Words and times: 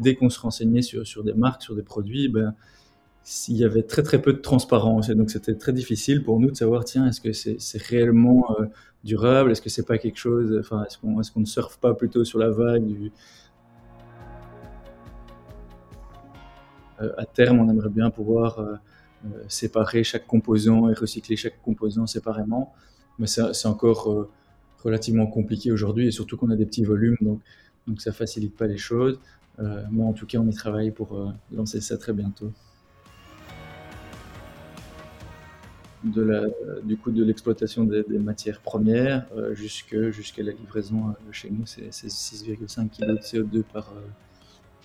dès 0.00 0.14
qu'on 0.14 0.30
se 0.30 0.40
renseignait 0.40 0.82
sur, 0.82 1.24
des 1.24 1.34
marques, 1.34 1.62
sur 1.62 1.74
des 1.74 1.82
produits, 1.82 2.28
ben, 2.28 2.54
il 3.48 3.56
y 3.56 3.64
avait 3.64 3.82
très 3.82 4.02
très 4.02 4.20
peu 4.20 4.32
de 4.32 4.38
transparence. 4.38 5.08
Et 5.08 5.14
donc 5.14 5.30
c'était 5.30 5.54
très 5.54 5.72
difficile 5.72 6.22
pour 6.22 6.40
nous 6.40 6.50
de 6.50 6.56
savoir, 6.56 6.84
tiens, 6.84 7.06
est-ce 7.06 7.20
que 7.20 7.32
c'est 7.32 7.82
réellement 7.82 8.56
euh, 8.58 8.66
durable? 9.04 9.52
Est-ce 9.52 9.62
que 9.62 9.70
c'est 9.70 9.86
pas 9.86 9.98
quelque 9.98 10.18
chose, 10.18 10.56
enfin, 10.58 10.84
est-ce 10.84 10.98
qu'on 10.98 11.20
est 11.20 11.32
qu'on 11.32 11.40
ne 11.40 11.46
surfe 11.46 11.78
pas 11.78 11.94
plutôt 11.94 12.24
sur 12.24 12.38
la 12.38 12.50
vague 12.50 12.84
du... 12.84 13.12
Euh, 17.00 17.12
à 17.16 17.24
terme, 17.24 17.60
on 17.60 17.68
aimerait 17.70 17.88
bien 17.88 18.10
pouvoir 18.10 18.58
euh, 18.58 18.76
séparer 19.48 20.02
chaque 20.04 20.26
composant 20.26 20.88
et 20.88 20.94
recycler 20.94 21.36
chaque 21.36 21.60
composant 21.62 22.06
séparément. 22.06 22.72
Mais 23.18 23.26
c'est 23.26 23.66
encore 23.66 24.28
relativement 24.82 25.26
compliqué 25.26 25.70
aujourd'hui 25.72 26.06
et 26.06 26.10
surtout 26.10 26.38
qu'on 26.38 26.48
a 26.48 26.56
des 26.56 26.64
petits 26.64 26.84
volumes, 26.84 27.16
donc, 27.20 27.40
donc 27.86 28.00
ça 28.00 28.12
facilite 28.12 28.56
pas 28.56 28.66
les 28.66 28.78
choses. 28.78 29.20
Mais 29.90 30.02
en 30.02 30.12
tout 30.12 30.26
cas, 30.26 30.38
on 30.38 30.48
y 30.48 30.54
travaille 30.54 30.90
pour 30.90 31.32
lancer 31.52 31.80
ça 31.80 31.98
très 31.98 32.12
bientôt. 32.12 32.52
du 36.02 36.96
coup 36.96 37.10
de 37.10 37.24
l'exploitation 37.24 37.84
des, 37.84 38.04
matières 38.18 38.60
premières 38.60 39.26
euh, 39.36 39.54
jusqu'à 39.54 40.42
la 40.42 40.52
livraison 40.52 41.10
euh, 41.10 41.32
chez 41.32 41.50
nous, 41.50 41.66
c'est 41.66 41.90
6,5 41.90 42.88
kg 42.88 43.06
de 43.06 43.18
CO2 43.18 43.62
par, 43.62 43.92
euh, 43.92 44.00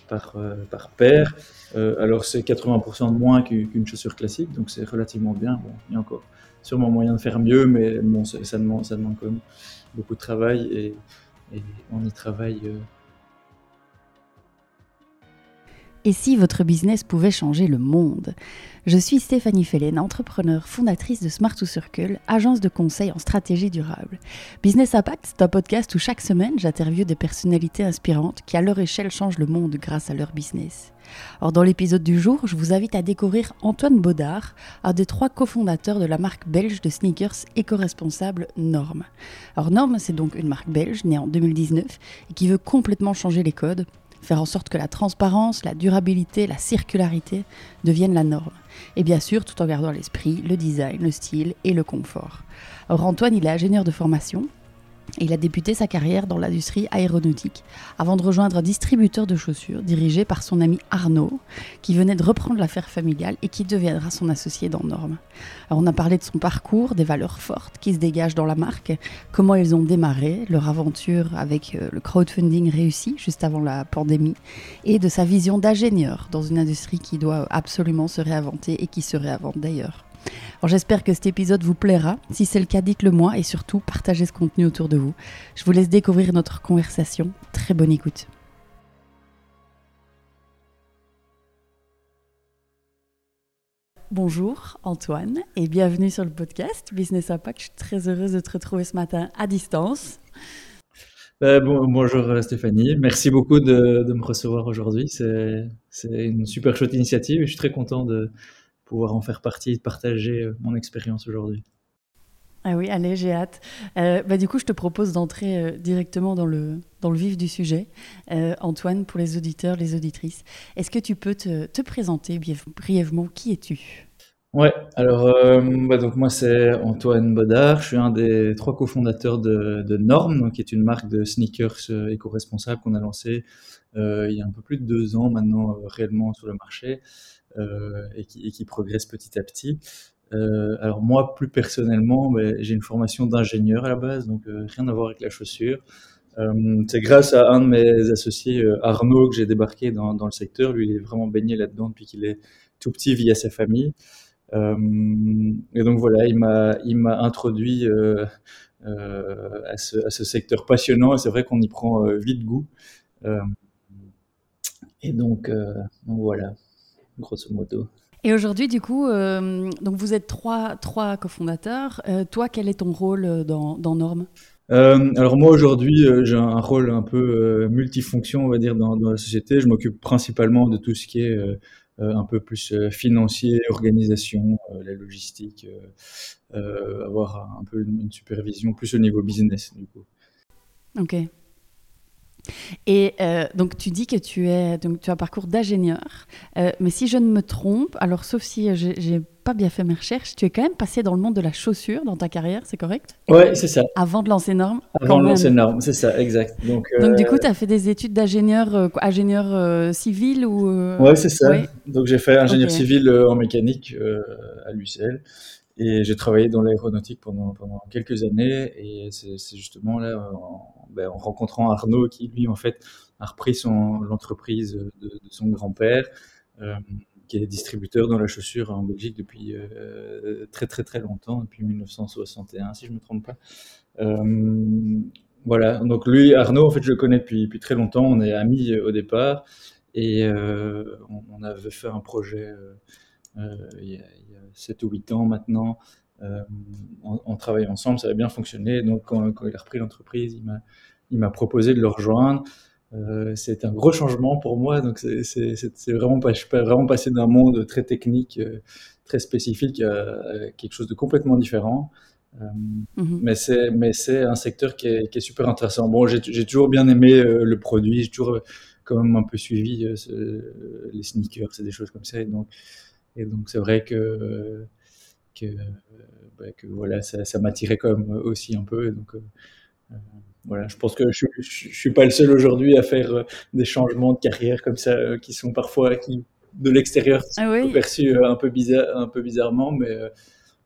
par, 0.08 0.36
par 0.70 0.90
paire. 0.90 1.34
alors 1.74 2.24
c'est 2.24 2.40
80% 2.40 3.12
de 3.12 3.18
moins 3.18 3.42
qu'une 3.42 3.86
chaussure 3.86 4.14
classique, 4.14 4.52
donc 4.52 4.70
c'est 4.70 4.84
relativement 4.84 5.32
bien. 5.32 5.54
Bon, 5.54 5.72
il 5.88 5.94
y 5.94 5.96
a 5.96 6.00
encore 6.00 6.22
sûrement 6.62 6.90
moyen 6.90 7.14
de 7.14 7.18
faire 7.18 7.38
mieux, 7.38 7.66
mais 7.66 7.98
bon, 7.98 8.24
ça, 8.24 8.58
demande, 8.58 8.84
ça 8.84 8.96
demande 8.96 9.16
quand 9.18 9.26
même 9.26 9.40
beaucoup 9.94 10.14
de 10.14 10.20
travail 10.20 10.68
et 10.72 10.94
on 11.92 12.04
y 12.04 12.12
travaille 12.12 12.60
Et 16.06 16.12
si 16.12 16.36
votre 16.36 16.62
business 16.62 17.02
pouvait 17.02 17.32
changer 17.32 17.66
le 17.66 17.78
monde? 17.78 18.36
Je 18.86 18.96
suis 18.96 19.18
Stéphanie 19.18 19.64
Fellen, 19.64 19.98
entrepreneur, 19.98 20.68
fondatrice 20.68 21.20
de 21.20 21.28
Smart 21.28 21.56
to 21.56 21.66
Circle, 21.66 22.20
agence 22.28 22.60
de 22.60 22.68
conseil 22.68 23.10
en 23.10 23.18
stratégie 23.18 23.72
durable. 23.72 24.20
Business 24.62 24.94
Impact, 24.94 25.24
c'est 25.24 25.42
un 25.42 25.48
podcast 25.48 25.92
où 25.96 25.98
chaque 25.98 26.20
semaine 26.20 26.60
j'interviewe 26.60 27.04
des 27.04 27.16
personnalités 27.16 27.82
inspirantes 27.82 28.42
qui 28.46 28.56
à 28.56 28.62
leur 28.62 28.78
échelle 28.78 29.10
changent 29.10 29.38
le 29.38 29.46
monde 29.46 29.78
grâce 29.80 30.08
à 30.08 30.14
leur 30.14 30.30
business. 30.30 30.92
Or, 31.40 31.50
dans 31.50 31.64
l'épisode 31.64 32.04
du 32.04 32.20
jour, 32.20 32.38
je 32.44 32.54
vous 32.54 32.72
invite 32.72 32.94
à 32.94 33.02
découvrir 33.02 33.52
Antoine 33.60 33.98
Baudard, 33.98 34.54
un 34.84 34.92
des 34.92 35.06
trois 35.06 35.28
cofondateurs 35.28 35.98
de 35.98 36.04
la 36.04 36.18
marque 36.18 36.46
belge 36.46 36.80
de 36.82 36.88
sneakers 36.88 37.46
éco-responsable 37.56 38.46
Norm. 38.56 39.02
Alors 39.56 39.72
Norm, 39.72 39.96
c'est 39.98 40.14
donc 40.14 40.36
une 40.36 40.46
marque 40.46 40.68
belge 40.68 41.04
née 41.04 41.18
en 41.18 41.26
2019 41.26 41.84
et 42.30 42.34
qui 42.34 42.46
veut 42.46 42.58
complètement 42.58 43.12
changer 43.12 43.42
les 43.42 43.50
codes 43.50 43.86
faire 44.22 44.40
en 44.40 44.46
sorte 44.46 44.68
que 44.68 44.78
la 44.78 44.88
transparence, 44.88 45.64
la 45.64 45.74
durabilité, 45.74 46.46
la 46.46 46.58
circularité 46.58 47.44
deviennent 47.84 48.14
la 48.14 48.24
norme. 48.24 48.50
Et 48.96 49.04
bien 49.04 49.20
sûr, 49.20 49.44
tout 49.44 49.60
en 49.62 49.66
gardant 49.66 49.90
l'esprit, 49.90 50.42
le 50.46 50.56
design, 50.56 50.98
le 51.00 51.10
style 51.10 51.54
et 51.64 51.72
le 51.72 51.84
confort. 51.84 52.42
Or, 52.88 53.04
Antoine, 53.04 53.34
il 53.34 53.46
est 53.46 53.50
ingénieur 53.50 53.84
de 53.84 53.90
formation 53.90 54.46
il 55.18 55.32
a 55.32 55.36
débuté 55.36 55.74
sa 55.74 55.86
carrière 55.86 56.26
dans 56.26 56.38
l'industrie 56.38 56.88
aéronautique 56.90 57.64
avant 57.98 58.16
de 58.16 58.22
rejoindre 58.22 58.58
un 58.58 58.62
distributeur 58.62 59.26
de 59.26 59.36
chaussures 59.36 59.82
dirigé 59.82 60.24
par 60.24 60.42
son 60.42 60.60
ami 60.60 60.78
Arnaud, 60.90 61.40
qui 61.82 61.94
venait 61.94 62.16
de 62.16 62.22
reprendre 62.22 62.60
l'affaire 62.60 62.88
familiale 62.88 63.36
et 63.42 63.48
qui 63.48 63.64
deviendra 63.64 64.10
son 64.10 64.28
associé 64.28 64.68
dans 64.68 64.82
Norme. 64.84 65.18
on 65.70 65.86
a 65.86 65.92
parlé 65.92 66.18
de 66.18 66.22
son 66.22 66.38
parcours, 66.38 66.94
des 66.94 67.04
valeurs 67.04 67.38
fortes 67.38 67.76
qui 67.80 67.94
se 67.94 67.98
dégagent 67.98 68.34
dans 68.34 68.44
la 68.44 68.54
marque, 68.54 68.98
comment 69.32 69.54
ils 69.54 69.74
ont 69.74 69.82
démarré, 69.82 70.44
leur 70.48 70.68
aventure 70.68 71.30
avec 71.36 71.74
euh, 71.74 71.88
le 71.92 72.00
crowdfunding 72.00 72.70
réussi 72.70 73.14
juste 73.18 73.44
avant 73.44 73.60
la 73.60 73.84
pandémie, 73.84 74.36
et 74.84 74.98
de 74.98 75.08
sa 75.08 75.24
vision 75.24 75.58
d'ingénieur 75.58 76.28
dans 76.30 76.42
une 76.42 76.58
industrie 76.58 76.98
qui 76.98 77.18
doit 77.18 77.46
absolument 77.50 78.08
se 78.08 78.20
réinventer 78.20 78.82
et 78.82 78.86
qui 78.86 79.02
se 79.02 79.16
réinvente 79.16 79.58
d'ailleurs. 79.58 80.05
Alors 80.60 80.68
j'espère 80.68 81.04
que 81.04 81.12
cet 81.12 81.26
épisode 81.26 81.62
vous 81.62 81.74
plaira. 81.74 82.18
Si 82.30 82.46
c'est 82.46 82.60
le 82.60 82.66
cas, 82.66 82.80
dites-le 82.80 83.10
moi 83.10 83.36
et 83.36 83.42
surtout 83.42 83.80
partagez 83.80 84.26
ce 84.26 84.32
contenu 84.32 84.64
autour 84.66 84.88
de 84.88 84.96
vous. 84.96 85.14
Je 85.54 85.64
vous 85.64 85.72
laisse 85.72 85.88
découvrir 85.88 86.32
notre 86.32 86.62
conversation. 86.62 87.30
Très 87.52 87.74
bonne 87.74 87.92
écoute. 87.92 88.26
Bonjour 94.12 94.78
Antoine 94.84 95.40
et 95.56 95.66
bienvenue 95.66 96.10
sur 96.10 96.24
le 96.24 96.30
podcast 96.30 96.94
Business 96.94 97.30
Impact. 97.30 97.58
Je 97.58 97.64
suis 97.64 97.74
très 97.76 98.08
heureuse 98.08 98.32
de 98.32 98.40
te 98.40 98.50
retrouver 98.50 98.84
ce 98.84 98.94
matin 98.94 99.28
à 99.36 99.46
distance. 99.46 100.20
Ben, 101.40 101.60
bonjour 101.62 102.42
Stéphanie, 102.42 102.96
merci 102.96 103.30
beaucoup 103.30 103.60
de, 103.60 104.04
de 104.04 104.12
me 104.14 104.24
recevoir 104.24 104.66
aujourd'hui. 104.68 105.08
C'est 105.08 105.68
une 106.04 106.46
super 106.46 106.76
chouette 106.76 106.94
initiative 106.94 107.42
et 107.42 107.46
je 107.46 107.50
suis 107.50 107.58
très 107.58 107.72
content 107.72 108.04
de, 108.04 108.30
pouvoir 108.86 109.14
en 109.14 109.20
faire 109.20 109.42
partie 109.42 109.72
et 109.72 109.78
partager 109.78 110.42
euh, 110.42 110.56
mon 110.60 110.74
expérience 110.74 111.28
aujourd'hui. 111.28 111.62
Ah 112.64 112.76
oui, 112.76 112.88
allez, 112.88 113.14
j'ai 113.14 113.32
hâte. 113.32 113.60
Euh, 113.96 114.22
bah, 114.22 114.38
du 114.38 114.48
coup, 114.48 114.58
je 114.58 114.64
te 114.64 114.72
propose 114.72 115.12
d'entrer 115.12 115.58
euh, 115.58 115.70
directement 115.72 116.34
dans 116.34 116.46
le, 116.46 116.80
dans 117.00 117.10
le 117.10 117.18
vif 117.18 117.36
du 117.36 117.46
sujet. 117.46 117.88
Antoine, 118.60 119.04
pour 119.04 119.20
les 119.20 119.36
auditeurs, 119.36 119.76
les 119.76 119.94
auditrices, 119.94 120.42
est-ce 120.74 120.90
que 120.90 120.98
tu 120.98 121.14
peux 121.14 121.34
te, 121.34 121.66
te 121.66 121.82
présenter 121.82 122.40
brièvement 122.74 123.26
Qui 123.26 123.52
es-tu? 123.52 124.08
Ouais, 124.52 124.72
alors 124.94 125.26
bah, 125.86 125.98
donc 125.98 126.16
moi 126.16 126.30
c'est 126.30 126.72
Antoine 126.72 127.34
Bodard, 127.34 127.82
je 127.82 127.88
suis 127.88 127.96
un 127.98 128.10
des 128.10 128.54
trois 128.56 128.74
cofondateurs 128.74 129.38
de, 129.38 129.82
de 129.82 129.96
Norm, 129.98 130.40
donc, 130.40 130.54
qui 130.54 130.62
est 130.62 130.72
une 130.72 130.82
marque 130.82 131.08
de 131.08 131.24
sneakers 131.24 131.90
éco-responsable 132.08 132.80
qu'on 132.80 132.94
a 132.94 133.00
lancée 133.00 133.44
il 133.94 134.32
y 134.32 134.40
a 134.40 134.46
un 134.46 134.50
peu 134.50 134.62
plus 134.62 134.78
de 134.78 134.86
deux 134.86 135.14
ans 135.14 135.28
maintenant 135.28 135.76
réellement 135.86 136.32
sur 136.32 136.46
le 136.46 136.54
marché. 136.54 137.00
Euh, 137.58 138.08
et 138.14 138.24
qui, 138.24 138.46
et, 138.60 138.64
progresse 138.64 139.06
petit 139.06 139.38
à 139.38 139.42
petit. 139.42 139.78
Euh, 140.34 140.76
alors 140.80 141.02
moi, 141.02 141.34
plus 141.34 141.48
personnellement, 141.48 142.30
ben, 142.30 142.56
j'ai 142.58 142.74
une 142.74 142.82
formation 142.82 143.26
d'ingénieur 143.26 143.84
à 143.84 143.88
la 143.88 143.96
base, 143.96 144.26
donc 144.26 144.46
euh, 144.46 144.66
rien 144.68 144.88
à 144.88 144.92
voir 144.92 145.06
avec 145.06 145.20
la 145.20 145.30
chaussure. 145.30 145.78
c'est 146.88 147.00
grâce 147.00 147.32
à 147.32 147.48
un 147.50 147.60
de 147.60 147.66
mes 147.66 148.10
associés, 148.10 148.62
Arnaud, 148.82 149.30
que 149.30 149.36
j'ai 149.36 149.46
débarqué 149.46 149.90
dans, 149.90 150.12
le 150.12 150.30
secteur. 150.30 150.72
Lui, 150.72 150.88
il 150.88 150.96
est 150.96 150.98
vraiment 150.98 151.28
baigné 151.28 151.56
là-dedans 151.56 151.88
depuis 151.88 152.06
qu'il 152.06 152.24
est 152.26 152.38
tout 152.80 152.90
petit 152.92 153.14
via 153.14 153.34
sa 153.34 153.48
famille. 153.50 153.94
et 154.52 155.82
donc 155.82 155.98
voilà, 155.98 156.26
il 156.26 156.36
m'a, 156.36 157.18
introduit 157.20 157.88
à, 158.84 159.76
ce, 159.78 160.24
secteur 160.24 160.66
passionnant. 160.66 161.14
Et 161.14 161.18
c'est 161.18 161.30
vrai 161.30 161.44
qu'on 161.44 161.60
y 161.62 161.68
prend 161.68 162.04
vite 162.16 162.44
goût. 162.44 162.66
et 165.02 165.12
donc 165.12 165.50
voilà 166.06 166.54
grosso 167.18 167.52
modo. 167.52 167.88
Et 168.24 168.32
aujourd'hui, 168.32 168.66
du 168.66 168.80
coup, 168.80 169.06
euh, 169.06 169.70
donc 169.82 169.94
vous 169.96 170.12
êtes 170.12 170.26
trois, 170.26 170.76
trois 170.76 171.16
cofondateurs. 171.16 172.02
Euh, 172.08 172.24
toi, 172.24 172.48
quel 172.48 172.68
est 172.68 172.80
ton 172.80 172.90
rôle 172.90 173.24
euh, 173.24 173.44
dans, 173.44 173.78
dans 173.78 173.94
Norme 173.94 174.26
alors 174.68 175.36
moi 175.36 175.52
aujourd'hui 175.52 176.08
j'ai 176.24 176.34
un 176.34 176.58
rôle 176.58 176.90
un 176.90 177.02
peu 177.02 177.68
multifonction 177.68 178.46
on 178.46 178.48
va 178.48 178.58
dire 178.58 178.74
dans, 178.74 178.96
dans 178.96 179.12
la 179.12 179.16
société. 179.16 179.60
Je 179.60 179.68
m'occupe 179.68 180.00
principalement 180.00 180.68
de 180.68 180.76
tout 180.76 180.92
ce 180.92 181.06
qui 181.06 181.20
est 181.20 181.38
un 182.00 182.24
peu 182.24 182.40
plus 182.40 182.74
financier, 182.90 183.60
organisation, 183.68 184.58
la 184.84 184.92
logistique, 184.94 185.68
avoir 186.52 187.56
un 187.60 187.64
peu 187.64 187.80
une, 187.80 188.00
une, 188.00 188.10
supervision 188.10 188.72
plus 188.72 188.92
au 188.94 188.98
niveau 188.98 189.22
business 189.22 189.72
du 189.76 189.86
coup. 189.86 190.04
Ok. 190.98 191.14
Et 192.86 193.14
euh, 193.20 193.46
donc 193.54 193.76
tu 193.76 193.90
dis 193.90 194.06
que 194.06 194.16
tu 194.16 194.48
es 194.48 194.78
donc 194.78 195.00
tu 195.00 195.10
as 195.10 195.12
un 195.12 195.16
parcours 195.16 195.46
d'ingénieur, 195.46 196.26
euh, 196.58 196.70
mais 196.80 196.90
si 196.90 197.06
je 197.06 197.18
ne 197.18 197.26
me 197.26 197.42
trompe, 197.42 197.96
alors 198.00 198.24
sauf 198.24 198.42
si 198.42 198.74
j'ai 198.74 199.20
pas 199.44 199.54
bien 199.54 199.70
fait 199.70 199.84
mes 199.84 199.94
recherches, 199.94 200.34
tu 200.34 200.44
es 200.44 200.50
quand 200.50 200.62
même 200.62 200.74
passé 200.74 201.04
dans 201.04 201.14
le 201.14 201.20
monde 201.20 201.34
de 201.34 201.40
la 201.40 201.52
chaussure 201.52 202.04
dans 202.04 202.16
ta 202.16 202.28
carrière, 202.28 202.62
c'est 202.64 202.76
correct? 202.76 203.14
Ouais, 203.28 203.54
c'est 203.54 203.68
ça. 203.68 203.82
Avant 203.94 204.24
de 204.24 204.28
lancer 204.28 204.54
Norme 204.54 204.80
Avant 205.00 205.20
de 205.20 205.24
lancer 205.24 205.50
Norme, 205.50 205.80
c'est 205.80 205.92
ça, 205.92 206.18
exact. 206.18 206.54
Donc, 206.66 206.88
donc 207.00 207.14
du 207.16 207.24
coup, 207.24 207.38
tu 207.38 207.46
as 207.46 207.54
fait 207.54 207.66
des 207.66 207.88
études 207.88 208.12
d'ingénieur 208.12 208.90
ingénieur 209.00 209.94
civil 209.94 210.44
ou 210.46 210.68
Ouais, 210.98 211.16
c'est 211.16 211.28
ça. 211.28 211.52
Donc 211.86 212.06
j'ai 212.06 212.18
fait 212.18 212.36
ingénieur 212.36 212.70
civil 212.70 213.08
en 213.08 213.36
mécanique 213.36 213.94
à 214.66 214.72
l'UCL. 214.72 215.22
Et 215.78 216.04
j'ai 216.04 216.16
travaillé 216.16 216.48
dans 216.48 216.62
l'aéronautique 216.62 217.20
pendant, 217.20 217.54
quelques 217.90 218.22
années. 218.22 218.72
Et 218.76 219.10
c'est 219.10 219.56
justement 219.56 219.98
là, 219.98 220.30
en, 220.32 220.88
ben, 220.90 221.08
en, 221.08 221.18
rencontrant 221.18 221.70
Arnaud, 221.70 222.08
qui 222.08 222.28
lui, 222.28 222.48
en 222.48 222.54
fait, 222.54 222.82
a 223.20 223.26
repris 223.26 223.58
l'entreprise 223.64 224.74
de, 224.74 224.92
de, 225.00 225.20
son 225.30 225.48
grand-père, 225.48 226.06
euh, 226.62 226.74
qui 227.28 227.38
est 227.38 227.46
distributeur 227.46 228.08
dans 228.08 228.18
la 228.18 228.26
chaussure 228.26 228.70
en 228.70 228.82
Belgique 228.82 229.16
depuis 229.16 229.54
euh, 229.54 230.46
très 230.52 230.66
très 230.66 230.84
très 230.84 231.00
longtemps, 231.00 231.40
depuis 231.40 231.64
1961, 231.64 232.72
si 232.72 232.86
je 232.86 232.90
ne 232.92 232.96
me 232.96 233.00
trompe 233.00 233.26
pas. 233.26 233.36
Euh, 234.00 235.00
voilà, 235.44 235.78
donc 235.78 236.06
lui, 236.06 236.34
Arnaud, 236.34 236.66
en 236.66 236.70
fait, 236.70 236.82
je 236.82 236.90
le 236.90 236.96
connais 236.96 237.18
depuis, 237.18 237.48
très 237.60 237.74
longtemps. 237.74 238.04
On 238.04 238.20
est 238.20 238.32
amis 238.32 238.74
au 238.78 238.92
départ. 238.92 239.44
Et 239.94 240.28
on, 240.28 241.42
avait 241.42 241.70
fait 241.70 241.88
un 241.88 242.00
projet 242.00 242.52
euh, 243.38 243.56
il 243.80 243.88
y, 243.90 243.96
a, 243.96 244.04
7 244.54 244.82
ou 244.82 244.90
8 244.90 245.12
ans 245.12 245.24
maintenant. 245.24 245.78
Euh, 246.22 246.40
on, 247.02 247.36
ensemble, 247.68 247.98
ça 247.98 248.08
a 248.08 248.14
bien 248.14 248.28
fonctionné. 248.28 248.82
Donc, 248.82 249.02
quand, 249.04 249.32
il 249.44 249.54
a 249.54 249.58
repris 249.58 249.78
l'entreprise, 249.78 250.40
il 251.10 251.18
m'a 251.18 251.30
proposé 251.30 251.74
de 251.74 251.80
le 251.80 251.88
rejoindre. 251.88 252.44
c'est 253.34 253.64
un 253.64 253.72
gros 253.72 253.92
changement 253.92 254.38
pour 254.38 254.56
moi. 254.56 254.80
Donc 254.80 254.98
c'est 254.98 255.92
vraiment 255.92 256.20
pas, 256.20 256.32
je 256.32 256.38
suis 256.38 256.48
vraiment 256.50 256.86
passé 256.86 257.10
d'un 257.10 257.26
monde 257.26 257.66
très 257.66 257.82
technique, 257.82 258.40
très 259.04 259.18
spécifique 259.18 259.82
à, 259.82 260.50
quelque 260.56 260.72
chose 260.72 260.86
de 260.86 260.94
complètement 260.94 261.36
différent. 261.36 261.90
Mmh 262.38 263.18
mais 263.22 263.34
c'est 263.34 263.70
mais 263.70 263.94
c'est 263.94 264.22
un 264.22 264.34
secteur 264.34 264.76
qui 264.76 264.88
est, 264.88 265.08
qui 265.08 265.18
est 265.18 265.22
super 265.22 265.48
intéressant. 265.48 265.88
Bon, 265.88 266.06
j'ai 266.06 266.46
toujours 266.46 266.68
bien 266.68 266.88
aimé 266.88 267.22
le 267.22 267.58
produit, 267.58 268.02
j'ai 268.04 268.10
toujours 268.10 268.40
quand 268.84 269.02
même 269.02 269.16
un 269.16 269.22
peu 269.22 269.36
suivi 269.36 269.86
les 270.92 271.02
sneakers, 271.02 271.52
c'est 271.52 271.64
des 271.64 271.70
choses 271.70 271.90
comme 271.90 272.04
ça. 272.04 272.20
Et 272.20 272.24
donc 272.24 272.48
et 273.16 273.24
donc 273.24 273.48
c'est 273.50 273.58
vrai 273.58 273.84
que 273.84 274.66
que, 275.34 275.46
bah, 276.38 276.46
que 276.56 276.66
voilà, 276.66 277.02
ça, 277.02 277.24
ça 277.24 277.38
m'attirait 277.38 277.76
quand 277.76 277.96
même 277.96 278.10
aussi 278.10 278.56
un 278.56 278.64
peu. 278.64 278.88
Et 278.88 278.90
donc 278.90 279.12
voilà, 280.44 280.68
je 280.68 280.76
pense 280.76 280.94
que 280.94 281.10
je, 281.10 281.26
je, 281.38 281.68
suis 281.68 281.90
pas 281.90 282.04
le 282.04 282.10
seul 282.10 282.30
aujourd'hui 282.30 282.76
à 282.78 282.82
faire 282.82 283.24
des 283.52 283.64
changements 283.64 284.12
de 284.12 284.18
carrière 284.18 284.62
comme 284.62 284.76
ça 284.76 285.18
qui 285.20 285.32
sont 285.32 285.52
parfois 285.52 285.96
qui 285.96 286.24
de 286.54 286.70
l'extérieur 286.70 287.22
ah 287.36 287.52
perçus 287.72 288.16
un 288.24 288.36
peu 288.36 288.48
bizarre, 288.48 288.96
un 288.96 289.08
peu 289.08 289.20
bizarrement, 289.20 289.72
mais 289.72 289.98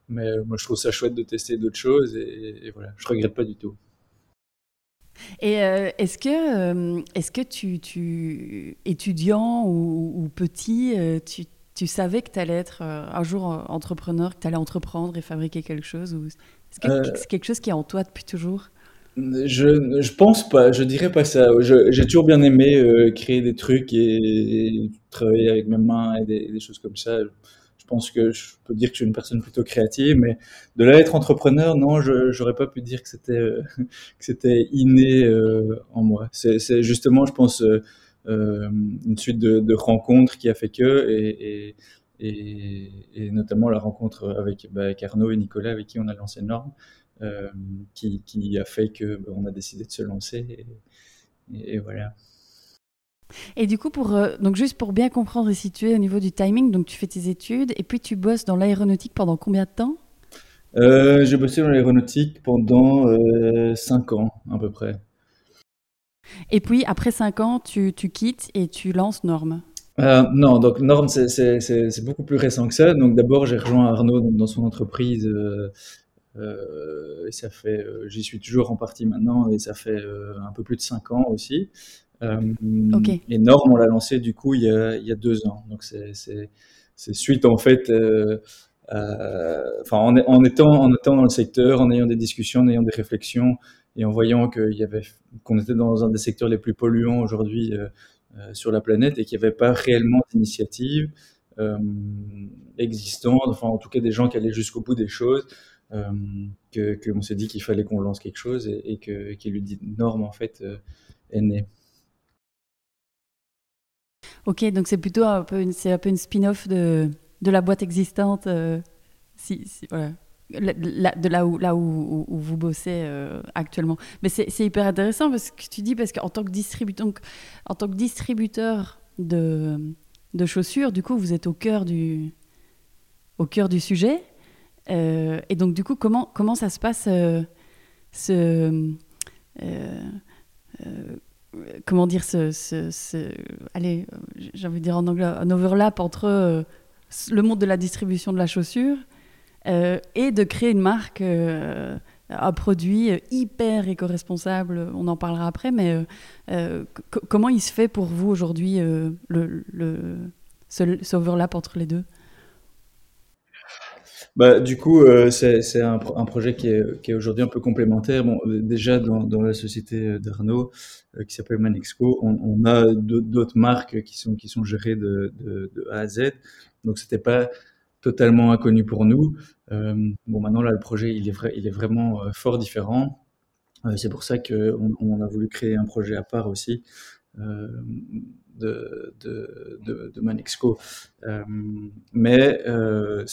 mais 0.09 0.31
moi 0.47 0.57
je 0.59 0.65
trouve 0.65 0.77
ça 0.77 0.91
chouette 0.91 1.15
de 1.15 1.23
tester 1.23 1.57
d'autres 1.57 1.79
choses 1.79 2.17
et, 2.17 2.71
voilà, 2.75 2.93
je 2.97 3.09
regrette 3.09 3.35
pas 3.35 3.45
du 3.45 3.57
tout. 3.57 3.75
Et 5.41 5.55
est-ce 5.55 6.19
que, 6.19 7.03
est-ce 7.15 7.31
que 7.31 7.43
tu, 7.43 7.79
tu 7.81 8.79
étudiant 8.85 9.65
ou, 9.67 10.25
ou 10.25 10.29
petit, 10.29 10.95
tu, 11.27 11.45
tu 11.81 11.87
savais 11.87 12.21
que 12.21 12.31
tu 12.31 12.39
allais 12.39 12.59
être 12.59 12.83
un 12.83 13.23
jour 13.23 13.65
entrepreneur, 13.71 14.35
que 14.35 14.41
tu 14.41 14.47
allais 14.47 14.59
entreprendre 14.59 15.17
et 15.17 15.23
fabriquer 15.23 15.63
quelque 15.63 15.87
chose 15.87 16.13
ou 16.13 16.27
Est-ce 16.27 16.79
que 16.79 17.17
c'est 17.17 17.27
quelque 17.27 17.47
chose 17.47 17.59
qui 17.59 17.71
est 17.71 17.73
en 17.73 17.85
toi 17.85 18.03
depuis 18.03 18.23
toujours? 18.23 18.69
Je, 19.17 20.03
je 20.03 20.13
pense 20.13 20.47
pas, 20.47 20.73
je 20.73 20.83
dirais 20.83 21.11
pas 21.11 21.25
ça. 21.25 21.49
J'ai 21.61 22.05
toujours 22.05 22.25
bien 22.25 22.43
aimé 22.43 22.77
euh, 22.77 23.13
créer 23.13 23.41
des 23.41 23.55
trucs 23.55 23.95
et, 23.95 24.91
travailler 25.11 25.49
avec 25.49 25.69
mes 25.69 25.79
mains 25.79 26.17
et 26.17 26.27
des, 26.27 26.61
choses 26.61 26.79
comme 26.79 26.97
ça. 26.97 27.19
Je 27.79 27.87
pense 27.87 28.11
que 28.11 28.31
je 28.31 28.57
peux 28.67 28.75
dire 28.75 28.91
que 28.91 28.97
je 28.97 28.99
suis 28.99 29.07
une 29.07 29.15
personne 29.15 29.41
plutôt 29.41 29.65
créative, 29.65 30.17
mais 30.17 30.37
de 30.77 30.85
là 30.85 30.99
être 30.99 31.15
entrepreneur, 31.15 31.77
non, 31.77 32.03
je 32.03 32.31
j'aurais 32.31 32.55
pas 32.55 32.67
pu 32.67 32.83
dire 32.83 33.03
que 33.03 33.09
c'était 33.09 33.33
euh, 33.33 33.63
que 33.79 34.25
c'était 34.27 34.69
inné 34.71 35.25
euh, 35.25 35.83
en 35.95 36.03
moi. 36.03 36.29
C'est 36.31 36.83
justement, 36.83 37.25
je 37.25 37.33
pense, 37.33 37.65
une 38.27 39.17
suite 39.17 39.39
de, 39.39 39.75
rencontres 39.75 40.39
qui 40.39 40.49
a 40.49 40.55
fait 40.55 40.69
que 40.69 41.09
et, 41.09 41.75
et, 42.21 42.93
et, 43.15 43.31
notamment 43.31 43.71
la 43.71 43.79
rencontre 43.79 44.31
avec, 44.39 44.69
bah, 44.71 44.85
avec 44.85 45.03
Arnaud 45.03 45.31
et 45.31 45.37
Nicolas 45.37 45.71
avec 45.71 45.87
qui 45.87 45.99
on 45.99 46.09
a 46.09 46.15
lancé 46.15 46.43
Norme. 46.43 46.73
Euh, 47.23 47.49
qui, 47.93 48.23
qui, 48.25 48.59
a 48.59 48.65
fait 48.65 48.89
que 48.89 49.17
ben, 49.17 49.35
on 49.37 49.45
a 49.45 49.51
décidé 49.51 49.85
de 49.85 49.91
se 49.91 50.03
lancer. 50.03 50.65
Et, 51.53 51.79
voilà. 51.79 52.15
Et 53.57 53.67
du 53.67 53.77
coup, 53.77 53.91
pour, 53.91 54.15
euh, 54.15 54.39
donc 54.41 54.57
juste 54.57 54.79
pour 54.79 54.95
bien 54.95 55.11
comprendre 55.11 55.51
et 55.51 55.55
situer 55.55 55.95
au 55.95 55.99
niveau 55.99 56.19
du 56.19 56.33
timing, 56.33 56.71
donc 56.71 56.87
tu 56.87 56.97
fais 56.97 57.07
tes 57.07 57.29
études 57.29 57.75
et 57.77 57.83
puis 57.83 58.01
tu 58.01 58.17
bosses 58.17 58.47
dans 58.47 58.57
l'aéronautique 58.57 59.13
pendant 59.13 59.37
combien 59.37 59.65
de 59.65 59.71
temps? 59.71 59.97
Euh, 60.77 61.27
J'ai 61.27 61.37
bossé 61.37 61.61
dans 61.61 61.69
l'aéronautique 61.69 62.43
pendant 62.43 63.05
5 63.75 64.13
ans 64.15 64.31
à 64.51 64.59
peu 64.59 64.71
près. 64.71 64.95
Et 66.51 66.61
puis 66.61 66.85
après 66.87 67.11
5 67.11 67.41
ans, 67.41 67.61
tu, 67.61 67.93
tu 67.93 68.11
quittes 68.11 68.51
et 68.55 68.69
tu 68.69 68.93
lances 68.93 69.25
Norme 69.25 69.63
non, 70.33 70.59
donc 70.61 70.81
Norme, 70.81 71.09
c'est 71.09 72.05
beaucoup 72.05 72.23
plus 72.23 72.37
récent 72.37 72.67
que 72.67 72.73
ça. 72.73 72.95
Donc 72.95 73.17
d'abord, 73.17 73.45
j'ai 73.45 73.59
rejoint 73.59 73.87
Arnaud 73.87 74.21
dans 74.33 74.47
son 74.47 74.65
entreprise 74.65 75.29
euh, 76.37 77.27
et 77.27 77.33
ça 77.33 77.51
fait, 77.51 77.85
euh, 77.85 78.09
j'y 78.09 78.23
suis 78.23 78.39
toujours 78.39 78.71
en 78.71 78.77
partie 78.77 79.05
maintenant 79.05 79.49
et 79.49 79.59
ça 79.59 79.75
fait 79.75 79.91
euh, 79.91 80.35
un 80.49 80.53
peu 80.53 80.63
plus 80.63 80.77
de 80.77 80.81
5 80.81 81.11
ans 81.13 81.25
aussi. 81.29 81.71
Okay. 82.23 83.23
Et 83.31 83.39
Norm, 83.39 83.73
on 83.73 83.77
l'a 83.77 83.87
lancé 83.87 84.21
du 84.21 84.35
coup 84.35 84.53
il 84.53 84.65
y 84.65 84.71
a, 84.71 84.97
il 84.97 85.07
y 85.07 85.13
a 85.13 85.15
deux 85.15 85.47
ans. 85.47 85.65
Donc 85.71 85.83
c'est 85.83 86.13
suite 87.15 87.47
en 87.47 87.57
fait 87.57 87.91
enfin, 88.91 89.97
en, 89.97 90.17
en, 90.19 90.45
étant, 90.45 90.83
en 90.83 90.93
étant 90.95 91.17
dans 91.17 91.23
le 91.23 91.31
secteur, 91.31 91.81
en 91.81 91.91
ayant 91.91 92.07
des 92.07 92.17
discussions, 92.17 92.61
en 92.61 92.69
ayant 92.69 92.83
des 92.83 92.95
réflexions 92.95 93.57
et 93.97 94.05
en 94.05 94.11
voyant 94.11 94.51
qu'on 95.45 95.59
était 95.59 95.75
dans 95.75 96.05
un 96.05 96.09
des 96.09 96.19
secteurs 96.19 96.49
les 96.49 96.59
plus 96.59 96.75
polluants 96.75 97.21
aujourd'hui 97.21 97.75
euh, 97.75 97.89
sur 98.55 98.71
la 98.71 98.81
planète 98.81 99.19
et 99.19 99.25
qu'il 99.25 99.39
n'y 99.39 99.45
avait 99.45 99.55
pas 99.55 99.73
réellement 99.73 100.21
d'initiative 100.33 101.11
euh, 101.59 101.79
existante, 102.79 103.43
enfin 103.47 103.67
en 103.67 103.79
tout 103.79 103.89
cas 103.89 104.01
des 104.01 104.13
gens 104.13 104.29
qui 104.29 104.37
allaient 104.37 104.53
jusqu'au 104.53 104.81
bout 104.81 104.95
des 104.95 105.09
choses, 105.09 105.47
euh, 105.93 106.13
que 106.73 106.95
qu'on 106.95 107.21
s'est 107.21 107.35
dit 107.35 107.49
qu'il 107.49 107.63
fallait 107.63 107.85
qu'on 107.85 108.01
lance 108.01 108.21
quelque 108.21 108.37
chose 108.37 108.69
et, 108.69 108.99
que 108.99 109.33
qui 109.33 109.51
lui 109.51 109.61
dit 109.61 109.79
norme 109.83 110.23
en 110.23 110.33
fait 110.33 110.61
euh, 110.63 110.77
est 111.31 111.41
né. 111.41 111.67
Ok, 114.47 114.65
donc 114.73 114.87
c'est 114.87 114.99
plutôt 114.99 115.25
un 115.25 115.43
peu 115.43 115.61
une, 115.61 115.73
c'est 115.73 115.91
un 115.91 115.99
peu 115.99 116.09
une 116.09 116.17
spin-off 116.17 116.69
de, 116.69 117.11
de 117.43 117.51
la 117.51 117.61
boîte 117.61 117.83
existante, 117.83 118.47
euh, 118.47 118.81
si, 119.37 119.65
voilà. 119.91 120.13
De 120.53 121.29
là 121.29 121.47
où, 121.47 121.59
là 121.59 121.75
où, 121.75 122.27
vous 122.29 122.57
bossez 122.57 123.09
actuellement. 123.55 123.97
Mais 124.23 124.29
c'est, 124.29 124.49
hyper 124.59 124.87
intéressant 124.87 125.31
parce 125.31 125.51
que 125.51 125.63
tu 125.71 125.83
dis, 125.83 125.95
parce 125.95 126.13
qu'en 126.13 126.29
tant 126.29 126.45
que 126.45 126.51
distributeur, 126.51 127.07
en 127.67 127.75
tant 127.75 127.89
que 127.89 127.95
distributeur 127.95 129.01
de, 129.19 129.95
de 130.35 130.47
chaussures, 130.47 130.93
du 130.93 131.03
coup, 131.03 131.17
vous 131.17 131.33
êtes 131.33 131.47
au 131.47 131.53
cœur 131.53 131.85
du, 131.85 132.33
au 133.39 133.47
cœur 133.47 133.69
du 133.69 133.81
sujet. 133.81 134.23
Euh, 134.91 135.41
et 135.49 135.57
donc, 135.57 135.75
du 135.75 135.85
coup, 135.85 135.97
comment, 135.97 136.31
comment 136.33 136.55
ça 136.55 136.71
se 136.71 136.79
passe 136.79 137.07
euh, 137.09 137.43
ce. 138.13 138.95
Euh, 139.63 140.11
comment 141.85 142.07
dire 142.07 142.23
ce, 142.23 142.51
ce, 142.53 143.33
allez 143.75 144.07
j'ai 144.55 144.69
envie 144.69 144.79
de 144.79 144.85
dire 144.85 144.97
en 144.97 145.07
anglais 145.07 145.25
un 145.25 145.51
overlap 145.51 145.99
entre 146.01 146.65
le 147.31 147.43
monde 147.43 147.59
de 147.59 147.67
la 147.67 147.77
distribution 147.77 148.33
de 148.33 148.39
la 148.39 148.47
chaussure 148.47 148.97
et 149.67 150.31
de 150.33 150.45
créer 150.45 150.71
une 150.71 150.81
marque 150.81 151.23
un 152.33 152.53
produit 152.53 153.11
hyper 153.31 153.89
éco-responsable 153.89 154.91
on 154.95 155.07
en 155.09 155.17
parlera 155.17 155.47
après 155.47 155.71
mais 155.71 156.07
comment 157.29 157.49
il 157.49 157.61
se 157.61 157.73
fait 157.73 157.89
pour 157.89 158.07
vous 158.07 158.29
aujourd'hui 158.29 158.79
le, 158.79 159.17
le, 159.29 160.17
ce 160.69 161.17
overlap 161.17 161.55
entre 161.55 161.79
les 161.79 161.87
deux? 161.87 162.05
Bah, 164.37 164.61
du 164.61 164.77
coup, 164.77 165.03
euh, 165.03 165.31
c'est 165.31 165.81
un, 165.81 165.99
projet 165.99 166.55
qui 166.55 166.69
est, 166.69 167.15
aujourd'hui 167.15 167.43
un 167.43 167.49
peu 167.49 167.61
complémentaire. 167.61 168.25
Bon, 168.25 168.39
euh, 168.47 168.61
déjà 168.63 168.99
dans, 169.01 169.43
la 169.43 169.53
société 169.53 170.19
d'Arnaud, 170.19 170.71
euh, 171.17 171.25
qui 171.25 171.35
s'appelle 171.35 171.59
Manexco, 171.59 172.19
on, 172.23 172.65
a 172.65 172.87
d'autres 172.95 173.59
marques 173.59 174.03
qui 174.03 174.19
sont 174.19 174.37
qui 174.37 174.49
sont 174.49 174.65
gérées 174.65 174.95
de, 174.95 175.33
de, 175.41 175.71
de 175.75 175.89
A 175.91 176.01
à 176.01 176.07
Z. 176.07 176.33
Donc 176.85 176.99
c'était 176.99 177.19
pas 177.19 177.51
totalement 178.01 178.53
inconnu 178.53 178.85
pour 178.85 179.05
nous. 179.05 179.37
Euh, 179.73 179.95
bon, 180.27 180.41
maintenant 180.41 180.63
là, 180.63 180.73
le 180.73 180.79
projet 180.79 181.15
il 181.15 181.29
est 181.29 181.71
vraiment 181.71 182.21
fort 182.33 182.59
différent. 182.59 183.27
c'est 183.97 184.09
pour 184.09 184.23
ça 184.23 184.39
qu'on 184.39 184.93
on 185.01 185.21
a 185.23 185.27
voulu 185.27 185.49
créer 185.49 185.77
un 185.77 185.85
projet 185.85 186.17
à 186.17 186.23
part 186.23 186.49
aussi. 186.49 186.83
Euh, 187.39 187.69
de, 188.61 189.15
de, 190.15 190.21
Manexco. 190.21 190.79
Euh, 191.25 191.43
mais 192.13 192.61
euh, 192.67 193.25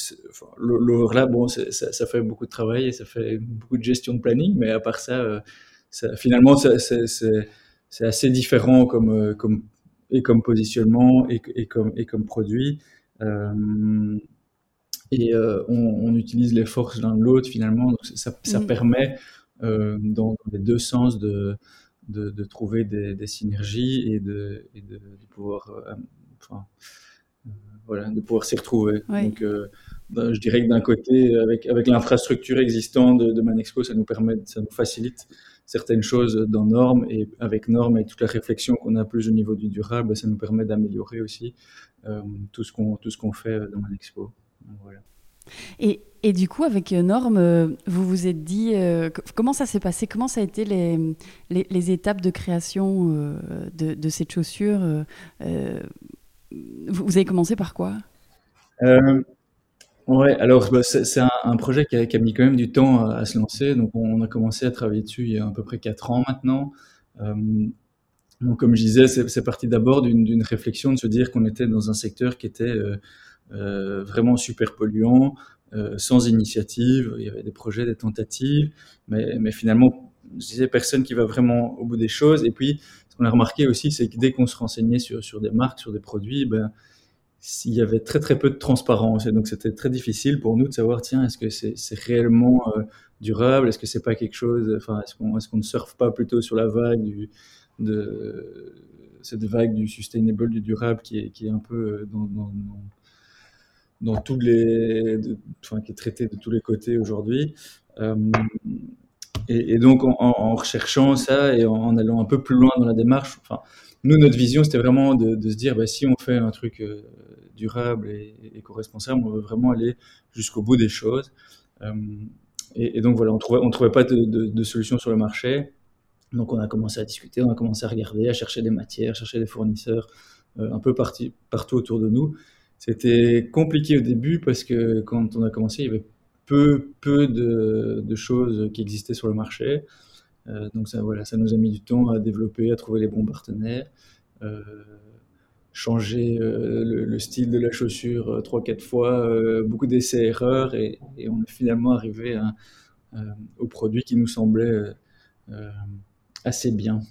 l'overlap, 0.58 1.30
bon, 1.32 1.48
ça, 1.48 2.06
fait 2.06 2.22
beaucoup 2.22 2.46
de 2.46 2.50
travail 2.50 2.88
et 2.88 2.92
ça 2.92 3.06
fait 3.06 3.38
beaucoup 3.38 3.78
de 3.78 3.84
gestion 3.84 4.14
de 4.14 4.22
planning, 4.22 4.56
mais 4.58 4.72
à 4.72 4.80
part 4.80 5.00
ça, 5.00 5.20
euh, 5.20 5.40
finalement, 6.16 6.56
c'est 6.56 8.06
assez 8.06 8.30
différent 8.30 8.86
comme, 8.86 9.10
euh, 9.10 9.36
et 10.10 10.22
comme 10.22 10.42
positionnement 10.42 11.28
et 11.30 11.66
comme 11.68 12.26
produit. 12.26 12.80
Euh, 15.14 15.18
et 15.18 15.34
euh, 15.34 15.64
on, 15.68 15.76
on, 15.76 16.16
utilise 16.16 16.54
les 16.54 16.66
forces 16.66 17.02
l'un 17.02 17.16
de 17.16 17.22
l'autre 17.22 17.50
finalement, 17.50 17.90
donc 17.92 18.06
ça, 18.06 18.38
ça 18.44 18.60
mmh. 18.60 18.68
permet 18.68 19.18
dans, 19.62 19.98
dans, 20.00 20.38
les 20.52 20.60
deux 20.60 20.78
sens 20.78 21.18
de, 21.18 21.58
de, 22.08 22.30
de 22.30 22.44
trouver 22.44 22.84
des, 22.84 23.16
des, 23.16 23.28
synergies 23.28 24.12
et 24.12 24.20
de, 24.20 24.68
et 24.76 24.82
de, 24.82 25.00
pouvoir, 25.30 25.70
euh, 25.70 25.94
enfin, 26.42 26.66
euh, 27.46 27.50
voilà, 27.86 28.10
de 28.10 28.22
pouvoir 28.22 28.46
s'y 28.46 28.56
retrouver. 28.56 29.04
Donc, 29.10 29.42
euh, 29.42 29.68
ben, 30.10 30.34
je 30.34 30.40
dirais 30.40 30.64
que 30.64 30.70
d'un 30.70 30.82
côté, 30.82 31.36
avec, 31.38 31.66
avec 31.68 31.88
l'infrastructure 31.88 32.60
existante 32.60 33.20
de, 33.20 33.42
Manexpo, 33.42 33.84
ça 33.84 33.94
nous 33.94 34.06
permet, 34.06 34.36
ça 34.46 34.62
nous 34.62 34.72
facilite 34.72 35.28
certaines 35.66 36.02
choses 36.02 36.36
dans 36.48 36.66
Normes 36.66 37.06
et 37.10 37.30
avec 37.40 37.68
Normes 37.68 37.98
et 37.98 38.06
toute 38.06 38.22
la 38.22 38.28
réflexion 38.28 38.76
qu'on 38.76 38.96
a 38.96 39.04
plus 39.04 39.28
au 39.28 39.32
niveau 39.32 39.56
du 39.56 39.68
durable, 39.68 40.16
ça 40.16 40.28
nous 40.28 40.38
permet 40.38 40.64
d'améliorer 40.64 41.20
aussi 41.20 41.56
euh, 42.06 42.22
tout 42.54 42.64
ce 42.64 42.72
qu'on 42.72 42.96
tout 42.96 43.10
ce 43.10 43.18
qu'on 43.18 43.34
fait 43.34 43.60
dans 43.72 43.82
Manexpo. 43.82 44.32
Voilà. 44.84 45.00
Et, 45.80 46.02
et, 46.24 46.34
du 46.34 46.48
coup, 46.48 46.64
avec 46.64 46.92
euh, 46.92 47.02
Norme, 47.02 47.38
euh, 47.38 47.68
vous 47.86 48.08
vous 48.08 48.28
êtes 48.28 48.44
dit, 48.44 48.72
euh, 48.76 49.10
comment 49.36 49.54
ça 49.54 49.66
s'est 49.66 49.80
passé? 49.80 50.08
Comment 50.08 50.28
ça 50.28 50.42
a 50.42 50.44
été 50.44 50.66
les, 50.66 50.98
les, 51.50 51.68
les 51.70 51.92
étapes 51.92 52.22
de 52.22 52.30
création 52.30 53.12
euh, 53.12 53.70
de, 53.74 53.94
de, 53.94 54.10
cette 54.10 54.32
chaussure 54.32 54.80
euh, 55.42 55.80
Vous 56.88 57.18
avez 57.18 57.26
commencé 57.26 57.56
par 57.56 57.74
quoi? 57.74 57.94
Ouais, 60.08 60.34
alors 60.40 60.72
bah, 60.72 60.84
c'est 60.84 61.20
un, 61.20 61.30
un, 61.44 61.58
projet 61.58 61.86
qui 61.86 61.98
a, 61.98 62.06
qui 62.06 62.16
a, 62.16 62.20
mis 62.20 62.34
quand 62.34 62.46
même 62.46 62.56
du 62.56 62.72
temps 62.72 63.06
à, 63.06 63.18
à, 63.18 63.26
se 63.26 63.38
lancer. 63.38 63.76
Donc 63.76 63.92
on 63.94 64.22
a 64.22 64.28
commencé 64.28 64.66
à 64.66 64.72
travailler 64.72 65.02
dessus 65.02 65.24
il 65.24 65.34
y 65.34 65.38
a 65.38 65.46
à 65.46 65.52
peu 65.52 65.64
près 65.64 65.80
4 65.80 66.12
ans 66.12 66.24
maintenant. 66.28 66.72
Donc, 68.40 68.60
comme 68.60 68.76
je 68.76 68.84
disais, 68.84 69.08
c'est 69.08 69.44
parti 69.44 69.68
d'abord 69.68 70.04
d'une 70.04 70.44
réflexion 70.44 70.94
de 70.94 70.98
se 71.00 71.08
dire 71.08 71.32
qu'on 71.32 71.46
était 71.46 71.66
dans 71.66 71.90
un 71.90 71.94
secteur 71.94 72.38
qui 72.38 72.46
était 72.46 72.72
vraiment 73.50 74.38
super 74.38 74.76
polluant, 74.76 75.36
sans 75.98 76.28
initiative. 76.28 77.14
Il 77.18 77.26
y 77.26 77.30
avait 77.30 77.44
des 77.44 77.52
projets, 77.52 77.86
des 77.86 77.96
tentatives, 77.96 78.72
mais, 79.08 79.52
finalement, 79.52 80.14
je 80.34 80.46
disais 80.46 80.68
personne 80.68 81.04
qui 81.04 81.14
va 81.14 81.26
vraiment 81.26 81.80
au 81.80 81.86
bout 81.86 81.98
des 81.98 82.08
choses. 82.08 82.44
Et 82.46 82.52
puis, 82.52 82.82
ce 83.10 83.16
qu'on 83.16 83.26
a 83.26 83.30
remarqué 83.30 83.68
aussi, 83.68 83.92
c'est 83.92 84.10
que 84.10 84.18
dès 84.18 84.32
qu'on 84.32 84.48
se 84.48 84.58
renseignait 84.58 85.00
sur, 85.00 85.42
des 85.42 85.52
marques, 85.52 85.80
sur 85.80 85.92
des 85.94 86.00
produits, 86.00 86.46
ben, 86.46 86.72
il 87.66 87.74
y 87.74 87.82
avait 87.82 88.00
très 88.00 88.20
très 88.20 88.38
peu 88.38 88.50
de 88.50 88.56
transparence. 88.56 89.26
Et 89.26 89.32
donc, 89.32 89.48
c'était 89.48 89.72
très 89.72 89.90
difficile 89.90 90.40
pour 90.40 90.58
nous 90.58 90.68
de 90.68 90.74
savoir, 90.74 91.02
tiens, 91.02 91.24
est-ce 91.24 91.38
que 91.38 91.50
c'est 91.50 92.00
réellement 92.00 92.74
durable? 93.22 93.70
Est-ce 93.70 93.80
que 93.80 93.88
c'est 93.88 94.04
pas 94.04 94.16
quelque 94.16 94.36
chose, 94.36 94.74
enfin, 94.76 95.02
est-ce 95.02 95.16
qu'on 95.50 95.58
ne 95.58 95.62
surfe 95.62 95.96
pas 95.96 96.12
plutôt 96.12 96.42
sur 96.42 96.56
la 96.56 96.68
vague 96.68 97.04
du, 97.04 97.30
de 97.80 98.74
cette 99.22 99.44
vague 99.44 99.74
du 99.74 99.88
sustainable, 99.88 100.50
du 100.50 100.62
durable 100.62 101.02
qui 101.04 101.18
est, 101.20 101.50
un 101.50 101.60
peu 101.60 101.76
euh, 101.76 102.06
dans, 102.06 102.52
dans, 104.02 104.22
tous 104.22 104.40
les, 104.40 105.20
enfin, 105.64 105.82
qui 105.82 105.92
est 105.92 105.96
traité 105.96 106.28
de 106.28 106.36
tous 106.36 106.52
les 106.52 106.62
côtés 106.62 106.98
aujourd'hui. 106.98 107.56
Euh, 108.00 108.16
et, 109.50 109.78
donc, 109.80 110.04
en, 110.04 110.56
recherchant 110.56 111.16
ça 111.16 111.56
et 111.56 111.66
en, 111.66 111.96
allant 111.98 112.22
un 112.22 112.26
peu 112.26 112.44
plus 112.44 112.56
loin 112.56 112.72
dans 112.78 112.86
la 112.86 112.94
démarche, 112.94 113.40
enfin, 113.42 113.62
nous, 114.04 114.18
notre 114.18 114.38
vision, 114.38 114.64
c'était 114.64 114.78
vraiment 114.78 115.16
de, 115.16 115.50
se 115.50 115.56
dire, 115.56 115.76
bah, 115.76 115.88
si 115.88 116.06
on 116.06 116.16
fait 116.20 116.38
un 116.38 116.52
truc 116.52 116.82
euh, 116.82 117.04
durable 117.56 118.10
et 118.10 118.36
éco-responsable, 118.56 119.22
on 119.26 119.32
veut 119.32 119.42
vraiment 119.42 119.72
aller 119.72 119.96
jusqu'au 120.32 120.62
bout 120.62 120.76
des 120.78 120.90
choses. 120.90 121.32
et, 122.76 123.02
donc, 123.02 123.16
voilà, 123.16 123.32
on 123.32 123.38
trouvait, 123.38 123.60
on 123.64 123.70
trouvait 123.70 123.92
pas 123.92 124.04
de, 124.04 124.26
de, 124.26 124.64
solution 124.64 124.98
sur 124.98 125.12
le 125.12 125.18
marché. 125.18 125.74
Donc 126.34 126.52
on 126.52 126.60
a 126.60 126.68
commencé 126.68 127.00
à 127.00 127.06
discuter, 127.06 127.42
on 127.42 127.50
a 127.50 127.56
commencé 127.56 127.86
à 127.86 127.90
regarder, 127.90 128.28
à 128.28 128.34
chercher 128.34 128.62
des 128.62 128.70
matières, 128.70 129.16
chercher 129.16 129.40
des 129.40 129.46
fournisseurs 129.46 130.08
euh, 130.60 130.74
un 130.74 130.80
peu 130.80 130.94
partout 130.94 131.76
autour 131.76 132.00
de 132.00 132.10
nous. 132.10 132.36
C'était 132.78 133.50
compliqué 133.52 133.98
au 133.98 134.02
début 134.02 134.40
parce 134.40 134.64
que 134.64 135.02
quand 135.02 135.36
on 135.36 135.44
a 135.44 135.50
commencé, 135.50 135.84
il 135.84 135.86
y 135.86 135.90
avait 135.90 136.06
peu, 136.46 136.92
peu 137.02 137.28
de, 137.28 138.16
choses 138.16 138.72
qui 138.74 138.82
existaient 138.82 139.14
sur 139.14 139.28
le 139.28 139.34
marché. 139.34 139.86
Euh, 140.48 140.70
donc 140.74 140.88
ça, 140.88 141.02
voilà, 141.02 141.26
ça 141.26 141.38
nous 141.38 141.54
a 141.54 141.58
mis 141.58 141.72
du 141.72 141.82
temps 141.82 142.10
à 142.10 142.20
développer, 142.20 142.72
à 142.72 142.76
trouver 142.76 143.02
les 143.02 143.08
bons 143.08 143.26
partenaires, 143.26 143.88
euh, 144.42 144.64
changer 145.74 146.40
euh, 146.40 146.84
le, 146.86 147.06
le, 147.06 147.20
style 147.20 147.52
de 147.52 147.60
la 147.60 147.72
chaussure 147.72 148.42
trois, 148.44 148.64
quatre 148.64 148.82
fois, 148.82 149.30
beaucoup 149.66 149.88
d'essais-erreurs 149.88 150.74
et, 150.76 151.00
et, 151.18 151.30
on 151.30 151.42
est 151.44 151.52
finalement 151.52 151.92
arrivé 151.92 152.40
au 153.58 153.68
produit 153.68 154.04
qui 154.04 154.16
nous 154.16 154.28
semblait 154.28 154.94
assez 156.46 156.72
bien. 156.72 157.02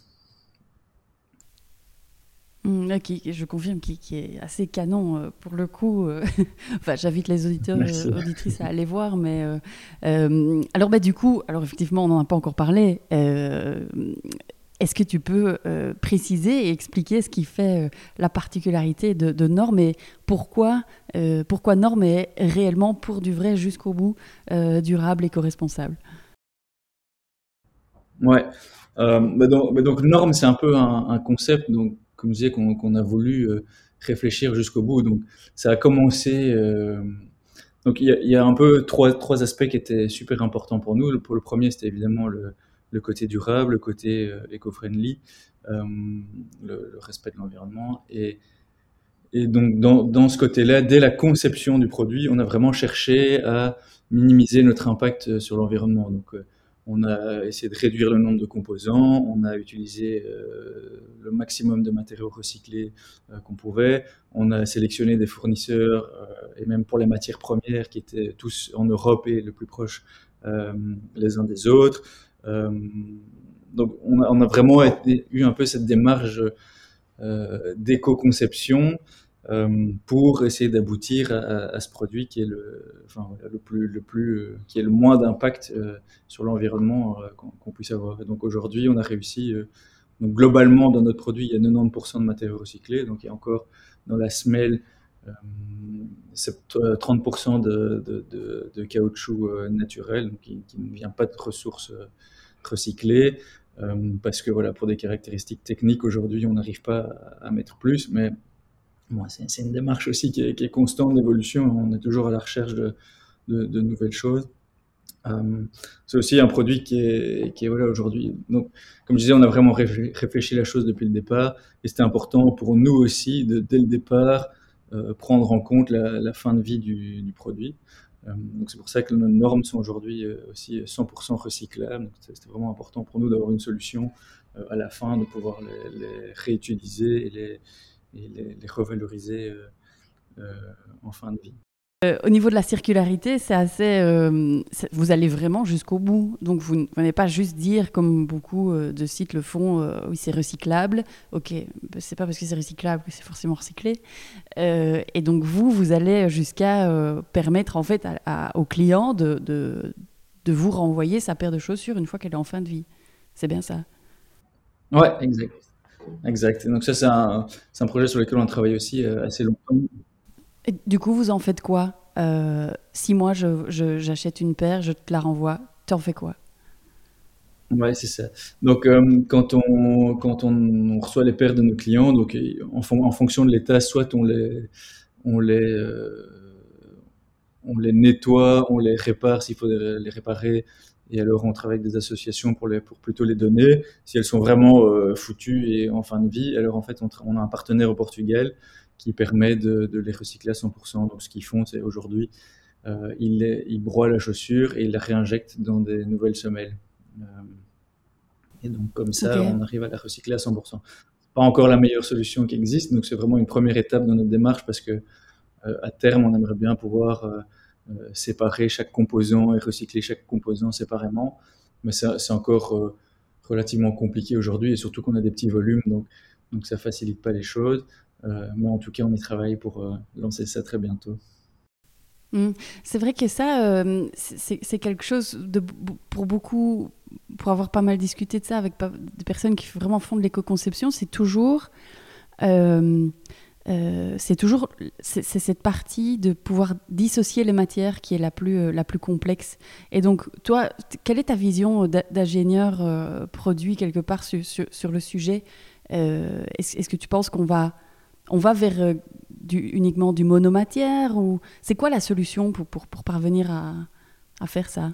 Mmh, 2.67 2.99
je 3.27 3.45
confirme, 3.45 3.79
qui, 3.79 3.97
qui, 3.97 4.17
est 4.17 4.41
assez 4.41 4.67
canon 4.67 5.17
euh, 5.17 5.31
pour 5.41 5.55
le 5.55 5.69
coup. 5.69 6.09
Euh, 6.09 6.25
enfin, 6.77 6.97
j'invite 6.97 7.29
les 7.29 7.47
auditeurs, 7.47 7.81
et 7.81 8.07
euh, 8.07 8.19
auditrices 8.19 8.61
à 8.61 8.67
aller 8.67 8.85
voir. 8.85 9.17
Mais 9.17 9.45
alors, 10.03 10.91
bah, 10.91 10.99
du 10.99 11.15
coup, 11.15 11.43
alors 11.47 11.63
effectivement, 11.63 12.05
on 12.05 12.09
n'en 12.09 12.19
a 12.19 12.25
pas 12.25 12.35
encore 12.35 12.55
parlé. 12.55 13.01
Est-ce 14.79 14.95
que 14.95 15.05
tu 15.05 15.21
peux 15.21 15.59
préciser 16.01 16.67
et 16.67 16.71
expliquer 16.71 17.23
ce 17.23 17.31
qui 17.31 17.45
fait 17.45 17.91
la 18.19 18.29
particularité 18.29 19.15
de, 19.15 19.31
de 19.31 19.47
Norme 19.47 19.79
et 19.79 19.95
pourquoi, 20.27 20.83
pourquoi 21.49 21.77
Norme 21.77 22.03
est 22.03 22.31
réellement 22.37 22.95
pour 22.95 23.21
du 23.21 23.33
vrai 23.33 23.57
jusqu'au 23.57 23.95
bout 23.95 24.17
durable 24.51 25.25
et 25.25 25.31
co-responsable? 25.31 25.97
Ouais. 28.21 28.45
Euh, 28.99 29.21
bah 29.21 29.47
donc, 29.47 29.75
bah 29.75 29.83
donc, 29.83 30.03
norme, 30.03 30.33
c'est 30.33 30.47
un 30.47 30.55
peu 30.55 30.75
un, 30.75 31.09
un, 31.11 31.19
concept, 31.19 31.71
donc, 31.71 31.97
comme 32.17 32.31
je 32.31 32.35
disais, 32.35 32.51
qu'on 32.51 32.95
a 32.95 33.03
voulu 33.03 33.49
euh, 33.49 33.65
réfléchir 34.01 34.55
jusqu'au 34.55 34.83
bout. 34.83 35.03
Donc, 35.03 35.21
ça 35.55 35.71
a 35.71 35.77
commencé. 35.77 36.53
Euh, 36.53 37.03
donc, 37.85 38.01
il 38.01 38.09
y, 38.09 38.35
a, 38.35 38.45
un 38.45 38.55
peu 38.55 38.85
trois, 38.85 39.17
trois 39.17 39.43
aspects 39.43 39.69
qui 39.69 39.77
étaient 39.77 40.09
super 40.09 40.43
importants 40.43 40.81
pour 40.81 40.97
nous. 40.97 41.11
Le, 41.11 41.21
pour 41.21 41.35
le 41.35 41.41
premier, 41.41 41.71
c'était 41.71 41.87
évidemment 41.87 42.27
le, 42.27 42.55
le, 42.91 43.01
côté 43.01 43.29
durable, 43.29 43.75
le 43.75 43.79
côté 43.79 44.29
euh, 44.29 44.41
éco-friendly, 44.51 45.21
le, 45.69 45.85
le, 46.65 46.99
respect 47.01 47.31
de 47.31 47.37
l'environnement. 47.37 48.05
Et, 48.11 48.39
et 49.33 49.47
donc, 49.47 49.79
dans, 49.79 50.03
dans 50.03 50.29
ce 50.29 50.39
côté-là, 50.39 50.83
dès 50.83 50.99
la 50.99 51.11
conception 51.11 51.79
du 51.79 51.87
produit, 51.87 52.29
on 52.29 52.39
a 52.39 52.45
vraiment 52.45 52.73
cherché 52.73 53.43
à 53.45 53.79
minimiser 54.11 54.63
notre 54.63 54.89
impact 54.89 55.39
sur 55.39 55.57
l'environnement. 55.57 56.11
Donc, 56.11 56.35
on 56.87 57.03
a 57.03 57.45
essayé 57.45 57.69
de 57.69 57.77
réduire 57.77 58.11
le 58.11 58.19
nombre 58.19 58.39
de 58.39 58.47
composants, 58.47 59.25
on 59.27 59.43
a 59.43 59.57
utilisé 59.57 60.25
euh, 60.25 61.01
le 61.21 61.33
maximum 61.33 61.83
de 61.83 61.91
matériaux 61.91 62.29
recyclés 62.29 62.93
euh, 63.31 63.41
qu'on 63.41 63.55
pouvait, 63.55 64.05
on 64.33 64.53
a 64.53 64.65
sélectionné 64.67 65.17
des 65.17 65.27
fournisseurs 65.27 66.09
euh, 66.15 66.63
et 66.63 66.65
même 66.65 66.85
pour 66.85 66.99
les 66.99 67.07
matières 67.07 67.41
premières 67.41 67.89
qui 67.89 67.99
étaient 67.99 68.35
tous 68.39 68.71
en 68.75 68.85
Europe 68.85 69.27
et 69.27 69.41
le 69.41 69.53
plus 69.53 69.67
proche 69.67 70.05
les 71.17 71.39
uns 71.39 71.45
des 71.45 71.67
autres. 71.67 72.03
Donc 72.45 73.99
on 74.05 74.41
a, 74.41 74.47
vraiment 74.47 74.85
eu 75.33 75.43
un 75.43 75.51
peu 75.51 75.67
cette 75.67 75.87
démarche 75.87 76.41
d'éco-conception 77.77 78.97
pour 80.07 80.45
essayer 80.45 80.69
d'aboutir 80.71 81.33
à, 81.33 81.79
ce 81.81 81.89
produit 81.89 82.27
qui 82.27 82.43
est 82.43 82.47
le, 82.47 83.05
enfin, 83.05 83.29
le 83.51 83.59
plus, 83.59 83.87
le 83.87 84.01
plus, 84.01 84.39
euh, 84.39 84.59
qui 84.67 84.79
est 84.81 84.83
le 84.83 84.91
moins 84.91 85.19
d'impact 85.19 85.73
euh, 85.77 85.97
sur 86.27 86.43
l'environnement 86.43 87.19
qu'on 87.37 87.71
puisse 87.71 87.93
avoir. 87.93 88.21
Et 88.21 88.25
donc 88.25 88.43
aujourd'hui, 88.43 88.89
on 88.89 88.97
a 88.97 89.03
réussi. 89.03 89.55
donc 90.21 90.33
globalement, 90.33 90.91
dans 90.91 91.03
notre 91.03 91.19
produit, 91.19 91.47
il 91.47 91.53
y 91.53 91.57
a 91.57 91.71
90% 91.71 92.19
de 92.21 92.25
matériaux 92.25 92.59
recyclés. 92.59 93.05
Donc 93.05 93.23
il 93.23 93.27
y 93.27 93.29
a 93.29 93.35
encore 93.35 93.69
dans 94.07 94.17
la 94.17 94.31
semelle 94.31 94.83
euh, 95.29 95.33
30% 96.35 97.61
de, 97.63 98.85
caoutchouc 98.85 99.69
naturel, 99.71 100.33
qui, 100.43 100.63
qui, 100.67 100.81
ne 100.81 100.93
vient 100.93 101.11
pas 101.11 101.27
de 101.27 101.37
ressources 101.39 101.93
recyclées. 102.65 103.39
Euh, 103.81 104.15
parce 104.23 104.41
que 104.43 104.51
voilà, 104.51 104.73
pour 104.73 104.87
des 104.87 104.97
caractéristiques 104.97 105.63
techniques, 105.63 106.05
aujourd'hui, 106.05 106.47
on 106.47 106.55
n'arrive 106.55 106.83
pas 106.83 107.01
à 107.41 107.51
mettre 107.51 107.77
plus, 107.79 108.11
mais 108.11 108.33
C'est 109.29 109.63
une 109.63 109.73
démarche 109.73 110.09
aussi 110.09 110.33
qui 110.33 110.43
est, 110.43 110.71
constante 110.71 111.15
d'évolution. 111.15 111.65
On 111.65 111.93
est 111.95 112.01
toujours 112.01 112.29
à 112.29 112.31
la 112.31 112.39
recherche 112.39 112.75
de, 112.75 112.95
nouvelles 113.49 114.13
choses. 114.13 114.49
Euh, 115.27 115.65
c'est 116.07 116.19
aussi 116.19 116.39
un 116.39 116.47
produit 116.47 116.85
qui 116.85 117.01
est, 117.01 117.69
aujourd'hui. 117.69 118.33
Donc, 118.49 118.71
comme 119.07 119.17
je 119.17 119.23
disais, 119.23 119.33
on 119.33 119.43
a 119.43 119.47
vraiment 119.47 119.73
réfléchi 119.73 120.55
la 120.55 120.65
chose 120.65 120.85
depuis 120.85 121.05
le 121.05 121.13
départ, 121.13 121.57
et 121.85 121.89
c'était 121.89 122.03
important 122.03 122.51
pour 122.51 122.77
nous 122.77 122.95
aussi 122.95 123.45
de 123.45 123.61
dès 123.61 123.79
le 123.79 123.87
départ 123.87 124.49
euh, 124.93 125.15
prendre 125.15 125.51
en 125.51 125.61
compte 125.61 125.91
la, 125.91 126.33
fin 126.33 126.55
de 126.55 126.63
vie 126.63 126.79
du, 126.79 127.23
du 127.23 127.33
produit. 127.33 127.75
Euh, 128.29 128.33
donc 128.37 128.71
c'est 128.71 128.79
pour 128.79 128.89
ça 128.89 129.03
que 129.03 129.15
nos 129.15 129.27
normes 129.27 129.65
sont 129.65 129.79
aujourd'hui 129.79 130.25
euh, 130.25 130.47
aussi 130.51 130.81
100% 130.81 131.35
recyclables. 131.35 132.09
C'était 132.21 132.49
vraiment 132.49 132.71
important 132.71 133.03
pour 133.03 133.19
nous 133.19 133.29
d'avoir 133.29 133.51
une 133.51 133.59
solution 133.59 134.13
à 134.71 134.77
la 134.77 134.89
fin, 134.89 135.19
de 135.19 135.25
pouvoir 135.25 135.61
les, 135.61 135.99
les 135.99 136.33
réutiliser 136.35 137.27
et 137.27 137.31
les 137.31 137.61
et 138.15 138.29
les, 138.29 138.55
les 138.55 138.67
revaloriser 138.67 139.51
euh, 139.51 139.67
euh, 140.39 140.53
en 141.03 141.13
fin 141.13 141.33
de 141.33 141.39
vie. 141.41 141.55
Euh, 142.05 142.19
au 142.25 142.29
niveau 142.29 142.51
de 142.51 142.55
la 142.55 142.63
circularité, 142.63 143.39
c'est 143.39 143.55
assez. 143.55 144.01
Euh, 144.01 144.63
vous 144.93 145.13
allez 145.13 145.29
vraiment 145.29 145.65
jusqu'au 145.65 145.99
bout. 145.99 146.37
Donc, 146.43 146.61
vous 146.61 146.89
n'allez 146.95 147.13
pas 147.13 147.27
juste 147.27 147.57
dire, 147.57 147.91
comme 147.91 148.27
beaucoup 148.27 148.75
de 148.75 149.07
sites 149.07 149.33
le 149.33 149.41
font, 149.41 149.81
euh, 149.81 149.99
oui, 150.09 150.17
c'est 150.17 150.31
recyclable. 150.31 151.05
Ok, 151.33 151.55
c'est 151.99 152.15
pas 152.15 152.27
parce 152.27 152.39
que 152.39 152.45
c'est 152.45 152.55
recyclable 152.55 153.03
que 153.03 153.11
c'est 153.11 153.23
forcément 153.23 153.55
recyclé. 153.55 154.03
et 154.59 155.23
donc, 155.23 155.43
vous, 155.43 155.71
vous 155.71 155.93
allez 155.93 156.29
jusqu'à 156.29 157.23
permettre 157.33 157.79
en 157.79 157.83
fait 157.83 158.05
à, 158.05 158.21
à, 158.27 158.57
au 158.59 158.67
client 158.67 159.15
de, 159.15 159.39
de, 159.39 159.95
de, 160.45 160.53
vous 160.53 160.71
renvoyer 160.71 161.19
sa 161.19 161.35
paire 161.35 161.51
de 161.51 161.59
chaussures 161.59 161.97
une 161.97 162.07
fois 162.07 162.19
qu'elle 162.19 162.33
est 162.33 162.37
en 162.37 162.45
fin 162.45 162.61
de 162.61 162.69
vie. 162.69 162.85
C'est 163.35 163.49
bien 163.49 163.63
ça? 163.63 163.85
Ouais, 164.93 165.13
exact. 165.23 165.66
Exact. 166.25 166.67
donc 166.67 166.85
ça, 166.85 166.95
c'est 166.95 167.07
un, 167.07 167.47
un, 167.81 167.87
projet 167.87 168.07
sur 168.07 168.19
lequel 168.19 168.39
on 168.39 168.47
travaille 168.47 168.75
aussi 168.75 169.05
euh, 169.05 169.25
assez 169.25 169.45
longtemps. 169.45 169.77
Et 170.67 170.75
du 170.87 170.99
coup, 170.99 171.15
vous 171.15 171.31
en 171.31 171.39
faites 171.39 171.61
quoi 171.61 171.95
euh, 172.19 172.71
Si 172.93 173.15
moi, 173.15 173.33
j'achète 173.35 174.41
une 174.41 174.55
paire, 174.55 174.83
je 174.83 174.93
te 174.93 175.13
la 175.13 175.21
renvoie, 175.21 175.61
tu 175.87 175.95
en 175.95 175.99
fais 175.99 176.13
quoi? 176.13 176.35
Ouais, 177.71 177.95
c'est 177.95 178.07
ça. 178.07 178.25
Donc, 178.63 178.87
euh, 178.87 179.23
quand, 179.29 179.55
on, 179.55 180.15
quand 180.17 180.45
on, 180.45 181.01
reçoit 181.01 181.25
les 181.25 181.33
paires 181.33 181.55
de 181.55 181.63
nos 181.63 181.75
clients, 181.75 182.13
donc 182.13 182.37
en, 182.73 182.81
en 182.81 183.11
fonction 183.11 183.45
de 183.45 183.51
l'état, 183.51 183.81
soit 183.81 184.15
on 184.15 184.23
les, 184.23 184.69
on 185.25 185.41
les, 185.41 185.61
euh, 185.61 186.47
on 187.65 187.79
les 187.79 187.93
nettoie, 187.93 188.71
on 188.71 188.79
les 188.79 188.95
répare 188.95 189.43
s'il 189.43 189.57
faut 189.57 189.67
les 189.67 190.11
réparer, 190.11 190.65
et 191.11 191.21
alors 191.21 191.45
on 191.45 191.53
travaille 191.53 191.77
avec 191.77 191.87
des 191.87 191.97
associations 191.97 192.55
pour, 192.55 192.69
les, 192.69 192.81
pour 192.81 192.99
plutôt 192.99 193.25
les 193.25 193.35
donner. 193.35 193.85
Si 194.05 194.19
elles 194.19 194.25
sont 194.25 194.39
vraiment 194.39 194.87
euh, 194.87 195.15
foutues 195.15 195.71
et 195.71 195.91
en 195.91 196.03
fin 196.03 196.21
de 196.21 196.29
vie, 196.29 196.57
alors 196.57 196.77
en 196.77 196.83
fait 196.83 197.03
on, 197.03 197.09
on, 197.25 197.37
a 197.37 197.41
un 197.41 197.47
partenaire 197.47 197.91
au 197.91 197.95
Portugal 197.95 198.55
qui 198.99 199.13
permet 199.13 199.57
de, 199.57 199.87
de 199.87 199.99
les 199.99 200.13
recycler 200.13 200.51
à 200.51 200.55
100%. 200.55 201.09
Donc 201.09 201.23
ce 201.23 201.29
qu'ils 201.29 201.45
font, 201.45 201.65
c'est 201.65 201.81
aujourd'hui, 201.81 202.31
euh, 202.87 203.15
ils, 203.21 203.65
ils, 203.69 203.83
broient 203.83 204.09
la 204.09 204.19
chaussure 204.19 204.77
et 204.77 204.85
ils 204.85 204.91
la 204.91 204.99
réinjectent 204.99 205.61
dans 205.61 205.81
des 205.81 206.05
nouvelles 206.07 206.37
semelles. 206.37 206.77
Euh, 207.21 207.25
et 208.63 208.69
donc 208.69 208.93
comme 208.93 209.13
ça, 209.13 209.41
okay. 209.41 209.53
on 209.55 209.61
arrive 209.61 209.85
à 209.85 209.89
la 209.89 209.99
recycler 209.99 210.35
à 210.35 210.39
100%. 210.39 210.81
pas 211.35 211.43
encore 211.43 211.69
la 211.69 211.77
meilleure 211.77 212.05
solution 212.05 212.47
qui 212.47 212.57
existe. 212.57 212.93
Donc 212.93 213.05
c'est 213.05 213.17
vraiment 213.17 213.39
une 213.39 213.47
première 213.47 213.77
étape 213.77 214.07
dans 214.07 214.15
notre 214.15 214.31
démarche 214.31 214.67
parce 214.67 214.81
que 214.81 215.03
à 215.83 215.91
terme, 215.91 216.25
on 216.25 216.33
aimerait 216.33 216.55
bien 216.55 216.77
pouvoir 216.77 217.29
séparer 218.13 218.69
chaque 218.69 218.93
composant 218.93 219.55
et 219.55 219.59
recycler 219.59 220.03
chaque 220.03 220.27
composant 220.27 220.73
séparément. 220.73 221.39
Mais 221.85 221.93
c'est 221.93 222.33
encore 222.33 222.95
relativement 223.45 223.93
compliqué 223.93 224.37
aujourd'hui 224.37 224.73
et 224.73 224.77
surtout 224.77 225.03
qu'on 225.03 225.15
a 225.15 225.21
des 225.21 225.31
petits 225.31 225.49
volumes, 225.49 225.83
donc, 225.87 226.07
donc 226.53 226.67
ça 226.67 226.77
facilite 226.77 227.23
pas 227.23 227.33
les 227.33 227.43
choses. 227.43 227.87
mais 228.25 228.69
en 228.69 228.79
tout 228.79 228.91
cas, 228.91 229.05
on 229.05 229.13
y 229.13 229.19
travaille 229.19 229.57
pour 229.57 229.99
lancer 230.17 230.47
ça 230.47 230.63
très 230.63 230.79
bientôt. 230.79 231.19
Mmh. 232.33 232.51
C'est 232.83 232.99
vrai 232.99 233.13
que 233.13 233.29
ça, 233.29 233.65
euh, 233.65 234.09
c'est 234.15 234.79
quelque 234.79 235.05
chose 235.05 235.39
pour 236.11 236.27
beaucoup, 236.27 236.91
pour 237.39 237.53
avoir 237.53 237.71
pas 237.71 237.83
mal 237.83 237.99
discuté 237.99 238.41
de 238.41 238.45
ça 238.45 238.59
avec 238.59 238.75
des 238.81 239.25
personnes 239.25 239.55
qui 239.55 239.67
vraiment 239.69 240.01
font 240.01 240.17
de 240.17 240.23
l'éco-conception, 240.23 240.91
c'est 240.91 241.07
toujours, 241.07 241.71
euh, 243.69 243.73
euh, 243.73 244.15
c'est 244.19 244.37
toujours, 244.37 244.69
c'est 245.01 245.23
cette 245.23 245.63
partie 245.63 246.19
de 246.19 246.33
pouvoir 246.33 246.75
dissocier 246.89 247.45
les 247.45 247.53
matières 247.53 248.01
qui 248.01 248.15
est 248.15 248.19
la 248.19 248.31
plus, 248.31 248.73
la 248.73 248.85
plus 248.85 248.99
complexe. 248.99 249.59
Et 249.93 250.01
donc, 250.01 250.29
toi, 250.43 250.71
quelle 251.05 251.19
est 251.19 251.25
ta 251.25 251.35
vision 251.35 251.89
d'ingénieur 252.11 253.29
produit 253.33 253.77
quelque 253.77 254.01
part 254.01 254.25
sur, 254.25 254.45
sur, 254.45 254.91
le 254.91 255.01
sujet? 255.01 255.45
Est-ce 255.91 256.89
que 256.89 256.97
tu 256.97 257.09
penses 257.09 257.31
qu'on 257.31 257.45
va 257.45 257.75
on 258.31 258.39
va 258.39 258.53
vers 258.53 258.81
euh, 258.81 258.95
uniquement 259.53 260.13
du 260.13 260.25
monomatière 260.25 261.17
ou 261.17 261.41
c'est 261.63 261.75
quoi 261.75 261.91
la 261.91 262.01
solution 262.01 262.53
pour, 262.53 262.67
pour, 262.67 263.05
parvenir 263.05 263.51
à, 263.51 263.75
à, 264.41 264.47
faire 264.47 264.69
ça? 264.69 264.93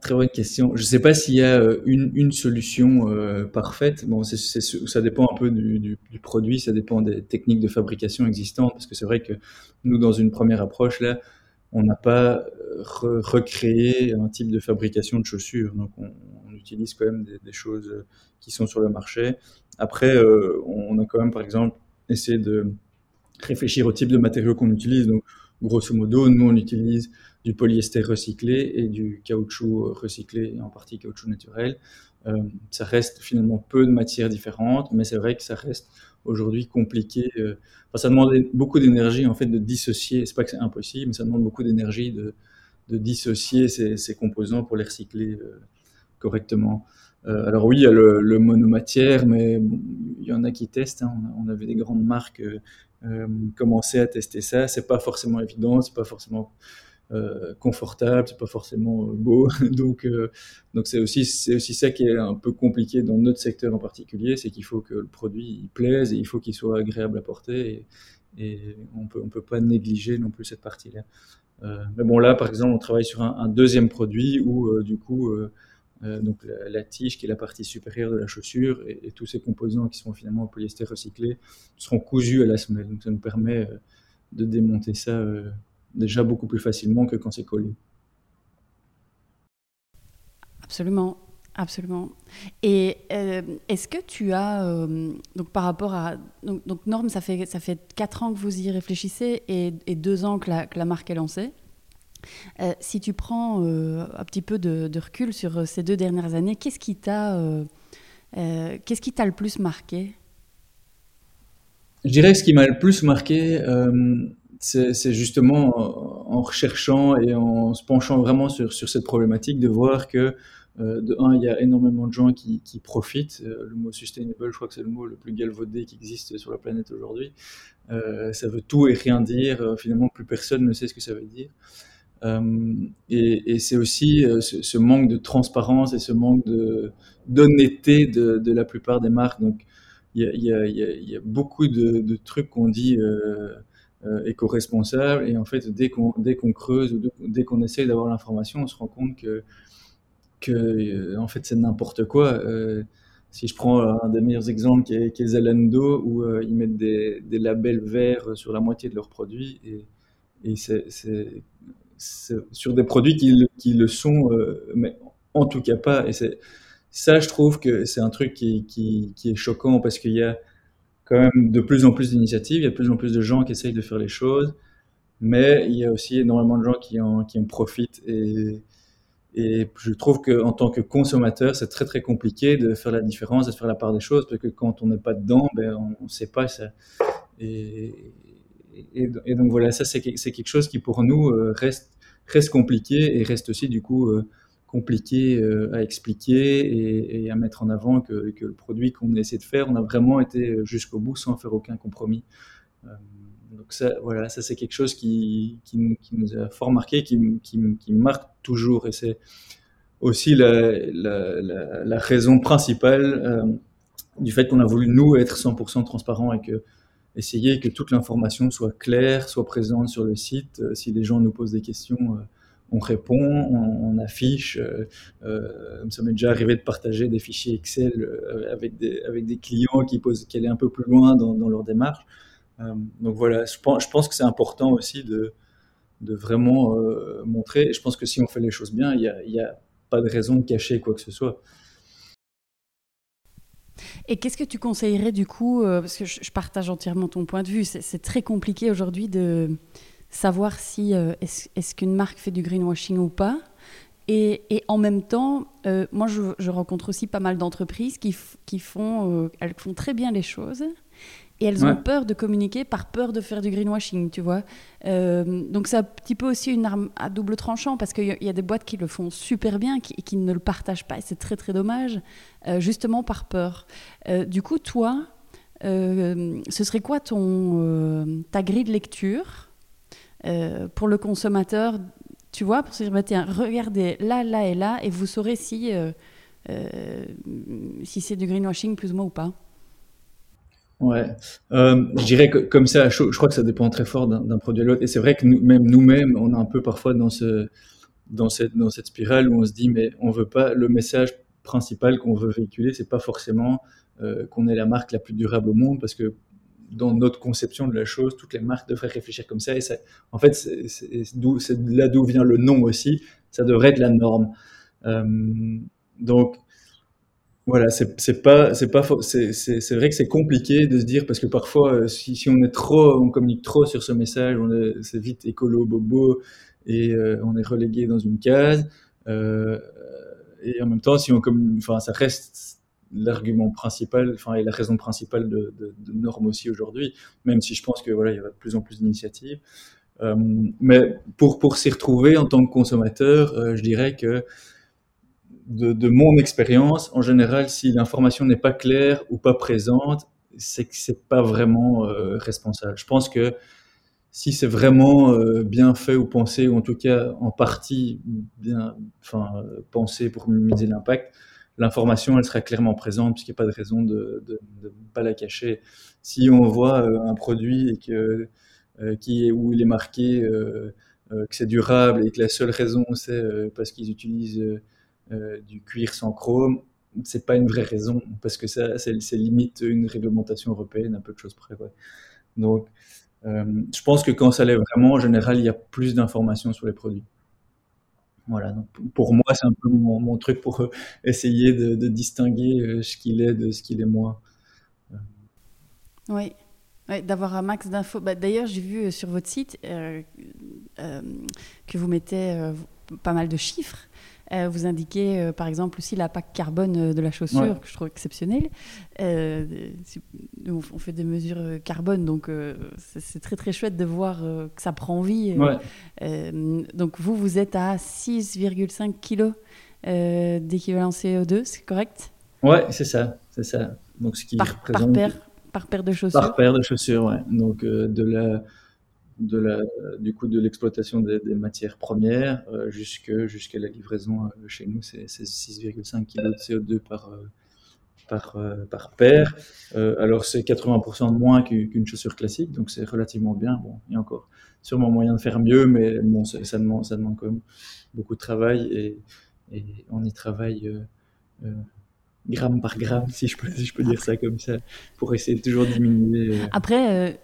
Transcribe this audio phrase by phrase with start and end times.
[0.00, 0.76] Très bonne question.
[0.76, 4.08] Je ne sais pas s'il y a euh, une, solution euh, parfaite.
[4.08, 8.72] Bon, ça dépend un peu du, du, produit, ça dépend des techniques de fabrication existantes,
[8.72, 9.32] parce que c'est vrai que
[9.82, 11.18] nous, dans une première approche, là,
[11.72, 12.46] on n'a pas
[12.84, 15.74] recréé un type de fabrication de chaussures.
[15.74, 16.10] Donc, on,
[16.54, 18.04] utilise quand même des, choses
[18.40, 19.34] qui sont sur le marché.
[19.78, 21.76] Après, euh, on a quand même, par exemple,
[22.08, 22.72] essayé de
[23.40, 25.08] réfléchir au type de matériaux qu'on utilise.
[25.08, 25.24] Donc,
[25.60, 27.10] grosso modo, nous, on utilise
[27.44, 31.78] du polyester recyclé et du caoutchouc recyclé, en partie caoutchouc naturel.
[32.26, 32.38] Euh,
[32.70, 35.88] ça reste finalement peu de matières différentes, mais c'est vrai que ça reste
[36.24, 37.30] aujourd'hui compliqué.
[37.38, 37.56] Euh,
[37.88, 40.24] enfin, ça demande beaucoup d'énergie en fait de dissocier.
[40.24, 42.34] C'est pas que c'est impossible, mais ça demande beaucoup d'énergie de,
[42.88, 45.38] dissocier ces, composants pour les recycler
[46.18, 46.86] correctement.
[47.26, 49.60] Euh, alors oui, il y a le, monomatière, mais
[50.20, 51.02] il y en a qui testent.
[51.02, 51.12] Hein.
[51.38, 52.42] On, avait des grandes marques
[53.54, 54.66] commencer à tester ça.
[54.66, 56.52] C'est pas forcément évident, c'est pas forcément
[57.12, 59.48] euh, confortable, c'est pas forcément beau.
[59.70, 60.06] donc,
[60.74, 63.78] donc c'est aussi c'est aussi ça qui est un peu compliqué dans notre secteur en
[63.78, 67.18] particulier, c'est qu'il faut que le produit il plaise et il faut qu'il soit agréable
[67.18, 67.86] à porter.
[68.38, 71.04] Et, et on peut on peut pas négliger non plus cette partie-là.
[71.96, 75.32] mais bon là, par exemple, on travaille sur un, deuxième produit où du coup
[76.04, 79.40] euh, donc la, tige qui est la partie supérieure de la chaussure et, tous ces
[79.40, 81.38] composants qui sont finalement en polyester recyclé
[81.76, 82.88] seront cousus à la semelle.
[82.88, 83.78] Donc ça nous permet euh,
[84.32, 85.50] de démonter ça euh,
[85.94, 87.74] déjà beaucoup plus facilement que quand c'est collé.
[90.62, 91.18] Absolument,
[91.54, 92.10] absolument.
[92.62, 92.98] Et
[93.68, 94.86] est-ce que tu as,
[95.36, 98.60] donc par rapport à, donc, donc Norme, ça fait, ça fait 4 ans que vous
[98.60, 101.52] y réfléchissez et, et 2 ans que la, que la marque est lancée.
[102.60, 106.34] Euh, si tu prends euh, un petit peu de, recul sur euh, ces deux dernières
[106.34, 107.38] années, qu'est-ce qui t'a
[108.34, 110.14] qu'est-ce qui t'a le plus marqué?
[112.04, 113.60] Je dirais que ce qui m'a le plus marqué,
[114.60, 115.76] c'est justement
[116.30, 120.34] en, recherchant et en se penchant vraiment sur, sur cette problématique de voir que
[120.78, 123.42] de un, il y a énormément de gens qui, qui profitent.
[123.44, 126.50] le mot sustainable, je crois que c'est le mot le plus galvaudé qui existe sur
[126.50, 127.32] la planète aujourd'hui.
[127.88, 129.76] ça veut tout et rien dire.
[129.78, 131.50] finalement, plus personne ne sait ce que ça veut dire.
[132.24, 132.74] Euh,
[133.10, 136.92] et, c'est aussi euh, ce, manque de transparence et ce manque de
[137.26, 139.40] d'honnêteté de, de, la plupart des marques.
[139.40, 139.66] Donc,
[140.14, 143.54] il y a, y y beaucoup de, de trucs qu'on dit euh,
[144.06, 148.66] euh, éco-responsables, et en fait, dès qu'on qu'on creuse dès qu'on essaye d'avoir l'information, on
[148.66, 149.44] se rend compte que
[150.40, 152.40] que euh, en fait c'est n'importe quoi.
[153.30, 157.20] si je prends un des meilleurs exemples qui est, qui Zalando, où ils mettent des,
[157.22, 159.86] des labels verts sur la moitié de leurs produits, et,
[160.44, 160.86] et c'est
[161.96, 164.98] sur des produits qui, qui le sont, euh, mais
[165.34, 166.06] en tout cas pas.
[166.08, 166.12] Et
[166.90, 170.38] ça, je trouve que c'est un truc qui, qui, est choquant parce qu'il y a
[171.04, 173.20] quand même de plus en plus d'initiatives, il y a de plus en plus de
[173.20, 174.54] gens qui essayent de faire les choses,
[175.20, 178.02] mais il y a aussi énormément de gens qui en, qui en profitent.
[178.06, 178.62] Et,
[179.36, 183.52] je trouve qu'en tant que consommateur, c'est très très compliqué de faire la différence, de
[183.52, 186.08] faire la part des choses, parce que quand on n'est pas dedans, ben, on ne
[186.08, 186.70] sait pas ça.
[187.40, 188.12] Et,
[188.94, 191.90] et, donc voilà, ça c'est quelque chose qui pour nous euh, reste,
[192.26, 194.28] reste compliqué et reste aussi du coup euh,
[194.74, 199.42] compliqué euh, à expliquer et, à mettre en avant que, le produit qu'on essaie de
[199.42, 202.24] faire, on a vraiment été jusqu'au bout sans faire aucun compromis.
[203.52, 208.28] donc ça, voilà, ça c'est quelque chose qui, nous a fort marqué, qui, qui marque
[208.42, 209.18] toujours et c'est
[210.00, 213.60] aussi la, raison principale
[214.18, 216.64] du fait qu'on a voulu nous être 100% transparent et que
[217.16, 220.60] essayer que toute l'information soit claire, soit présente sur le site.
[220.60, 222.22] Euh, si les gens nous posent des questions, euh,
[222.70, 224.58] on répond, on, affiche.
[224.58, 227.92] Euh, ça m'est déjà arrivé de partager des fichiers Excel
[228.50, 231.62] avec des, avec des clients qui, posent, qui allaient un peu plus loin dans, leur
[231.62, 232.04] démarche.
[232.58, 235.34] donc voilà, je pense, que c'est important aussi de,
[236.00, 236.76] vraiment
[237.24, 237.72] montrer.
[237.72, 240.36] Je pense que si on fait les choses bien, il n'y a, pas de raison
[240.36, 241.40] de cacher quoi que ce soit.
[244.08, 247.42] Et qu'est-ce que tu conseillerais du coup, euh, parce que je, partage entièrement ton point
[247.42, 249.56] de vue, c'est très compliqué aujourd'hui de
[250.14, 253.38] savoir si euh, est-ce qu'une marque fait du greenwashing ou pas.
[254.06, 259.30] Et, en même temps, euh, moi je, rencontre aussi pas mal d'entreprises qui, qui font,
[259.40, 260.62] elles font très bien les choses,
[261.40, 264.42] et elles ont peur de communiquer par peur de faire du greenwashing, tu vois.
[264.84, 268.28] Euh, donc c'est un petit peu aussi une arme à double tranchant parce qu'il y,
[268.28, 271.00] a des boîtes qui le font super bien et qui, ne le partagent pas et
[271.00, 272.00] c'est très très dommage,
[272.46, 273.66] euh, justement par peur.
[274.08, 275.06] Euh, du coup, toi,
[275.62, 279.43] ce serait quoi ton, ta grille de lecture
[280.74, 281.78] pour le consommateur
[282.32, 285.36] Tu vois, pour se dire, bah, tiens, regardez là, là et là et vous saurez
[285.36, 285.72] si,
[287.84, 289.32] si c'est du greenwashing plus ou moins ou pas.
[290.80, 291.06] Ouais,
[291.52, 294.62] euh, je dirais que comme ça, je, crois que ça dépend très fort d'un produit
[294.62, 294.82] à l'autre.
[294.82, 297.48] Et c'est vrai que nous, même nous-mêmes, on est un peu parfois dans ce,
[298.08, 301.14] dans cette, dans cette spirale où on se dit, mais on veut pas le message
[301.42, 303.62] principal qu'on veut véhiculer, c'est pas forcément
[304.02, 306.14] euh, qu'on est la marque la plus durable au monde, parce que
[306.70, 309.56] dans notre conception de la chose, toutes les marques devraient réfléchir comme ça.
[309.56, 309.76] Et ça,
[310.12, 313.02] en fait, c'est là d'où vient le nom aussi.
[313.30, 314.30] Ça devrait être la norme.
[314.86, 315.58] Euh,
[316.00, 316.36] donc,
[317.46, 321.26] voilà, c'est pas, c'est pas, c'est vrai que c'est compliqué de se dire parce que
[321.26, 324.98] parfois, euh, si, on est trop, on communique trop sur ce message, on est, c'est
[324.98, 326.22] vite écolo, bobo
[326.66, 328.68] et euh, on est relégué dans une case.
[329.06, 331.20] Et en même temps, si on
[331.58, 332.58] enfin, ça reste
[332.94, 337.82] l'argument principal, enfin, et la raison principale de, normes aussi aujourd'hui, même si je pense
[337.82, 339.40] que voilà, il y a de plus en plus d'initiatives.
[340.00, 340.14] Euh,
[340.60, 344.24] mais pour pour s'y retrouver en tant que consommateur, euh, je dirais que
[345.46, 350.06] de, mon expérience, en général, si l'information n'est pas claire ou pas présente,
[350.38, 352.78] c'est que c'est pas vraiment euh, responsable.
[352.78, 353.34] Je pense que
[354.10, 358.00] si c'est vraiment bien fait ou pensé, ou en tout cas en partie
[358.38, 359.28] bien, enfin,
[359.72, 361.12] pensé pour minimiser l'impact,
[361.58, 364.24] l'information elle sera clairement présente puisqu'il n'y a pas de raison de
[364.62, 365.60] ne pas la cacher.
[366.02, 368.28] Si on voit euh, un produit que
[369.00, 370.20] qui est où il est marqué
[371.08, 373.22] que c'est durable et que la seule raison c'est
[373.54, 374.42] parce qu'ils utilisent
[375.12, 376.62] euh, du cuir sans chrome,
[377.02, 381.12] c'est pas une vraie raison parce que ça, c'est limite une réglementation européenne, un peu
[381.12, 381.54] de choses près.
[382.38, 382.68] Donc,
[383.26, 386.54] euh, je pense que quand ça l'est vraiment, en général, il y a plus d'informations
[386.54, 387.04] sur les produits.
[388.26, 390.70] Voilà, donc pour moi, c'est un peu mon, truc pour euh,
[391.04, 394.18] essayer de, distinguer ce qu'il est de ce qu'il est moins.
[396.08, 396.32] Oui,
[397.02, 398.00] d'avoir un max d'infos.
[398.00, 400.04] Bah, d'ailleurs, j'ai vu sur votre site que
[401.74, 402.52] vous mettez
[403.02, 403.88] pas mal de chiffres.
[404.32, 407.68] Euh, vous indiquez euh, par exemple aussi la PAC carbone euh, de la chaussure, que
[407.68, 408.48] je trouve exceptionnelle.
[408.98, 412.30] on fait des mesures carbone, donc
[412.78, 414.20] c'est très très chouette de voir
[414.54, 415.36] que ça prend vie.
[416.74, 419.32] donc vous, vous êtes à 6,5 kg
[420.40, 422.10] d'équivalent CO2, c'est correct?
[422.42, 423.76] Ouais, c'est ça, c'est ça.
[424.00, 425.16] Donc ce qui par, par, paire,
[425.52, 426.20] par paire de chaussures?
[426.20, 427.22] Par paire de chaussures, ouais.
[427.30, 428.42] Donc de la
[429.18, 429.60] de la,
[429.98, 435.06] du coup de l'exploitation des, matières premières euh, jusqu'à la livraison euh, chez nous, c'est
[435.06, 437.22] 6,5 kg de CO2 par, euh,
[438.08, 438.36] par,
[438.70, 439.34] par paire.
[439.74, 443.54] alors c'est 80% de moins qu'une chaussure classique, donc c'est relativement bien.
[443.62, 444.28] Bon, il y a encore
[444.62, 447.40] sûrement moyen de faire mieux, mais bon, ça, demande, ça demande quand même
[447.94, 448.98] beaucoup de travail et,
[449.52, 450.70] et on y travaille
[452.28, 454.56] gramme par gramme, si je peux, si je peux dire ça comme ça,
[454.96, 456.40] pour essayer de toujours diminuer.
[456.52, 457.20] Après,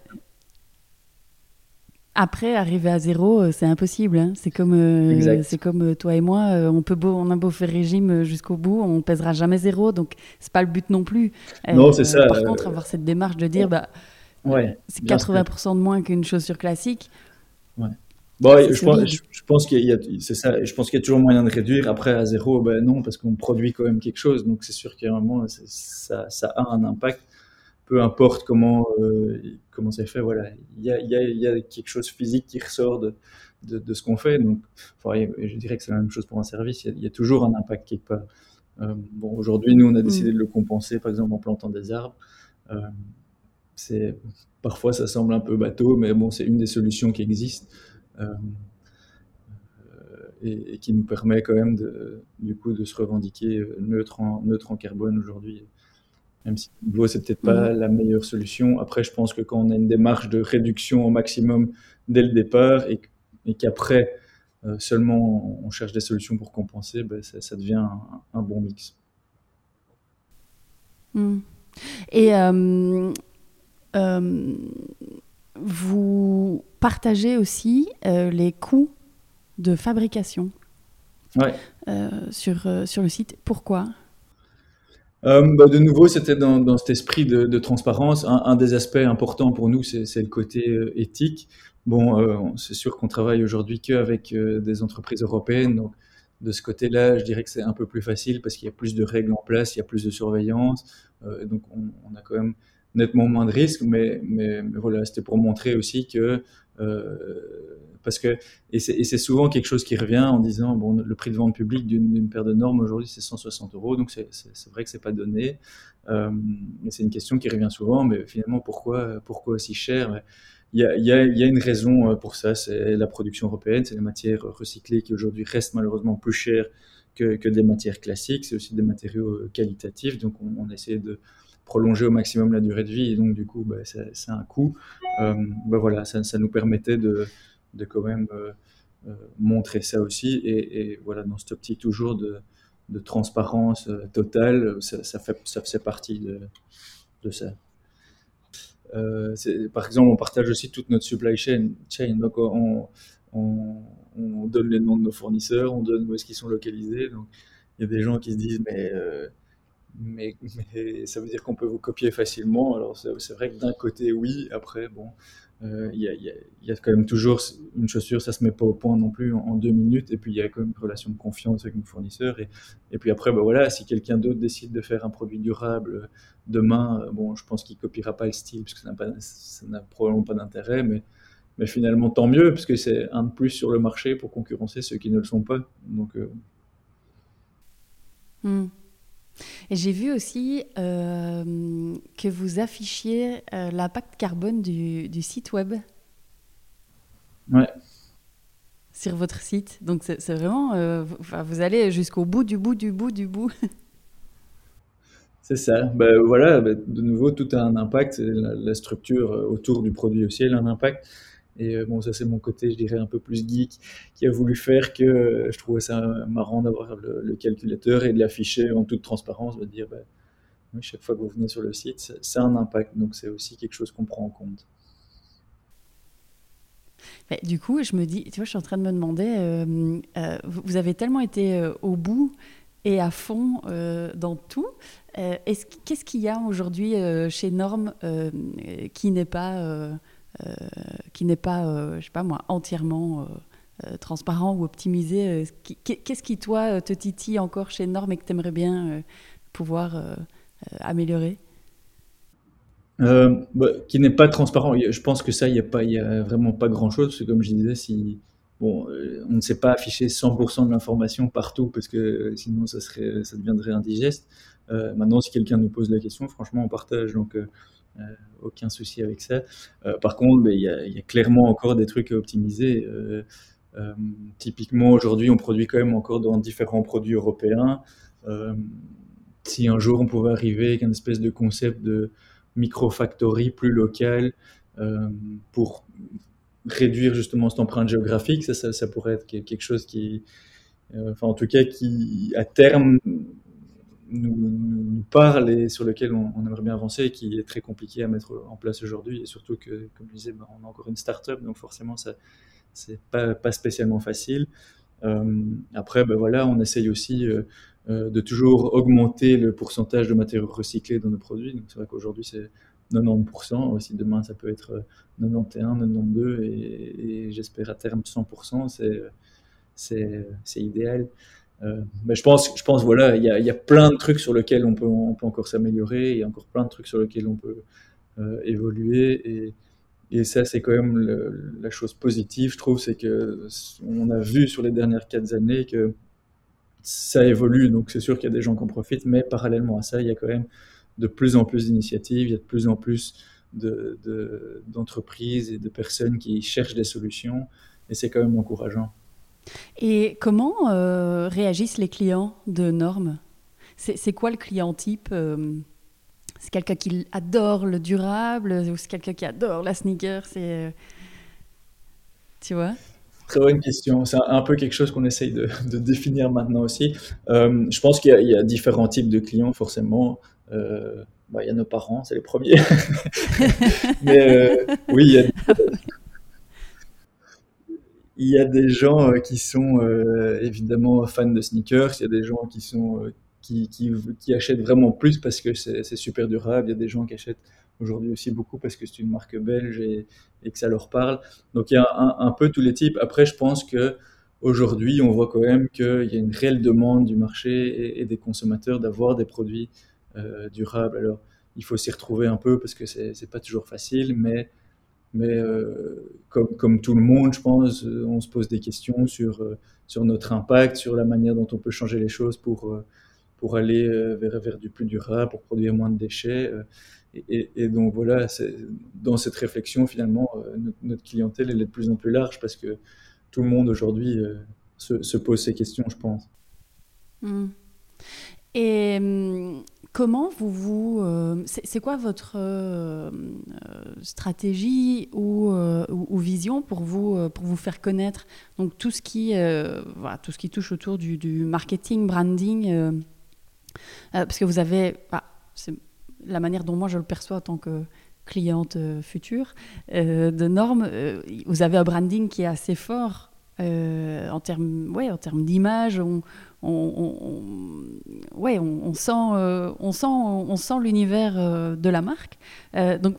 [2.13, 4.17] après, arriver à zéro, euh, c'est impossible.
[4.17, 4.33] Hein.
[4.35, 6.47] C'est comme, euh, c'est comme euh, toi et moi.
[6.71, 9.91] on peut beau, on a beau faire régime jusqu'au bout, on pèsera jamais zéro.
[9.93, 11.31] Donc, c'est pas le but non plus.
[11.73, 12.25] non, c'est ça.
[12.27, 13.87] Par contre, avoir cette démarche de dire, bah,
[14.43, 17.09] ouais, c'est 80% de moins qu'une chaussure classique.
[17.77, 17.87] Ouais.
[18.41, 20.63] Bon, je, pense, je, pense qu'il y a, c'est ça.
[20.63, 21.87] Je pense qu'il y a toujours moyen de réduire.
[21.87, 24.45] Après, à zéro, ben non, parce qu'on produit quand même quelque chose.
[24.45, 27.21] Donc, c'est sûr qu'à un moment, ça, ça a un impact
[27.85, 31.61] peu importe comment, euh, comment c'est fait, voilà, il y a, y, a, y a,
[31.61, 33.15] quelque chose physique qui ressort de,
[33.63, 34.39] de, de ce qu'on fait.
[34.39, 34.61] Donc,
[35.03, 36.85] enfin, je dirais que c'est la même chose pour un service.
[36.85, 38.23] Il y, a toujours un impact quelque part.
[38.79, 40.33] Euh, bon, aujourd'hui, nous, on a décidé mm.
[40.33, 42.15] de le compenser, par exemple, en plantant des arbres.
[42.71, 42.79] Euh,
[43.75, 44.17] c'est
[44.61, 47.67] parfois, ça semble un peu bateau, mais bon, c'est une des solutions qui existent.
[48.19, 48.25] Euh,
[50.43, 54.41] et, et, qui nous permet quand même de, du coup de se revendiquer neutre en,
[54.41, 55.67] neutre en carbone aujourd'hui
[56.45, 57.79] même si l'eau, c'est peut-être pas mhm.
[57.79, 58.79] la meilleure solution.
[58.79, 61.71] Après, je pense que quand on a une démarche de réduction au maximum
[62.07, 63.01] dès le départ et,
[63.55, 64.13] qu'après
[64.65, 67.85] euh, seulement on cherche des solutions pour compenser, ben, ça, devient
[68.33, 68.95] un, bon mix.
[71.13, 71.39] Hmm.
[72.11, 73.11] Et euh,
[73.95, 74.55] euh,
[75.55, 78.91] vous partagez aussi les coûts
[79.57, 80.49] de fabrication
[81.35, 81.53] ouais.
[82.31, 83.37] sur, sur le site.
[83.45, 83.89] Pourquoi?
[85.23, 88.25] Euh, bah, de nouveau, c'était dans, cet esprit de, transparence.
[88.25, 91.47] Un, des aspects importants pour nous, c'est le côté euh, éthique.
[91.85, 95.93] Bon, euh, c'est sûr qu'on travaille aujourd'hui qu'avec des entreprises européennes, donc
[96.41, 98.71] de ce côté-là, je dirais que c'est un peu plus facile parce qu'il y a
[98.71, 100.83] plus de règles en place, il y a plus de surveillance,
[101.45, 102.53] donc on, a quand même
[102.95, 104.21] nettement moins de risques, mais,
[104.75, 106.43] voilà, c'était pour montrer aussi que
[108.03, 108.37] parce que
[108.71, 111.85] et c'est souvent quelque chose qui revient en disant bon le prix de vente public
[111.85, 115.59] d'une paire de normes aujourd'hui c'est 160 euros donc c'est vrai que c'est pas donné.
[116.09, 116.31] Euh,
[116.89, 120.21] c'est une question qui revient souvent mais finalement pourquoi pourquoi aussi cher?
[120.73, 124.41] Il y, a, une raison euh, pour ça, c'est la production européenne, c'est les matières
[124.41, 126.65] recyclées qui aujourd'hui restent malheureusement plus chères
[127.13, 130.97] que, que des matières classiques, c'est aussi des matériaux euh, qualitatifs, donc on, on, essaie
[130.97, 131.19] de
[131.71, 134.75] prolonger au maximum la durée de vie, et donc du coup bah, c'est un coût.
[135.21, 135.35] Euh,
[135.67, 137.25] bah, voilà, ça, ça, nous permettait de,
[137.73, 138.51] de quand même euh,
[139.07, 142.39] euh, montrer ça aussi, et, voilà, dans cette optique toujours de,
[142.89, 146.41] de transparence totale, ça, fait, ça faisait partie de,
[147.23, 147.53] de ça.
[149.73, 151.69] Par exemple, on partage aussi toute notre supply chain.
[152.19, 152.89] donc, on,
[153.31, 153.81] on,
[154.17, 157.07] on, donne les noms de nos fournisseurs, on donne où est-ce qu'ils sont localisés.
[157.07, 157.27] Donc,
[157.79, 158.91] il y a des gens qui se disent, mais,
[159.99, 160.35] mais,
[161.05, 162.75] ça veut dire qu'on peut vous copier facilement.
[162.75, 164.47] Alors, c'est vrai que d'un côté, oui.
[164.51, 165.09] Après, bon,
[165.63, 167.39] euh, il y, a, quand même toujours
[167.75, 170.11] une chaussure, ça se met pas au point non plus en, deux minutes.
[170.11, 172.37] Et puis, il y a quand même une relation de confiance avec nos fournisseurs.
[172.39, 176.09] Et, puis après, ben voilà, si quelqu'un d'autre décide de faire un produit durable
[176.47, 180.33] demain, bon, je pense qu'il copiera pas le style, parce que ça n'a probablement pas
[180.33, 181.03] d'intérêt, mais,
[181.57, 184.81] mais finalement, tant mieux, parce que c'est un de plus sur le marché pour concurrencer
[184.81, 185.59] ceux qui ne le sont pas.
[185.85, 186.31] Donc, euh...
[188.43, 188.67] mmh.
[189.69, 195.73] Et j'ai vu aussi euh, que vous affichiez euh, l'impact carbone du, du, site web.
[197.51, 197.67] Ouais.
[198.93, 199.79] Sur votre site.
[199.81, 203.51] Donc c'est vraiment, euh, vous, vous, allez jusqu'au bout du bout du bout du bout.
[205.41, 205.83] c'est ça.
[205.83, 208.19] Ben, voilà, ben, de nouveau, tout a un impact.
[208.19, 211.07] La, la, structure autour du produit aussi elle a un impact.
[211.61, 213.79] Et euh, bon, ça c'est mon côté, je dirais, un peu plus geek,
[214.15, 218.19] qui a voulu faire que euh, je trouvais ça marrant d'avoir le, calculateur et de
[218.19, 219.97] l'afficher en toute transparence, de dire, bah,
[220.81, 222.97] chaque fois que vous venez sur le site, c'est un impact.
[222.97, 224.65] Donc c'est aussi quelque chose qu'on prend en compte.
[227.43, 230.37] Du coup, je me dis, tu vois, je suis en train de me demander, euh,
[230.43, 232.31] vous avez tellement été au bout
[232.85, 233.61] et à fond
[234.15, 234.67] dans tout.
[235.15, 236.95] Qu'est-ce qu'il y a aujourd'hui
[237.29, 237.93] chez Norm
[238.93, 239.99] qui n'est pas
[241.13, 243.27] qui n'est pas, euh, je sais pas moi, entièrement
[243.85, 245.45] euh, transparent ou optimisé.
[245.83, 249.03] Qu'est-ce qui, toi, te titille encore chez Norm et que tu aimerais bien
[249.53, 250.01] pouvoir
[250.79, 251.37] améliorer?
[252.99, 254.75] Euh, bah, qui n'est pas transparent.
[254.77, 257.07] Je pense que ça, il n'y a, a vraiment pas grand-chose.
[257.07, 258.19] Parce que comme je disais, si,
[258.59, 258.87] bon,
[259.29, 262.77] on ne sait pas afficher 100% de l'information partout, parce que sinon ça,
[263.35, 264.27] deviendrait indigeste.
[264.71, 267.13] Euh, maintenant, si quelqu'un nous pose la question, franchement, on partage.
[267.13, 267.45] Donc, euh, euh,
[268.41, 269.43] aucun souci avec ça.
[269.85, 272.85] Euh, par contre, il ben, y, y, a clairement encore des trucs à optimiser.
[272.85, 273.23] Euh,
[274.37, 277.81] typiquement, aujourd'hui, on produit quand même encore dans différents produits européens.
[279.43, 282.11] si un jour on pouvait arriver avec un espèce de concept de
[282.55, 284.33] micro-factory plus local
[285.51, 285.85] pour
[286.65, 290.23] réduire justement cette empreinte géographique, ça, pourrait être quelque chose qui,
[290.95, 292.99] euh, enfin en tout cas, qui à terme
[294.11, 298.03] nous, nous, parle et sur lequel on, aimerait bien avancer et qui est très compliqué
[298.03, 299.21] à mettre en place aujourd'hui.
[299.21, 302.15] Et surtout que, comme je disais, ben, on a encore une start-up, donc forcément, ça
[302.73, 304.47] c'est pas, pas spécialement facile.
[305.03, 305.43] Euh,
[305.73, 307.43] après, ben voilà, on essaye aussi euh,
[307.89, 311.61] euh, de toujours augmenter le pourcentage de matériaux recyclés dans nos produits.
[311.67, 312.51] C'est vrai qu'aujourd'hui c'est
[312.93, 314.85] 90%, aussi demain ça peut être
[315.19, 318.69] 91, 92 et, et j'espère à terme 100%,
[319.75, 321.07] c'est c'est idéal.
[321.63, 324.73] Euh, mais je pense, je voilà, il y a, plein de trucs sur lesquels on
[324.73, 327.61] peut, encore s'améliorer, il y a encore plein de trucs sur lesquels on peut
[328.17, 329.53] euh, évoluer.
[330.11, 330.99] Et, ça, c'est quand même
[331.61, 333.47] la chose positive, je trouve, c'est que
[334.11, 335.93] a vu sur les dernières quatre années que
[336.81, 337.69] ça évolue.
[337.69, 340.01] Donc c'est sûr qu'il y a des gens qui en profitent, mais parallèlement à ça,
[340.01, 340.47] il y a quand même
[340.97, 343.13] de plus en plus d'initiatives, il y a de plus en plus
[343.53, 347.47] d'entreprises de, de, et de personnes qui cherchent des solutions,
[347.89, 348.93] et c'est quand même encourageant.
[349.79, 353.17] Et comment euh, réagissent les clients de Normes
[353.77, 355.55] C'est quoi le client type euh,
[356.39, 360.25] C'est quelqu'un qui adore le durable ou c'est quelqu'un qui adore la sneaker?
[360.25, 360.69] C'est euh,
[362.39, 362.73] tu vois?
[363.27, 364.03] Très bonne question.
[364.05, 366.95] C'est un peu quelque chose qu'on essaye de, définir maintenant aussi.
[367.27, 370.19] Je pense qu'il y, a différents types de clients, forcément.
[370.49, 372.55] Bah, il y a nos parents, c'est les premiers.
[374.03, 375.23] Mais oui, il y a
[378.17, 382.09] il y a des gens qui sont euh, évidemment fans de sneakers, il y a
[382.09, 386.67] des gens qui euh, achètent vraiment plus parce que c'est super durable.
[386.67, 387.39] Il y a des gens qui achètent
[387.79, 390.07] aujourd'hui aussi beaucoup parce que c'est une marque belge et,
[390.43, 391.19] que ça leur parle.
[391.53, 391.87] Donc il y a
[392.19, 392.97] un, peu tous les types.
[393.01, 393.97] Après, je pense que
[394.41, 398.17] aujourd'hui, on voit quand même qu'il y a une réelle demande du marché et, des
[398.17, 399.69] consommateurs d'avoir des produits
[400.15, 400.97] euh, durables.
[400.97, 401.21] Alors,
[401.55, 404.49] il faut s'y retrouver un peu parce que c'est pas toujours facile, mais
[405.13, 409.57] mais euh, comme, tout le monde, je pense, on se pose des questions sur, euh,
[409.87, 412.81] sur notre impact, sur la manière dont on peut changer les choses pour,
[413.37, 416.51] pour aller vers, vers du plus durable, pour produire moins de déchets.
[417.13, 418.27] Et, donc voilà,
[418.95, 422.77] dans cette réflexion, finalement, euh, notre, clientèle est de plus en plus large parce que
[423.31, 424.35] tout le monde aujourd'hui euh,
[424.77, 426.29] se, pose ces questions, je pense.
[427.21, 427.47] Hmm.
[428.53, 430.99] Et hum, comment vous vous...
[431.01, 432.37] Euh, c'est quoi votre
[434.01, 435.51] stratégie ou,
[436.17, 438.25] vision pour vous, pour vous faire connaître
[438.57, 439.33] Donc tout ce qui,
[439.95, 443.03] voilà, tout ce qui touche autour du, du marketing, branding,
[444.11, 444.95] parce que vous avez...
[445.11, 445.23] Bah,
[446.25, 447.83] la manière dont moi je le perçois en tant que
[448.25, 449.53] cliente euh, future
[449.93, 455.11] euh, de normes, euh, vous avez un branding qui est assez fort en termes ouais,
[455.11, 455.99] en termes d'image.
[455.99, 456.21] On,
[456.63, 457.85] on,
[458.35, 461.33] ouais, on, sent, on sent, on sent l'univers
[461.77, 462.37] de la marque.
[462.73, 463.17] donc,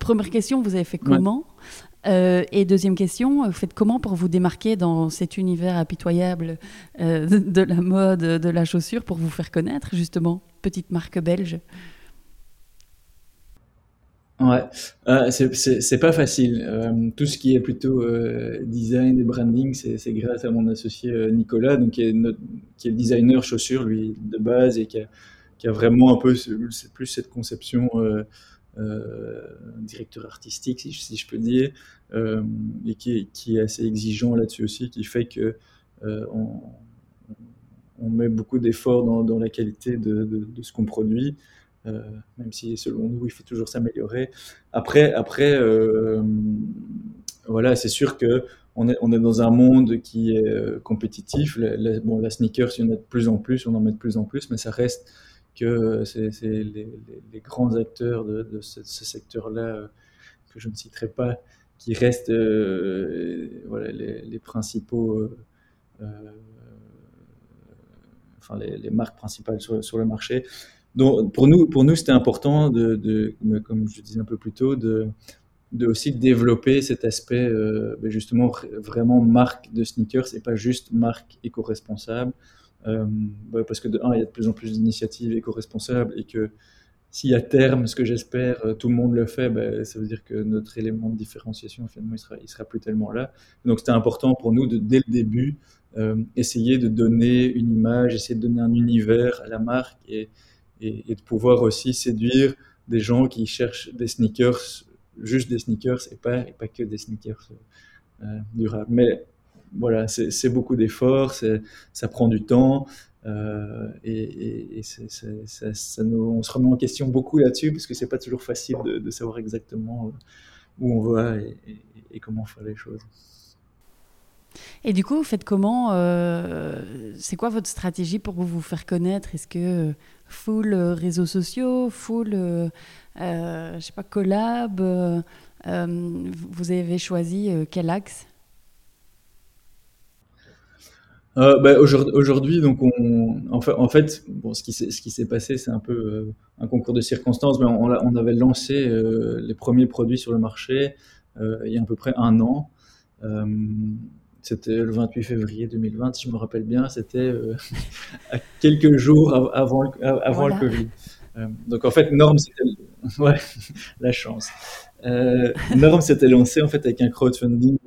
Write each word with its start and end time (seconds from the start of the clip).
première 0.00 0.30
question, 0.30 0.62
vous 0.62 0.74
avez 0.74 0.84
fait 0.84 0.98
comment? 0.98 1.44
Et 2.06 2.64
deuxième 2.66 2.94
question, 2.94 3.46
vous 3.46 3.52
faites 3.52 3.74
comment 3.74 4.00
pour 4.00 4.14
vous 4.14 4.28
démarquer 4.28 4.76
dans 4.76 5.08
cet 5.08 5.38
univers 5.38 5.76
impitoyable 5.76 6.58
de, 6.98 7.26
de, 7.38 7.62
la 7.62 7.80
mode, 7.80 8.20
de 8.20 8.48
la 8.48 8.64
chaussure, 8.64 9.02
pour 9.02 9.16
vous 9.16 9.30
faire 9.30 9.50
connaître, 9.50 9.94
justement, 9.94 10.42
petite 10.62 10.90
marque 10.90 11.18
belge? 11.18 11.60
Ouais, 14.40 14.64
euh, 15.06 15.30
c'est 15.30 15.98
pas 15.98 16.10
facile. 16.10 16.64
Euh, 16.66 17.10
tout 17.14 17.24
ce 17.24 17.38
qui 17.38 17.54
est 17.54 17.60
plutôt 17.60 18.02
euh, 18.02 18.58
design 18.64 19.20
et 19.20 19.22
branding, 19.22 19.74
c'est 19.74 20.12
grâce 20.12 20.44
à 20.44 20.50
mon 20.50 20.66
associé 20.66 21.12
euh, 21.12 21.30
Nicolas, 21.30 21.76
donc 21.76 21.92
qui 21.92 22.02
est, 22.02 22.16
qui 22.76 22.88
est 22.88 22.92
designer 22.92 23.44
chaussures 23.44 23.84
lui 23.84 24.16
de 24.20 24.38
base 24.38 24.78
et 24.78 24.86
qui 24.86 24.98
a, 24.98 25.72
vraiment 25.72 26.12
un 26.12 26.20
peu 26.20 26.34
plus 26.92 27.06
cette 27.06 27.30
conception 27.30 27.88
directeur 29.78 30.26
artistique 30.26 30.80
si, 30.80 31.16
je 31.16 31.26
peux 31.26 31.38
dire 31.38 31.70
et 32.12 32.94
qui 32.96 33.30
est, 33.56 33.60
assez 33.60 33.86
exigeant 33.86 34.34
là-dessus 34.34 34.64
aussi, 34.64 34.90
qui 34.90 35.04
fait 35.04 35.26
que 35.26 35.56
on, 36.02 36.60
met 38.10 38.28
beaucoup 38.28 38.58
d'efforts 38.58 39.04
dans, 39.24 39.38
la 39.38 39.48
qualité 39.48 39.96
de 39.96 40.48
ce 40.60 40.72
qu'on 40.72 40.84
produit. 40.84 41.36
Euh, 41.86 42.02
même 42.38 42.52
si 42.52 42.76
selon 42.76 43.08
nous, 43.08 43.26
il 43.26 43.30
faut 43.30 43.42
toujours 43.42 43.68
s'améliorer. 43.68 44.30
Après, 44.72 45.12
après 45.12 45.54
euh, 45.54 46.22
voilà, 47.46 47.76
c'est 47.76 47.88
sûr 47.88 48.16
que 48.16 48.44
on 48.74 48.88
est, 48.88 48.96
on 49.02 49.12
est, 49.12 49.20
dans 49.20 49.42
un 49.42 49.50
monde 49.50 50.00
qui 50.00 50.34
est 50.34 50.48
euh, 50.48 50.80
compétitif. 50.80 51.56
La, 51.58 52.00
bon, 52.00 52.20
la 52.20 52.30
sneakers, 52.30 52.70
il 52.78 52.86
y 52.86 52.88
en 52.88 52.92
a 52.92 52.96
de 52.96 53.02
plus 53.02 53.28
en 53.28 53.36
plus, 53.36 53.66
on 53.66 53.74
en 53.74 53.80
met 53.80 53.92
de 53.92 53.98
plus 53.98 54.16
en 54.16 54.24
plus, 54.24 54.50
mais 54.50 54.56
ça 54.56 54.70
reste 54.70 55.12
que 55.54 56.04
c'est 56.04 56.30
les, 56.42 56.88
grands 57.40 57.76
acteurs 57.76 58.24
de, 58.24 58.60
ce, 58.60 58.82
secteur-là, 58.82 59.88
que 60.52 60.58
je 60.58 60.68
ne 60.68 60.74
citerai 60.74 61.06
pas, 61.06 61.36
qui 61.78 61.94
restent 61.94 62.32
voilà, 63.66 63.92
les, 63.92 64.38
principaux, 64.40 65.30
enfin 68.38 68.58
les, 68.58 68.90
marques 68.90 69.16
principales 69.16 69.60
sur 69.60 69.98
le 69.98 70.04
marché. 70.04 70.44
Donc, 70.96 71.32
pour 71.32 71.48
nous, 71.48 71.66
pour 71.66 71.84
nous 71.84 71.96
c'était 71.96 72.12
important, 72.12 72.70
de, 72.70 73.34
comme 73.64 73.88
je 73.88 74.00
disais 74.00 74.20
un 74.20 74.24
peu 74.24 74.36
plus 74.36 74.52
tôt, 74.52 74.76
de, 74.76 75.08
de 75.72 75.86
aussi 75.86 76.12
développer 76.12 76.82
cet 76.82 77.04
aspect 77.04 77.48
euh, 77.48 77.96
ben 78.00 78.10
justement 78.10 78.52
vraiment 78.78 79.20
marque 79.20 79.72
de 79.72 79.82
sneakers 79.82 80.34
et 80.34 80.40
pas 80.40 80.54
juste 80.54 80.92
marque 80.92 81.38
éco-responsable. 81.42 82.32
Euh, 82.86 83.06
ben 83.08 83.64
parce 83.64 83.80
que 83.80 83.88
de 83.88 83.98
un, 84.02 84.14
il 84.14 84.18
y 84.20 84.22
a 84.22 84.26
de 84.26 84.30
plus 84.30 84.46
en 84.46 84.52
plus 84.52 84.72
d'initiatives 84.72 85.32
éco-responsables 85.32 86.12
et 86.16 86.24
que 86.24 86.50
si 87.10 87.32
à 87.32 87.40
terme, 87.40 87.86
ce 87.86 87.94
que 87.94 88.04
j'espère, 88.04 88.66
euh, 88.66 88.74
tout 88.74 88.88
le 88.88 88.94
monde 88.96 89.14
le 89.14 89.26
fait, 89.26 89.48
ben, 89.48 89.84
ça 89.84 90.00
veut 90.00 90.06
dire 90.06 90.24
que 90.24 90.34
notre 90.34 90.78
élément 90.78 91.10
de 91.10 91.16
différenciation, 91.16 91.86
finalement, 91.86 92.16
il 92.16 92.18
sera, 92.18 92.36
il 92.42 92.48
sera 92.48 92.64
plus 92.64 92.80
tellement 92.80 93.12
là. 93.12 93.32
Donc 93.64 93.78
c'était 93.78 93.92
important 93.92 94.34
pour 94.34 94.52
nous 94.52 94.66
de, 94.66 94.78
dès 94.78 95.00
le 95.06 95.12
début, 95.12 95.58
euh, 95.96 96.16
essayer 96.34 96.76
de 96.76 96.88
donner 96.88 97.46
une 97.46 97.70
image, 97.72 98.14
essayer 98.16 98.34
de 98.34 98.40
donner 98.40 98.60
un 98.60 98.74
univers 98.74 99.40
à 99.44 99.48
la 99.48 99.60
marque 99.60 99.98
et, 100.08 100.28
et, 100.84 101.14
de 101.14 101.22
pouvoir 101.22 101.62
aussi 101.62 101.94
séduire 101.94 102.54
des 102.88 103.00
gens 103.00 103.26
qui 103.28 103.46
cherchent 103.46 103.92
des 103.94 104.06
sneakers, 104.06 104.84
juste 105.22 105.48
des 105.48 105.58
sneakers 105.58 106.00
et 106.12 106.16
pas, 106.16 106.40
et 106.40 106.52
pas 106.52 106.68
que 106.68 106.82
des 106.82 106.98
sneakers 106.98 107.50
euh, 108.22 108.38
durables. 108.52 108.86
Mais 108.90 109.24
voilà, 109.76 110.06
c'est 110.08 110.48
beaucoup 110.48 110.76
d'efforts, 110.76 111.34
ça 111.92 112.08
prend 112.08 112.28
du 112.28 112.44
temps. 112.44 112.86
Euh, 113.26 113.88
et, 114.04 114.82
ça, 114.82 116.04
nous, 116.04 116.22
on 116.22 116.42
se 116.42 116.52
remet 116.52 116.68
en 116.68 116.76
question 116.76 117.08
beaucoup 117.08 117.38
là-dessus 117.38 117.72
parce 117.72 117.86
que 117.86 117.94
c'est 117.94 118.08
pas 118.08 118.18
toujours 118.18 118.42
facile 118.42 118.76
de, 118.84 119.10
savoir 119.10 119.38
exactement 119.38 120.12
où 120.78 120.92
on 120.92 121.00
va 121.00 121.36
et, 121.38 122.20
comment 122.20 122.44
faire 122.44 122.62
les 122.62 122.76
choses. 122.76 123.00
Et 124.84 124.92
du 124.92 125.04
coup, 125.04 125.16
vous 125.16 125.24
faites 125.24 125.44
comment 125.44 125.90
euh, 125.92 126.82
C'est 127.18 127.36
quoi 127.36 127.48
votre 127.48 127.68
stratégie 127.68 128.18
pour 128.18 128.34
vous 128.34 128.60
faire 128.60 128.86
connaître? 128.86 129.34
Est-ce 129.34 129.46
que 129.46 129.94
full 130.26 130.72
euh, 130.72 130.94
réseaux 130.94 131.26
sociaux, 131.26 131.90
full, 131.90 132.32
euh, 132.34 132.68
euh, 133.20 133.74
je 133.78 133.80
sais 133.80 133.92
pas, 133.92 134.02
collab. 134.02 134.80
vous 135.64 136.70
avez 136.70 136.98
choisi 136.98 137.50
quel 137.70 137.90
axe? 137.90 138.26
Bah, 141.36 141.78
Aujourd'hui, 141.80 142.60
donc 142.60 142.80
on, 142.82 143.42
en 143.50 143.88
fait, 143.88 144.24
bon, 144.28 144.54
ce 144.54 144.62
qui 144.62 145.10
s'est 145.10 145.26
passé, 145.26 145.56
c'est 145.58 145.70
un 145.70 145.80
peu 145.80 146.32
un 146.58 146.66
concours 146.68 146.94
de 146.94 147.00
circonstances, 147.00 147.58
mais 147.58 147.66
on, 147.66 147.86
on 147.86 148.16
avait 148.16 148.34
lancé 148.34 148.88
les 149.40 149.54
premiers 149.54 149.86
produits 149.86 150.18
sur 150.18 150.32
le 150.32 150.38
marché 150.38 150.94
il 151.40 151.72
y 151.72 151.78
a 151.78 151.82
à 151.82 151.84
peu 151.84 151.96
près 151.96 152.12
un 152.16 152.40
an. 152.40 152.70
C'était 154.44 154.76
le 154.76 154.90
28 154.90 155.22
février 155.22 155.66
2020, 155.66 156.12
si 156.12 156.28
je 156.28 156.32
me 156.32 156.36
rappelle 156.36 156.64
bien. 156.64 156.90
C'était 156.90 157.16
euh, 157.16 157.54
quelques 158.60 158.98
jours 158.98 159.34
avant, 159.54 159.90
avant 160.02 160.48
le 160.48 160.60
Covid. 160.60 160.88
Euh, 161.38 161.46
donc 161.66 161.86
en 161.86 161.90
fait, 161.90 162.12
Norm, 162.12 162.36
c'était 162.36 162.62
ouais, 163.22 163.36
la 164.00 164.12
chance. 164.12 164.50
Euh, 165.06 165.50
Norm 165.74 166.02
s'était 166.02 166.28
lancé 166.28 166.60
en 166.60 166.68
fait 166.68 166.84
avec 166.84 167.00
un 167.00 167.08
crowdfunding 167.08 167.78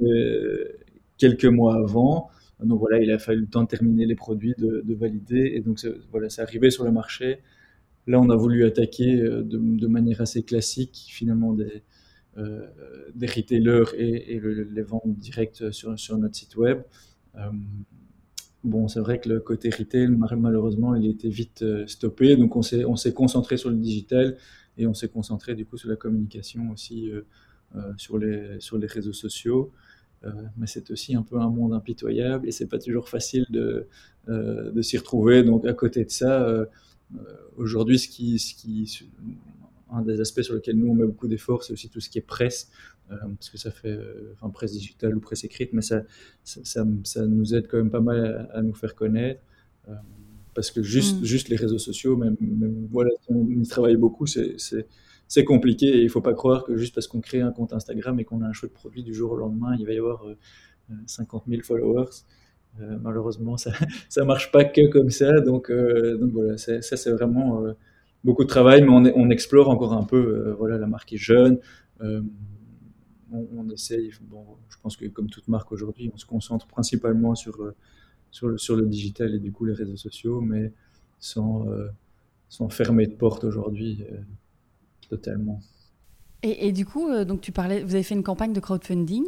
quelques 1.20 1.46
mois 1.46 1.76
avant. 1.76 2.32
Donc 2.64 2.80
voilà, 2.80 3.00
il 3.04 3.12
a 3.12 3.20
fallu 3.20 3.42
le 3.42 3.48
temps 3.48 3.62
de 3.62 3.68
terminer 3.68 4.08
les 4.08 4.16
produits, 4.16 4.56
de, 4.58 4.84
valider, 4.96 5.52
et 5.54 5.60
donc 5.60 5.78
voilà, 6.10 6.28
c'est 6.30 6.42
arrivé 6.42 6.72
sur 6.72 6.86
le 6.86 6.92
marché. 6.92 7.38
Là, 8.08 8.20
on 8.20 8.32
a 8.32 8.36
voulu 8.36 8.66
attaquer 8.66 9.16
de, 9.16 9.44
de 9.44 9.88
manière 9.88 10.22
assez 10.22 10.42
classique, 10.42 11.06
finalement, 11.12 11.54
des, 11.54 11.84
des 13.16 13.28
retailers 13.28 13.86
et, 13.98 14.40
les 14.40 14.82
ventes 14.82 15.18
directes 15.18 15.72
sur, 15.72 16.18
notre 16.18 16.36
site 16.36 16.56
web. 16.56 16.82
Euh, 17.36 17.50
bon, 18.64 18.88
c'est 18.88 19.00
vrai 19.00 19.20
que 19.20 19.30
le 19.30 19.40
côté 19.40 19.70
retail, 19.70 20.10
malheureusement, 20.38 20.96
il 20.96 21.10
été 21.10 21.30
vite 21.30 21.62
euh, 21.64 21.88
stoppé. 21.88 22.36
Donc, 22.36 22.56
on 22.56 22.62
s'est, 22.62 22.86
on 22.86 22.96
s'est 22.96 23.14
concentré 23.14 23.58
sur 23.58 23.70
le 23.70 23.78
digital 23.78 24.38
et 24.78 24.86
on 24.86 24.94
s'est 24.94 25.10
concentré 25.10 25.56
du 25.56 25.66
coup 25.66 25.78
sur 25.78 25.90
la 25.90 25.96
communication 25.96 26.70
aussi 26.72 27.10
sur, 27.98 28.20
les, 28.20 28.60
sur 28.60 28.78
les 28.78 28.86
réseaux 28.86 29.14
sociaux. 29.14 29.72
mais 30.56 30.68
c'est 30.68 30.92
aussi 30.92 31.16
un 31.16 31.24
peu 31.24 31.40
un 31.40 31.50
monde 31.50 31.74
impitoyable 31.74 32.48
et 32.48 32.52
c'est 32.52 32.68
pas 32.68 32.78
toujours 32.78 33.10
facile 33.10 33.46
de, 33.50 33.88
de 34.28 34.82
s'y 34.84 34.98
retrouver. 35.00 35.44
Donc, 35.44 35.66
à 35.66 35.74
côté 35.74 36.06
de 36.06 36.12
ça, 36.12 36.68
aujourd'hui, 37.56 37.98
ce 37.98 38.08
qui, 38.08 38.38
ce 38.38 38.54
qui, 38.54 39.10
un 39.92 40.02
des 40.02 40.20
aspects 40.20 40.42
sur 40.42 40.56
lesquels 40.56 40.78
nous 40.78 40.88
on 40.88 40.96
met 40.96 41.06
beaucoup 41.06 41.28
d'efforts, 41.28 41.64
c'est 41.64 41.74
aussi 41.74 41.90
tout 41.90 42.00
ce 42.00 42.10
qui 42.10 42.18
est 42.18 42.22
presse, 42.22 42.70
euh, 43.12 43.16
parce 43.38 43.50
que 43.50 43.58
ça 43.58 43.72
fait, 43.72 43.90
euh, 43.90 44.34
enfin 44.34 44.50
presse 44.50 44.74
digitale 44.74 45.16
ou 45.16 45.20
presse 45.20 45.44
écrite, 45.44 45.74
mais 45.74 45.82
ça, 45.82 46.04
ça, 46.44 46.86
ça, 47.04 47.26
nous 47.26 47.56
aide 47.56 47.68
quand 47.68 47.78
même 47.78 47.90
pas 47.90 48.02
mal 48.02 48.50
à, 48.54 48.62
nous 48.62 48.74
faire 48.74 48.96
connaître. 48.96 49.42
Euh, 49.88 49.94
parce 50.54 50.72
que 50.72 50.82
juste, 50.82 51.22
Mm. 51.22 51.26
juste 51.26 51.50
les 51.50 51.56
réseaux 51.56 51.78
sociaux, 51.78 52.18
même, 52.18 52.36
même 52.42 52.88
voilà, 52.92 53.12
si 53.22 53.32
on 53.32 53.48
y 53.48 53.68
travaille 53.68 53.96
beaucoup, 53.96 54.26
c'est, 54.26 55.44
compliqué 55.46 55.86
et 55.86 56.02
il 56.02 56.10
faut 56.10 56.22
pas 56.22 56.34
croire 56.34 56.64
que 56.64 56.76
juste 56.78 56.96
parce 56.96 57.08
qu'on 57.08 57.22
crée 57.22 57.42
un 57.42 57.52
compte 57.52 57.74
Instagram 57.74 58.20
et 58.20 58.26
qu'on 58.26 58.42
a 58.42 58.48
un 58.48 58.54
chouette 58.54 58.74
produit 58.74 59.04
du 59.04 59.14
jour 59.14 59.32
au 59.34 59.38
lendemain, 59.38 59.76
il 59.80 59.86
va 59.86 59.94
y 59.94 60.00
avoir 60.00 60.26
euh, 60.26 60.36
euh, 60.92 60.96
50 61.06 61.44
000 61.48 61.62
followers. 61.64 62.10
Malheureusement, 63.02 63.58
ça, 63.58 63.72
ça 64.10 64.24
marche 64.24 64.52
pas 64.52 64.64
que 64.64 64.88
comme 64.90 65.10
ça. 65.10 65.42
Donc, 65.42 65.72
donc 65.72 66.32
voilà, 66.32 66.58
ça 66.58 66.82
c'est 66.82 67.12
vraiment 67.12 67.64
beaucoup 68.24 68.44
de 68.44 68.50
travail, 68.50 68.82
mais 68.84 69.12
on, 69.16 69.30
explore 69.30 69.70
encore 69.70 69.94
un 69.94 70.04
peu. 70.04 70.18
euh, 70.18 70.56
voilà, 70.56 70.78
la 70.78 70.88
marque 70.88 71.14
est 71.14 71.18
jeune. 71.18 71.60
Euh, 72.02 72.22
on, 73.32 73.70
essaye. 73.70 74.12
Bon, 74.22 74.46
je 74.70 74.78
pense 74.82 74.96
que 74.96 75.06
comme 75.06 75.30
toute 75.30 75.48
marque 75.48 75.72
aujourd'hui, 75.72 76.10
on 76.14 76.18
se 76.18 76.26
concentre 76.26 76.68
principalement 76.68 77.36
sur 77.36 77.62
euh, 77.62 77.76
sur 78.32 78.76
le, 78.76 78.86
digital 78.86 79.34
et 79.34 79.40
du 79.40 79.52
coup 79.52 79.66
les 79.66 79.74
réseaux 79.74 79.98
sociaux, 79.98 80.42
mais 80.42 80.72
sans, 81.20 81.66
sans 82.50 82.70
fermer 82.70 83.08
de 83.08 83.14
porte 83.14 83.44
aujourd'hui 83.46 84.04
totalement. 85.10 85.60
Et, 86.44 86.72
du 86.72 86.86
coup, 86.86 87.10
donc 87.24 87.42
tu 87.42 87.52
parlais, 87.52 87.82
vous 87.84 87.96
avez 87.96 88.04
fait 88.04 88.14
une 88.14 88.24
campagne 88.24 88.54
de 88.54 88.60
crowdfunding 88.60 89.24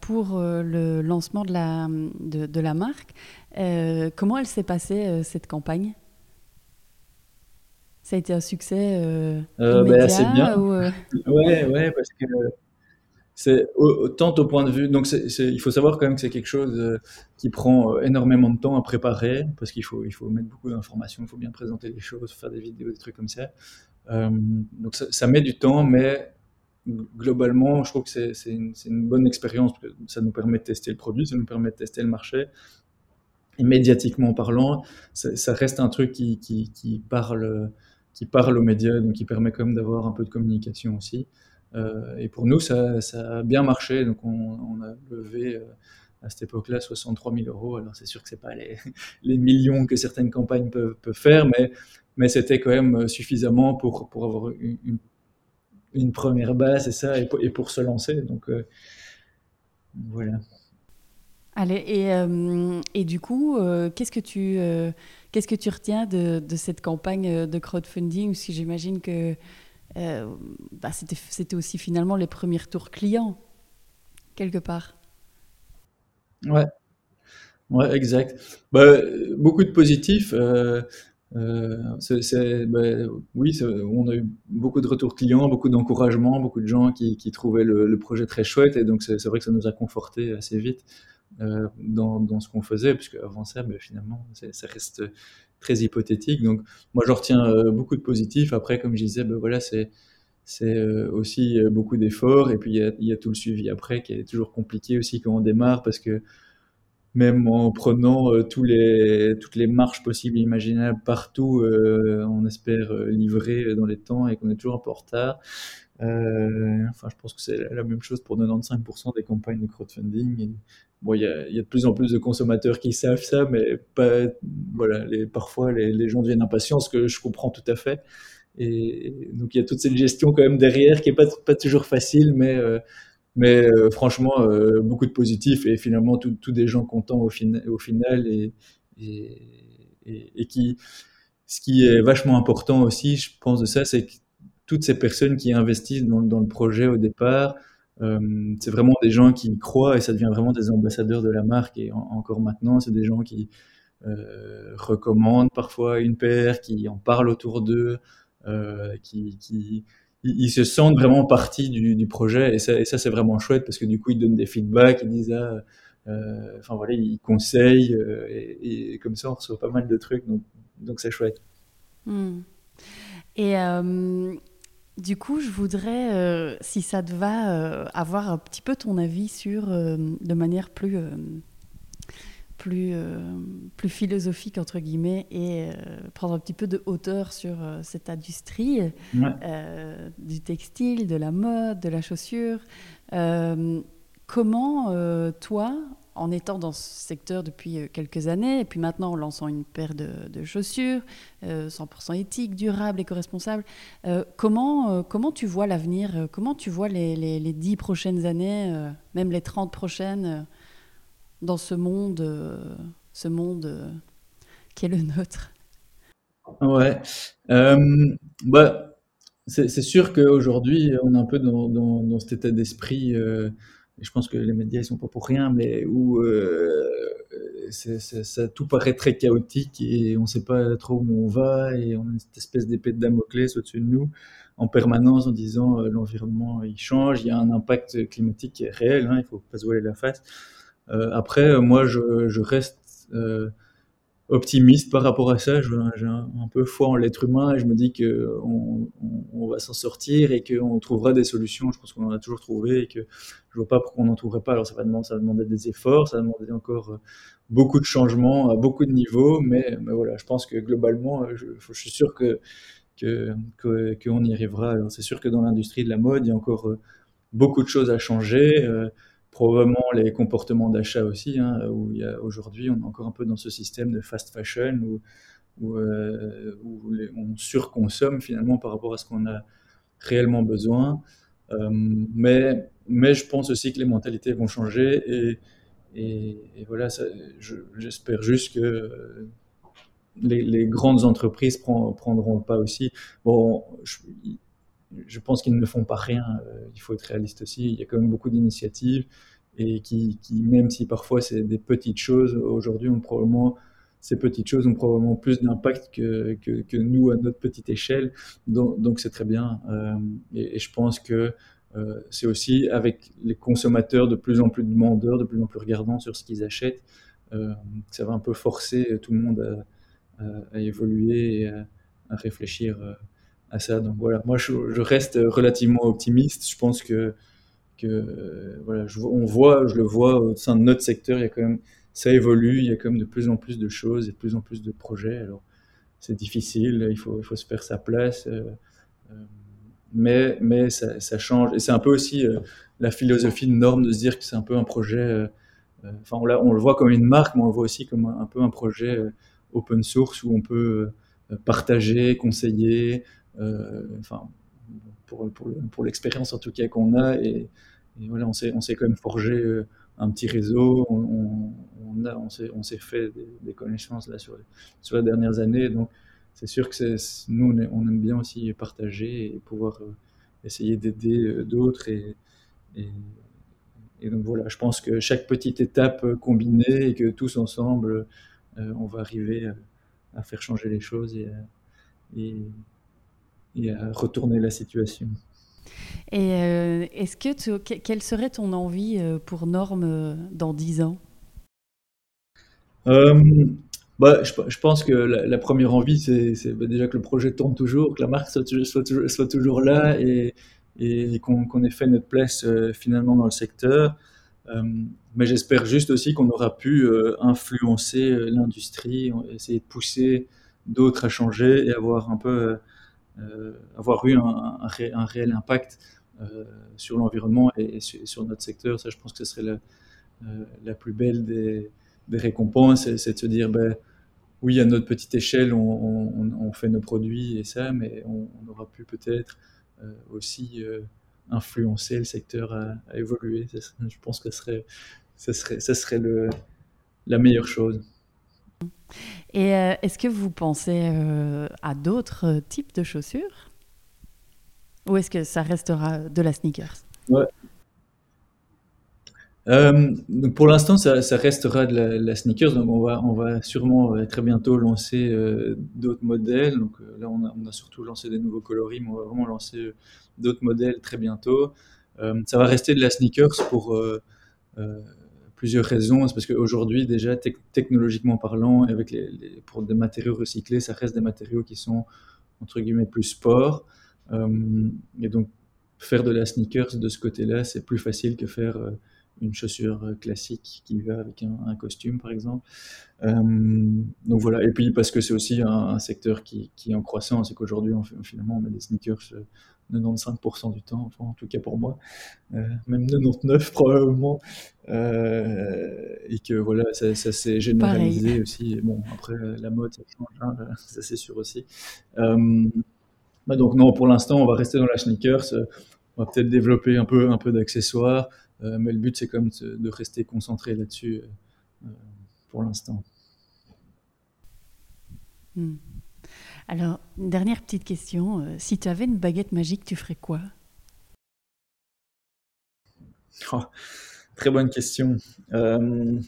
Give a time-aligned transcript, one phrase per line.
[0.00, 1.86] pour le lancement de la,
[2.18, 3.14] de, la marque.
[4.16, 5.94] Comment elle s'est passée, cette campagne?
[8.08, 10.58] Ça a été un succès euh, Euh, assez bien.
[10.58, 10.90] ou, euh,
[11.26, 12.24] Ouais, ouais, parce que
[13.34, 14.88] c'est autant au point de vue.
[14.88, 16.98] Donc, c'est- il faut savoir quand même que c'est quelque chose euh,
[17.36, 20.70] qui prend euh, énormément de temps à préparer, parce qu'il faut, il faut mettre beaucoup
[20.70, 23.50] d'informations, il faut bien présenter les choses, faire des vidéos, des trucs comme ça.
[24.10, 26.32] Donc, ça, ça met du temps, mais
[27.16, 30.64] globalement, je trouve que c'est, une, une bonne expérience, parce que ça nous permet de
[30.64, 32.46] tester le produit, ça nous permet de tester le marché.
[33.58, 34.84] Et médiatiquement parlant,
[35.14, 37.72] ça, ça reste un truc qui, qui, qui parle,
[38.18, 41.28] qui parle aux médias, donc qui permet quand même d'avoir un peu de communication aussi.
[41.76, 44.04] Euh, et pour nous, ça, ça a bien marché.
[44.04, 45.64] Donc, on, a levé euh,
[46.22, 47.76] à cette époque-là 63 000 euros.
[47.76, 48.76] Alors, c'est sûr que c'est pas les,
[49.22, 51.70] les millions que certaines campagnes peuvent, faire, mais,
[52.16, 54.98] mais c'était quand même suffisamment pour, pour avoir une,
[55.92, 58.20] une, première base et ça, et pour, et pour se lancer.
[58.22, 58.66] Donc, euh,
[59.94, 60.40] voilà.
[61.60, 64.92] Allez, et, euh, et du coup, euh, qu'est-ce que tu euh,
[65.32, 68.30] qu'est-ce que tu retiens de, cette campagne de crowdfunding?
[68.30, 69.34] Parce j'imagine que
[69.96, 73.40] bah, c'était aussi finalement les premiers retours clients
[74.36, 74.96] quelque part.
[76.46, 76.66] Ouais,
[77.70, 78.36] ouais, exact.
[78.70, 79.00] Bah,
[79.36, 80.32] beaucoup de positifs.
[80.32, 80.80] Euh,
[81.34, 82.82] bah,
[83.34, 87.64] oui, on a eu beaucoup de retours clients, beaucoup d'encouragement, beaucoup de gens qui, trouvaient
[87.64, 90.60] le, le projet très chouette, et donc c'est vrai que ça nous a conforté assez
[90.60, 90.84] vite
[91.40, 95.02] euh, dans, ce qu'on faisait, puisque avant ça, bah, finalement, ça reste
[95.60, 96.42] très hypothétique.
[96.42, 96.62] Donc,
[96.94, 98.52] moi, je retiens euh, beaucoup de positifs.
[98.52, 99.90] Après, comme je disais, bah, voilà, c'est
[100.62, 104.28] euh, aussi beaucoup d'efforts, et puis il y a, tout le suivi après qui est
[104.28, 106.22] toujours compliqué aussi quand on démarre, parce que
[107.14, 114.28] même en prenant toutes les marches possibles imaginables partout, on espère livrer dans les temps
[114.28, 115.38] et qu'on est toujours un peu en retard.
[116.00, 120.54] Euh, enfin, je pense que c'est la même chose pour 95% des campagnes de crowdfunding.
[121.02, 123.78] Bon, il y a, de plus en plus de consommateurs qui savent ça, mais
[125.32, 128.02] parfois les, gens deviennent impatients, ce que je comprends tout à fait.
[128.58, 132.32] Donc il y a toute cette gestion quand même derrière qui est pas, toujours facile,
[132.34, 132.80] mais euh,
[133.42, 134.34] euh, franchement,
[134.82, 138.52] beaucoup de positifs et finalement tous des gens contents au, fin- au final et
[140.48, 140.76] qui,
[141.46, 144.12] ce qui est vachement important aussi, je pense de ça, c'est que
[144.68, 147.56] toutes ces personnes qui investissent dans, le projet au départ,
[148.02, 151.30] euh, c'est vraiment des gens qui y croient et ça devient vraiment des ambassadeurs de
[151.30, 153.48] la marque et en- encore maintenant, c'est des gens qui
[154.06, 157.98] euh, recommandent parfois une paire, qui en parlent autour d'eux,
[158.46, 159.84] euh, qui, qui
[160.22, 163.98] ils, se sentent vraiment partie du, projet et ça, c'est vraiment chouette parce que du
[163.98, 165.64] coup ils donnent des feedbacks, ils disent ah,
[166.58, 167.96] enfin voilà, ils conseillent
[168.28, 170.42] et, comme ça on reçoit pas mal de trucs donc
[170.78, 171.40] donc c'est chouette.
[172.04, 172.40] Hmm.
[173.34, 173.54] Et
[174.98, 178.98] du coup, je voudrais, euh, si ça te va, euh, avoir un petit peu ton
[178.98, 180.98] avis sur, euh, de manière plus,
[182.58, 182.92] plus,
[183.76, 185.68] plus philosophique, entre guillemets, et
[186.14, 188.80] prendre un petit peu de hauteur sur cette industrie
[189.14, 190.10] Ouais.
[190.18, 192.58] du textile, de la mode, de la chaussure.
[194.26, 195.78] Comment, toi,
[196.18, 199.64] en étant dans ce secteur depuis euh, quelques années, et puis maintenant en lançant une
[199.64, 201.00] paire de, chaussures,
[201.44, 203.64] euh, 100% éthique, durable, éco-responsable,
[204.06, 207.76] euh, comment, euh, comment tu vois l'avenir euh, Comment tu vois les, les, les 10
[207.76, 210.42] prochaines années, euh, même les 30 prochaines, euh,
[211.42, 212.74] dans ce monde, euh,
[213.12, 213.90] ce monde euh,
[214.74, 215.52] qui est le nôtre?
[216.60, 217.00] Ouais.
[217.50, 218.88] Euh, bah,
[219.46, 223.50] c'est sûr qu'aujourd'hui, on est un peu dans, dans, cet état d'esprit, euh,
[224.00, 226.88] je pense que les médias, ils sont pas pour rien, mais où euh,
[227.70, 231.76] c'est, c'est- ça, tout paraît très chaotique et on sait pas trop où on va
[231.76, 234.08] et on a cette espèce d'épée de Damoclès au-dessus de nous
[234.56, 238.64] en permanence en disant euh, l'environnement, il change, il y a un impact climatique qui
[238.64, 240.22] est réel, hein, il faut pas se voiler la face.
[240.90, 242.78] Euh, après, euh, moi, je, je reste...
[244.30, 245.60] euh, optimiste par rapport à ça.
[245.62, 248.90] J'ai un, un, peu foi en l'être humain et je me dis qu'on
[249.32, 251.70] on, va s'en sortir et qu'on trouvera des solutions.
[251.72, 254.14] Je pense qu'on en a toujours trouvé et que je vois pas pourquoi on n'en
[254.14, 254.52] trouverait pas.
[254.52, 257.00] Alors ça va demander, ça va des efforts, ça va demander encore euh,
[257.50, 261.72] beaucoup de changements à beaucoup de niveaux, mais, voilà, je pense que globalement, je, je
[261.72, 262.40] suis sûr que
[263.62, 264.76] qu'on y arrivera.
[264.88, 266.78] C'est sûr que dans l'industrie de la mode, il y a encore euh,
[267.32, 268.66] beaucoup de choses à changer.
[269.28, 273.36] Euh, probablement les comportements d'achat aussi, hein, où aujourd'hui, on est encore un peu dans
[273.36, 274.80] ce système de fast fashion
[275.60, 276.56] où, euh,
[277.16, 279.44] on surconsomme finalement par rapport à ce qu'on a
[280.00, 281.02] réellement besoin.
[281.50, 285.38] Euh, mais, je pense aussi que les mentalités vont changer
[285.94, 286.88] et, voilà,
[287.76, 289.28] j'espère juste que
[290.20, 292.92] les, les, grandes entreprises prend, prendront pas aussi.
[293.24, 293.98] Bon, je,
[295.06, 296.24] je pense qu'ils ne font pas rien.
[296.46, 297.70] Euh, il faut être réaliste aussi.
[297.70, 299.06] Il y a quand même beaucoup d'initiatives
[299.56, 303.56] et qui, même si parfois c'est des petites choses, aujourd'hui, probablement
[304.00, 308.12] ces petites choses ont probablement plus d'impact que, nous à notre petite échelle.
[308.46, 309.60] Donc, c'est très bien.
[309.68, 309.96] Euh,
[310.34, 311.34] et, je pense que
[311.76, 315.58] euh, c'est aussi avec les consommateurs de plus en plus demandeurs, de plus en plus
[315.58, 316.82] regardants sur ce qu'ils achètent,
[317.32, 317.52] euh,
[317.90, 319.66] ça va un peu forcer tout le monde
[320.18, 321.66] à, évoluer et à,
[322.10, 322.78] réfléchir
[323.50, 323.80] à ça.
[323.80, 326.48] Donc voilà, moi je, reste relativement optimiste.
[326.48, 327.14] Je pense que,
[327.84, 331.24] euh, voilà, je, on voit, je le vois au sein de notre secteur, il y
[331.24, 331.58] a quand même,
[331.92, 334.16] ça évolue, il y a quand même de plus en plus de choses et de
[334.16, 335.18] plus en plus de projets.
[335.18, 335.42] Alors
[336.00, 338.44] c'est difficile, il faut, il faut se faire sa place, euh,
[339.10, 339.14] euh,
[339.92, 341.54] mais, mais ça, change.
[341.54, 342.24] Et c'est un peu aussi
[342.78, 345.28] la philosophie de norme de se dire que c'est un peu un projet,
[346.02, 348.26] enfin on, on, le voit comme une marque, mais on le voit aussi comme un,
[348.26, 348.98] peu un projet
[349.54, 350.90] open source où on peut
[351.46, 353.02] partager, conseiller,
[354.00, 354.28] enfin,
[355.08, 357.16] pour, l'expérience en tout cas qu'on a.
[357.16, 357.48] Et,
[358.08, 359.66] voilà, on s'est, quand même forgé euh,
[359.98, 363.12] un petit réseau, on, a, on, s'est, fait
[363.42, 364.44] des, connaissances là sur, les,
[364.82, 365.68] sur les dernières années.
[365.68, 365.90] Donc,
[366.34, 366.96] c'est sûr que
[367.28, 369.96] nous, on, aime bien aussi partager et pouvoir euh,
[370.44, 371.88] essayer d'aider d'autres.
[371.88, 372.14] Et,
[374.04, 378.06] donc voilà, je pense que chaque petite étape combinée et que tous ensemble,
[378.58, 379.56] euh, on va arriver à,
[380.14, 381.28] à, faire changer les choses et,
[382.16, 382.46] et,
[383.56, 385.08] et à retourner la situation.
[386.10, 390.82] Et euh, est-ce que tu, quelle serait ton envie euh, pour Norme euh, dans 10
[390.82, 390.98] ans?
[392.86, 393.46] Euh,
[393.98, 397.32] bah, je, je, pense que la, la première envie, c'est bah, déjà que le projet
[397.32, 400.34] tourne toujours, que la marque soit, soit, toujours, soit toujours là et,
[400.78, 403.96] et qu'on qu ait fait notre place euh, finalement dans le secteur.
[405.14, 406.88] Mais j'espère juste aussi qu'on aura pu
[407.20, 410.26] influencer l'industrie, essayer de pousser
[410.64, 412.56] d'autres à changer et avoir un peu
[413.76, 415.78] avoir eu un, un, ré, un réel impact
[416.20, 416.44] euh,
[416.76, 418.80] sur l'environnement et, sur, notre secteur.
[418.80, 419.58] Ça, je pense que ce serait la,
[420.26, 421.70] euh, plus belle des,
[422.12, 423.76] récompenses, c'est de se dire, ben,
[424.42, 428.84] oui, à notre petite échelle, on, fait nos produits et ça, mais on, aura pu
[428.84, 429.38] peut-être
[429.82, 430.80] euh, aussi euh,
[431.30, 433.46] influencer le secteur à, évoluer.
[433.52, 434.64] Je pense que ce serait,
[435.16, 436.00] ça serait, ça serait
[437.06, 437.84] la meilleure chose.
[439.34, 443.50] Et euh, est-ce que vous pensez euh, à d'autres types de chaussures?
[444.88, 446.76] Ou est-ce que ça restera de la sneakers?
[449.48, 449.94] Euh,
[450.34, 452.52] pour l'instant, ça, restera de la, sneakers.
[452.52, 456.58] Donc on va, on va sûrement euh, très bientôt lancer euh, d'autres modèles.
[456.58, 459.72] Donc là, on a, surtout lancé des nouveaux coloris, mais on va vraiment lancer
[460.18, 461.52] d'autres modèles très bientôt.
[462.26, 463.80] ça va rester de la sneakers pour
[465.38, 466.06] plusieurs raisons.
[466.08, 470.72] C'est parce qu'aujourd'hui, déjà, te technologiquement parlant, avec les, les, pour des matériaux recyclés, ça
[470.72, 471.84] reste des matériaux qui sont,
[472.40, 473.64] entre guillemets, plus sport.
[474.10, 474.68] Euh,
[475.00, 475.28] et donc,
[475.78, 478.72] faire de la sneakers de ce côté-là, c'est plus facile que faire euh,
[479.20, 482.46] une chaussure classique qui va avec un, un costume, par exemple.
[483.02, 483.22] Euh,
[484.06, 484.42] donc voilà.
[484.42, 487.34] Et puis, parce que c'est aussi un, un, secteur qui, qui est en croissance et
[487.34, 489.12] qu'aujourd'hui, finalement, on met des sneakers
[489.72, 491.78] 95% du temps, enfin en tout cas pour moi,
[492.34, 494.20] euh, même 99 probablement,
[494.68, 498.22] euh, et que voilà, ça, ça s'est généralisé Pareil.
[498.22, 498.60] aussi.
[498.62, 501.44] Bon, après la mode, ça change, hein, ça c'est sûr aussi.
[501.98, 502.48] Euh,
[503.26, 505.34] bah donc non, pour l'instant, on va rester dans la sneakers.
[505.96, 509.30] On va peut-être développer un peu, un peu d'accessoires, euh, mais le but c'est comme
[509.40, 511.02] de rester concentré là-dessus
[511.64, 511.68] euh,
[512.28, 512.82] pour l'instant.
[515.36, 515.56] Hmm.
[516.48, 518.20] Alors, une dernière petite question.
[518.20, 520.20] Euh, si tu avais une baguette magique, tu ferais quoi?
[523.32, 523.42] Oh,
[524.14, 524.96] Très bonne question.
[525.32, 526.00] Euh,